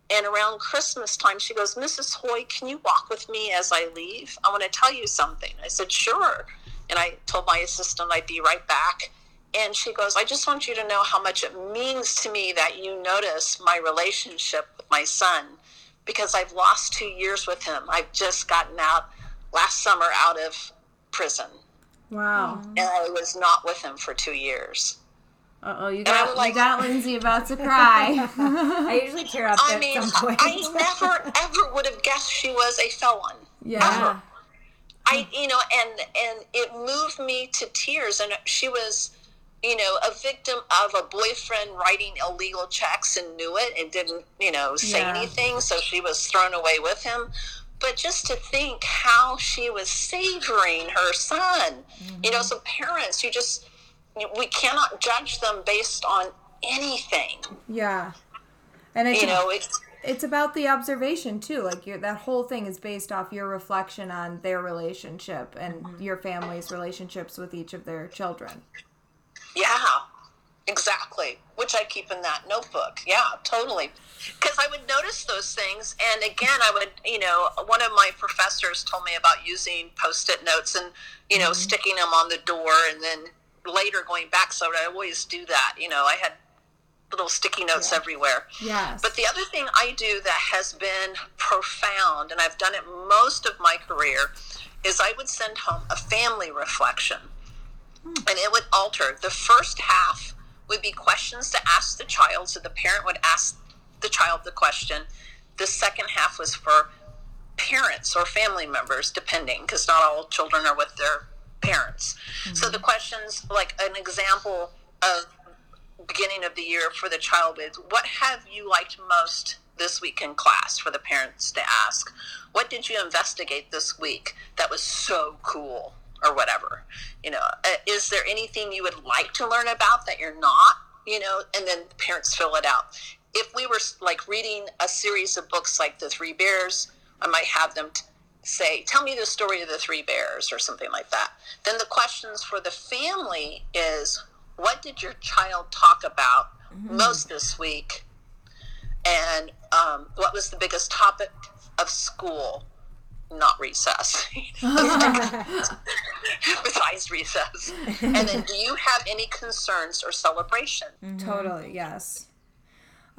and 0.09 0.24
around 0.24 0.61
Christmas 0.61 1.16
time, 1.16 1.39
she 1.39 1.55
goes, 1.55 1.74
Mrs. 1.74 2.16
Haughey, 2.16 2.49
can 2.49 2.68
you 2.68 2.81
walk 2.85 3.09
with 3.11 3.29
me 3.29 3.53
as 3.53 3.72
I 3.72 3.89
leave? 3.95 4.39
I 4.45 4.51
want 4.51 4.62
to 4.62 4.68
tell 4.68 4.93
you 4.93 5.07
something. 5.07 5.53
I 5.62 5.68
said, 5.68 5.91
Sure. 5.91 6.47
And 6.89 6.99
I 6.99 7.14
told 7.27 7.47
my 7.47 7.59
assistant 7.59 8.11
I'd 8.12 8.27
be 8.27 8.41
right 8.41 8.66
back. 8.68 9.11
And 9.55 9.75
she 9.75 9.93
goes, 9.93 10.17
I 10.17 10.25
just 10.25 10.47
want 10.47 10.69
you 10.69 10.75
to 10.75 10.87
know 10.89 11.03
how 11.03 11.23
much 11.23 11.43
it 11.43 11.53
means 11.73 12.15
to 12.23 12.31
me 12.33 12.53
that 12.57 12.83
you 12.83 13.03
notice 13.03 13.61
my 13.65 13.81
relationship 13.83 14.67
with 14.77 14.87
my 14.91 15.05
son 15.05 15.45
because 16.05 16.35
I've 16.35 16.53
lost 16.53 16.93
two 16.93 17.07
years 17.07 17.47
with 17.47 17.63
him. 17.63 17.83
I've 17.89 18.13
just 18.13 18.49
gotten 18.49 18.77
out 18.79 19.07
last 19.53 19.83
summer 19.83 20.07
out 20.15 20.39
of 20.41 20.73
prison. 21.11 21.47
Wow. 22.11 22.61
And 22.63 22.79
I 22.81 23.09
was 23.11 23.35
not 23.37 23.65
with 23.65 23.81
him 23.83 23.97
for 23.97 24.15
two 24.15 24.33
years. 24.35 24.99
Uh 25.63 25.77
oh, 25.81 25.89
you 25.89 26.01
And 26.01 26.09
I 26.09 26.27
got 26.27 26.37
like- 26.37 26.49
you 26.51 26.55
got 26.55 26.81
Lindsay 26.81 27.17
about 27.17 27.47
to 27.49 27.57
cry. 27.57 28.29
I 28.39 29.01
usually 29.03 29.25
tear 29.25 29.49
up 29.49 29.59
I 29.63 29.75
at 29.75 29.81
mean, 29.81 30.01
some 30.03 30.29
point. 30.29 30.39
I 30.43 30.57
never 30.75 31.33
ever 31.41 31.75
would 31.75 31.87
have 31.87 32.03
guessed 32.03 32.31
she 32.31 32.51
was 32.51 32.79
a 32.79 32.91
felon. 32.91 33.37
yeah. 33.65 34.21
I, 35.09 35.27
you 35.33 35.47
know, 35.47 35.59
and 35.79 36.01
and 36.01 36.45
it 36.53 36.73
moved 36.75 37.21
me 37.21 37.49
to 37.55 37.67
tears. 37.73 38.19
And 38.21 38.33
she 38.45 38.69
was, 38.69 39.16
you 39.67 39.77
know, 39.77 39.99
a 40.09 40.14
victim 40.14 40.59
of 40.85 40.95
a 40.95 41.03
boyfriend 41.09 41.71
writing 41.77 42.14
illegal 42.29 42.69
checks 42.69 43.17
and 43.17 43.37
knew 43.37 43.57
it 43.57 43.73
and 43.77 43.91
didn't, 43.91 44.25
you 44.39 44.53
know, 44.53 44.77
say 44.77 45.01
Yeah. 45.01 45.17
anything. 45.17 45.61
So 45.61 45.81
she 45.81 46.01
was 46.01 46.27
thrown 46.29 46.55
away 46.55 46.79
with 46.79 47.03
him. 47.03 47.33
But 47.81 47.97
just 47.97 48.27
to 48.29 48.37
think 48.37 48.85
how 48.85 49.37
she 49.37 49.69
was 49.69 49.91
savoring 49.91 50.89
her 50.91 51.12
son, 51.12 51.85
you 52.23 52.31
know, 52.31 52.39
mm-hmm. 52.39 52.43
some 52.43 52.61
parents, 52.61 53.25
you 53.25 53.31
just 53.31 53.67
we 54.39 54.47
cannot 54.47 55.01
judge 55.01 55.41
them 55.41 55.62
based 55.67 56.05
on 56.05 56.29
anything. 56.62 57.39
Yeah. 57.69 58.12
And 58.95 59.09
it's 59.09 59.21
You 59.21 59.27
know, 59.27 59.51
it's 59.51 59.81
it's 60.03 60.23
about 60.23 60.55
the 60.55 60.69
observation 60.69 61.41
too. 61.41 61.62
Like 61.62 61.87
your 61.87 61.99
that 61.99 62.19
whole 62.19 62.45
thing 62.45 62.67
is 62.67 62.79
based 62.79 63.11
off 63.11 63.33
your 63.33 63.49
reflection 63.49 64.11
on 64.11 64.41
their 64.43 64.62
relationship 64.62 65.57
and 65.59 65.83
mm-hmm. 65.83 66.03
your 66.03 66.17
family's 66.17 66.71
relationships 66.71 67.37
with 67.37 67.53
each 67.53 67.75
of 67.75 67.85
their 67.85 68.07
children. 68.07 68.62
Yeah, 69.57 70.03
exactly. 70.67 71.39
Which 71.57 71.75
I 71.75 71.85
keep 71.85 72.13
in 72.13 72.23
that 72.23 72.43
notebook. 72.49 73.01
Yeah, 73.07 73.25
totally. 73.43 73.91
Because 74.39 74.59
I 74.59 74.69
would 74.71 74.87
notice 74.89 75.25
those 75.25 75.55
things. 75.55 75.97
And 76.13 76.23
again, 76.23 76.61
I 76.63 76.71
would, 76.75 76.91
you 77.05 77.19
know, 77.19 77.49
one 77.67 77.83
of 77.83 77.91
my 77.97 78.11
professors 78.19 78.85
told 78.85 79.05
me 79.05 79.17
about 79.17 79.47
using 79.47 79.91
post 80.01 80.29
it 80.29 80.45
notes 80.45 80.75
and, 80.75 80.93
you 81.31 81.39
know, 81.39 81.47
mm-hmm. 81.47 81.55
sticking 81.55 81.97
them 81.97 82.09
on 82.09 82.29
the 82.29 82.39
door 82.45 82.73
and 82.91 83.03
then 83.03 83.25
later 83.67 84.05
going 84.07 84.29
back. 84.31 84.53
So 84.53 84.67
I 84.67 84.87
always 84.87 85.25
do 85.25 85.47
that. 85.47 85.75
You 85.79 85.89
know, 85.89 86.05
I 86.05 86.17
had 86.21 86.33
little 87.11 87.29
sticky 87.29 87.65
notes 87.65 87.93
everywhere. 87.93 88.47
Yes. 88.63 89.01
But 89.01 89.15
the 89.15 89.27
other 89.27 89.43
thing 89.51 89.67
I 89.75 89.95
do 89.97 90.21
that 90.25 90.41
has 90.53 90.73
been 90.73 91.15
profound, 91.37 92.33
and 92.33 92.41
I've 92.41 92.59
done 92.59 92.75
it 92.75 92.83
most 93.09 93.47
of 93.47 93.53
my 93.61 93.77
career, 93.77 94.33
is 94.85 95.01
I 95.01 95.13
would 95.17 95.29
send 95.29 95.59
home 95.59 95.83
a 95.91 95.97
family 95.97 96.51
reflection. 96.51 97.19
And 98.29 98.39
it 98.39 98.53
would 98.53 98.65
alter. 98.73 99.19
The 99.21 99.31
first 99.31 99.81
half 99.81 100.35
would 100.69 100.83
be 100.83 100.93
questions 100.93 101.51
to 101.51 101.59
ask 101.67 101.99
the 101.99 102.05
child, 102.05 102.49
so 102.49 102.61
the 102.61 102.71
parent 102.71 103.05
would 103.05 103.19
ask 103.23 103.59
the 104.01 104.09
child 104.09 104.41
the 104.45 104.51
question. 104.51 105.03
The 105.59 105.67
second 105.67 106.09
half 106.11 106.39
was 106.39 106.55
for 106.55 106.91
parents 107.57 108.15
or 108.15 108.27
family 108.27 108.67
members, 108.67 109.11
depending, 109.11 109.63
because 109.63 109.87
not 109.89 110.03
all 110.03 110.25
children 110.25 110.67
are 110.67 110.77
with 110.77 110.95
their 110.97 111.29
parents. 111.63 112.17
So 112.45 112.51
mm-hmm. 112.51 112.73
the 112.73 112.79
questions, 112.79 113.47
like 113.51 113.75
an 113.81 113.97
example 113.97 114.71
of 115.03 115.27
beginning 116.07 116.45
of 116.45 116.55
the 116.55 116.63
year 116.63 116.91
for 116.91 117.09
the 117.09 117.19
child 117.19 117.59
is 117.61 117.77
what 117.91 118.07
have 118.07 118.41
you 118.53 118.69
liked 118.69 118.99
most 119.09 119.57
this 119.79 120.01
week 120.01 120.21
in 120.23 120.35
class 120.35 120.79
for 120.79 120.91
the 120.91 120.99
parents 120.99 121.51
to 121.53 121.61
ask 121.87 122.13
what 122.53 122.71
did 122.71 122.89
you 122.89 123.01
investigate 123.03 123.71
this 123.71 123.99
week 123.99 124.35
that 124.57 124.71
was 124.71 124.83
so 124.83 125.37
cool 125.43 125.95
or 126.27 126.35
whatever. 126.35 126.83
You 127.22 127.31
know 127.33 127.47
uh, 127.64 127.68
is 127.87 128.09
there 128.11 128.22
anything 128.29 128.72
you 128.72 128.83
would 128.83 129.05
like 129.05 129.33
to 129.35 129.49
learn 129.49 129.68
about 129.68 130.07
that 130.07 130.18
you're 130.18 130.39
not? 130.39 130.77
You 131.07 131.20
know 131.20 131.43
and 131.57 131.66
then 131.66 131.85
parents 131.99 132.35
fill 132.35 132.55
it 132.57 132.66
out. 132.66 132.99
If 133.35 133.55
we 133.55 133.66
were 133.66 133.81
like 134.01 134.27
reading 134.29 134.66
a 134.81 134.89
series 134.89 135.37
of 135.37 135.49
books 135.49 135.79
like 135.79 135.99
the 135.99 136.09
three 136.09 136.33
bears 136.33 136.91
i 137.22 137.27
might 137.27 137.45
have 137.45 137.74
them 137.74 137.89
t- 137.95 138.03
say 138.43 138.83
tell 138.85 139.03
me 139.03 139.16
the 139.18 139.27
story 139.27 139.61
of 139.62 139.68
the 139.68 139.79
three 139.79 140.03
bears 140.03 140.53
or 140.53 140.59
something 140.59 140.91
like 140.93 141.11
that. 141.11 141.33
Then 141.64 141.79
the 141.79 141.87
questions 141.87 142.43
for 142.45 142.61
the 142.61 142.70
family 142.70 143.64
is 143.74 144.22
what 144.57 144.83
did 144.83 145.03
your 145.03 145.14
child 145.14 145.66
talk 145.70 146.03
about 146.05 146.51
most 146.91 147.29
this 147.29 147.59
week? 147.59 148.05
And 149.07 149.53
um, 149.72 150.07
what 150.14 150.33
was 150.33 150.51
the 150.51 150.57
biggest 150.57 150.91
topic 150.91 151.31
of 151.79 151.89
school 151.89 152.64
not 153.33 153.59
recess 153.61 154.29
besides 156.62 157.11
recess 157.11 157.72
and 158.03 158.14
then 158.14 158.43
do 158.43 158.55
you 158.55 158.74
have 158.77 159.03
any 159.11 159.27
concerns 159.27 160.05
or 160.05 160.12
celebration 160.12 160.89
mm-hmm. 161.03 161.16
totally, 161.18 161.72
yes. 161.74 162.27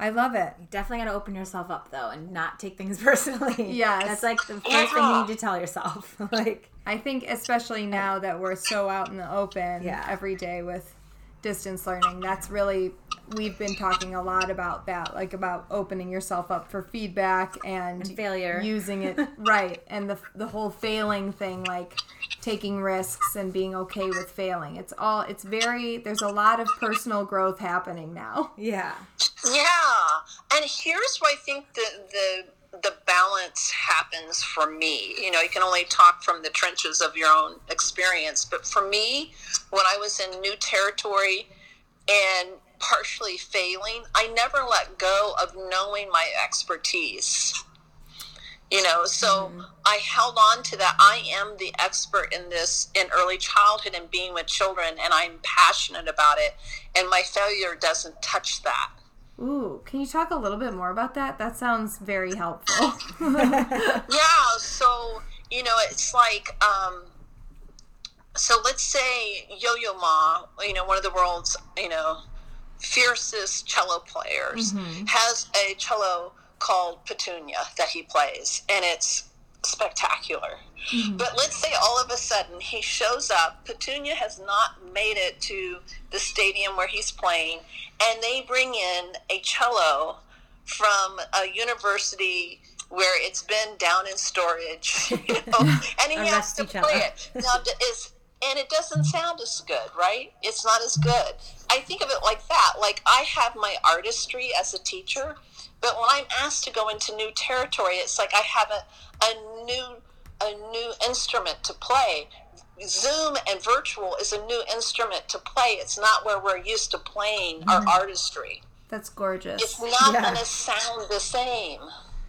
I 0.00 0.10
love 0.10 0.34
it. 0.34 0.54
Definitely 0.70 1.04
got 1.04 1.10
to 1.10 1.16
open 1.16 1.34
yourself 1.34 1.70
up 1.70 1.90
though, 1.90 2.10
and 2.10 2.30
not 2.30 2.60
take 2.60 2.78
things 2.78 2.98
personally. 3.02 3.72
Yes. 3.72 4.04
that's 4.04 4.22
like 4.22 4.38
the 4.46 4.60
first 4.60 4.94
thing 4.94 5.02
you 5.02 5.20
need 5.20 5.26
to 5.28 5.36
tell 5.36 5.58
yourself. 5.58 6.16
like, 6.32 6.70
I 6.86 6.98
think 6.98 7.24
especially 7.28 7.86
now 7.86 8.18
that 8.20 8.38
we're 8.38 8.54
so 8.54 8.88
out 8.88 9.08
in 9.08 9.16
the 9.16 9.30
open 9.30 9.82
Yeah. 9.82 10.06
every 10.08 10.36
day 10.36 10.62
with 10.62 10.94
distance 11.42 11.86
learning, 11.86 12.20
that's 12.20 12.50
really 12.50 12.92
we've 13.34 13.58
been 13.58 13.74
talking 13.74 14.14
a 14.14 14.22
lot 14.22 14.50
about 14.50 14.86
that, 14.86 15.14
like 15.14 15.32
about 15.32 15.66
opening 15.70 16.10
yourself 16.10 16.50
up 16.50 16.70
for 16.70 16.82
feedback 16.82 17.56
and, 17.64 18.02
And 18.06 18.16
failure. 18.16 18.60
using 18.64 19.02
it 19.04 19.18
right, 19.38 19.82
and 19.88 20.08
the 20.08 20.18
the 20.34 20.46
whole 20.48 20.70
failing 20.70 21.32
thing, 21.32 21.64
like 21.64 21.94
taking 22.40 22.80
risks 22.80 23.36
and 23.36 23.52
being 23.52 23.74
okay 23.74 24.06
with 24.08 24.30
failing. 24.30 24.76
It's 24.76 24.92
all 24.98 25.22
it's 25.22 25.44
very 25.44 25.98
there's 25.98 26.22
a 26.22 26.28
lot 26.28 26.60
of 26.60 26.68
personal 26.80 27.24
growth 27.24 27.58
happening 27.58 28.14
now. 28.14 28.52
yeah, 28.56 28.94
Yeah, 29.44 30.54
and 30.54 30.64
here's 30.64 31.18
where 31.20 31.32
I 31.32 31.36
think 31.44 31.72
the 31.74 31.86
the 32.12 32.44
the 32.82 32.94
balance 33.06 33.70
happens 33.70 34.42
for 34.42 34.70
me. 34.70 35.14
You 35.20 35.30
know, 35.30 35.40
you 35.40 35.48
can 35.48 35.62
only 35.62 35.84
talk 35.84 36.22
from 36.22 36.42
the 36.42 36.50
trenches 36.50 37.00
of 37.00 37.16
your 37.16 37.28
own 37.28 37.56
experience, 37.70 38.44
but 38.44 38.66
for 38.66 38.86
me, 38.88 39.32
when 39.70 39.84
I 39.86 39.96
was 39.98 40.20
in 40.20 40.38
new 40.40 40.54
territory 40.56 41.48
and 42.08 42.50
partially 42.78 43.36
failing, 43.36 44.04
I 44.14 44.28
never 44.28 44.58
let 44.68 44.98
go 44.98 45.34
of 45.42 45.54
knowing 45.54 46.08
my 46.10 46.28
expertise. 46.44 47.54
You 48.70 48.82
know, 48.82 49.06
so 49.06 49.50
I 49.86 49.96
held 49.96 50.36
on 50.36 50.62
to 50.64 50.76
that. 50.76 50.94
I 50.98 51.22
am 51.34 51.56
the 51.58 51.72
expert 51.78 52.34
in 52.34 52.50
this 52.50 52.90
in 52.94 53.06
early 53.16 53.38
childhood 53.38 53.94
and 53.94 54.10
being 54.10 54.34
with 54.34 54.46
children, 54.46 54.90
and 55.02 55.10
I'm 55.10 55.38
passionate 55.42 56.06
about 56.06 56.36
it. 56.38 56.54
And 56.94 57.08
my 57.08 57.22
failure 57.24 57.74
doesn't 57.80 58.20
touch 58.20 58.62
that. 58.64 58.90
Ooh, 59.40 59.80
can 59.86 60.00
you 60.00 60.06
talk 60.06 60.32
a 60.32 60.36
little 60.36 60.58
bit 60.58 60.74
more 60.74 60.90
about 60.90 61.14
that? 61.14 61.38
That 61.38 61.56
sounds 61.56 61.96
very 61.96 62.34
helpful. 62.34 62.92
yeah 63.20 64.38
so 64.58 65.22
you 65.50 65.62
know 65.62 65.74
it's 65.90 66.12
like 66.14 66.56
um 66.62 67.04
so 68.36 68.56
let's 68.64 68.82
say 68.82 69.46
yo-yo 69.58 69.94
ma 69.94 70.42
you 70.62 70.72
know 70.72 70.84
one 70.84 70.96
of 70.96 71.02
the 71.02 71.10
world's 71.10 71.56
you 71.76 71.88
know 71.88 72.18
fiercest 72.80 73.66
cello 73.66 73.98
players 74.00 74.72
has 75.06 75.48
a 75.56 75.74
cello 75.74 76.32
called 76.58 77.04
petunia 77.06 77.58
that 77.76 77.88
he 77.88 78.02
plays 78.02 78.62
and 78.68 78.84
it's 78.84 79.24
spectacular 79.64 80.58
but 81.16 81.32
let's 81.36 81.56
say 81.56 81.72
all 81.82 82.00
of 82.00 82.10
a 82.10 82.16
sudden 82.16 82.60
he 82.60 82.80
shows 82.80 83.30
up 83.30 83.64
petunia 83.64 84.14
has 84.14 84.38
not 84.38 84.76
made 84.94 85.16
it 85.16 85.40
to 85.40 85.78
the 86.12 86.18
stadium 86.18 86.76
where 86.76 86.86
he's 86.86 87.10
playing 87.10 87.58
and 88.02 88.22
they 88.22 88.44
bring 88.46 88.74
in 88.74 89.12
a 89.30 89.40
cello 89.40 90.16
from 90.64 91.18
a 91.42 91.48
university 91.52 92.60
where 92.90 93.24
it's 93.24 93.42
been 93.42 93.76
down 93.78 94.06
in 94.06 94.16
storage, 94.16 95.10
you 95.28 95.34
know, 95.34 95.58
and 95.60 96.12
he 96.12 96.16
has 96.16 96.52
to 96.54 96.64
play 96.64 96.82
it. 96.94 97.30
Now, 97.34 97.62
is 97.90 98.12
and 98.46 98.58
it 98.58 98.68
doesn't 98.68 99.04
sound 99.04 99.40
as 99.40 99.62
good, 99.66 99.90
right? 99.98 100.32
It's 100.42 100.64
not 100.64 100.80
as 100.82 100.96
good. 100.96 101.34
I 101.70 101.80
think 101.80 102.02
of 102.02 102.10
it 102.10 102.22
like 102.22 102.46
that. 102.48 102.72
Like 102.80 103.02
I 103.06 103.24
have 103.36 103.54
my 103.56 103.76
artistry 103.84 104.50
as 104.58 104.74
a 104.74 104.78
teacher, 104.78 105.36
But 105.80 105.96
when 105.96 106.08
I'm 106.10 106.24
asked 106.40 106.64
to 106.64 106.72
go 106.72 106.88
into 106.88 107.14
new 107.14 107.30
territory, 107.34 107.94
it's 107.94 108.18
like 108.18 108.30
I 108.34 108.40
have 108.40 108.70
a, 108.70 109.24
a 109.24 109.64
new 109.64 109.84
a 110.40 110.70
new 110.70 110.92
instrument 111.06 111.62
to 111.64 111.72
play. 111.74 112.28
Zoom 112.84 113.36
and 113.50 113.62
virtual 113.62 114.16
is 114.20 114.32
a 114.32 114.44
new 114.46 114.62
instrument 114.72 115.28
to 115.28 115.38
play. 115.38 115.78
It's 115.80 115.98
not 115.98 116.24
where 116.24 116.38
we're 116.38 116.58
used 116.58 116.92
to 116.92 116.98
playing 116.98 117.60
mm-hmm. 117.60 117.70
our 117.70 118.00
artistry. 118.00 118.62
That's 118.88 119.08
gorgeous. 119.08 119.60
It's 119.60 119.80
not 119.80 120.14
yeah. 120.14 120.22
going 120.22 120.36
to 120.36 120.44
sound 120.44 121.10
the 121.10 121.18
same. 121.18 121.80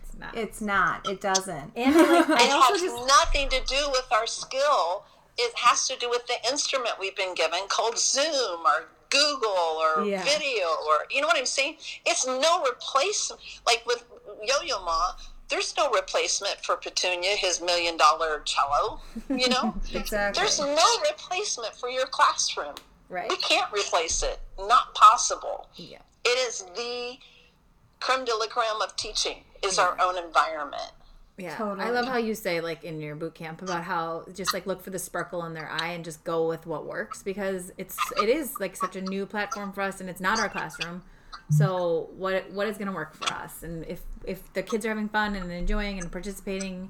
It's 0.03 0.17
not. 0.17 0.35
It's 0.35 0.61
not. 0.61 1.07
It 1.07 1.21
doesn't. 1.21 1.71
And 1.75 1.95
like, 1.95 2.41
it 2.41 2.49
has 2.49 2.81
just... 2.81 3.07
nothing 3.07 3.49
to 3.49 3.61
do 3.67 3.89
with 3.91 4.07
our 4.11 4.25
skill. 4.25 5.03
It 5.37 5.53
has 5.55 5.87
to 5.87 5.95
do 5.97 6.09
with 6.09 6.25
the 6.25 6.35
instrument 6.49 6.95
we've 6.99 7.15
been 7.15 7.35
given 7.35 7.59
called 7.69 7.97
Zoom 7.97 8.61
or 8.65 8.89
Google 9.09 9.49
or 9.49 10.05
yeah. 10.05 10.23
video 10.23 10.67
or 10.87 11.05
you 11.09 11.21
know 11.21 11.27
what 11.27 11.37
I'm 11.37 11.45
saying? 11.45 11.77
It's 12.05 12.25
no 12.25 12.63
replacement. 12.63 13.41
Like 13.65 13.83
with 13.85 14.03
Yo-Yo 14.43 14.83
Ma, 14.83 15.11
there's 15.49 15.75
no 15.77 15.89
replacement 15.91 16.57
for 16.63 16.75
Petunia, 16.75 17.35
his 17.35 17.61
million 17.61 17.97
dollar 17.97 18.41
cello. 18.45 19.01
You 19.29 19.49
know, 19.49 19.75
exactly. 19.93 20.39
There's 20.39 20.59
no 20.59 20.87
replacement 21.09 21.75
for 21.75 21.89
your 21.89 22.05
classroom. 22.05 22.75
Right. 23.09 23.29
We 23.29 23.37
can't 23.37 23.71
replace 23.73 24.21
it. 24.21 24.39
Not 24.59 24.93
possible. 24.93 25.67
Yeah. 25.75 25.97
It 26.23 26.37
is 26.47 26.63
the 26.75 27.17
creme 27.99 28.25
de 28.25 28.35
la 28.35 28.45
creme 28.45 28.81
of 28.83 28.95
teaching. 28.95 29.43
Is 29.63 29.77
yeah. 29.77 29.85
our 29.85 29.97
own 29.99 30.17
environment. 30.23 30.91
Yeah, 31.39 31.55
totally. 31.55 31.85
I 31.85 31.89
love 31.89 32.07
how 32.07 32.17
you 32.17 32.35
say 32.35 32.61
like 32.61 32.83
in 32.83 32.99
your 32.99 33.15
boot 33.15 33.35
camp 33.35 33.61
about 33.61 33.83
how 33.83 34.25
just 34.33 34.53
like 34.53 34.65
look 34.65 34.81
for 34.81 34.89
the 34.89 34.99
sparkle 34.99 35.45
in 35.45 35.53
their 35.53 35.69
eye 35.69 35.89
and 35.89 36.03
just 36.03 36.23
go 36.23 36.47
with 36.47 36.65
what 36.65 36.85
works 36.85 37.23
because 37.23 37.71
it's 37.77 37.97
it 38.21 38.29
is 38.29 38.53
like 38.59 38.75
such 38.75 38.95
a 38.95 39.01
new 39.01 39.25
platform 39.25 39.71
for 39.71 39.81
us 39.81 40.01
and 40.01 40.09
it's 40.09 40.21
not 40.21 40.39
our 40.39 40.49
classroom. 40.49 41.03
So 41.49 42.09
what 42.15 42.49
what 42.51 42.67
is 42.67 42.77
going 42.77 42.87
to 42.87 42.93
work 42.93 43.15
for 43.15 43.33
us? 43.33 43.63
And 43.63 43.85
if 43.85 44.01
if 44.25 44.53
the 44.53 44.61
kids 44.61 44.85
are 44.85 44.89
having 44.89 45.09
fun 45.09 45.35
and 45.35 45.51
enjoying 45.51 45.99
and 45.99 46.11
participating, 46.11 46.89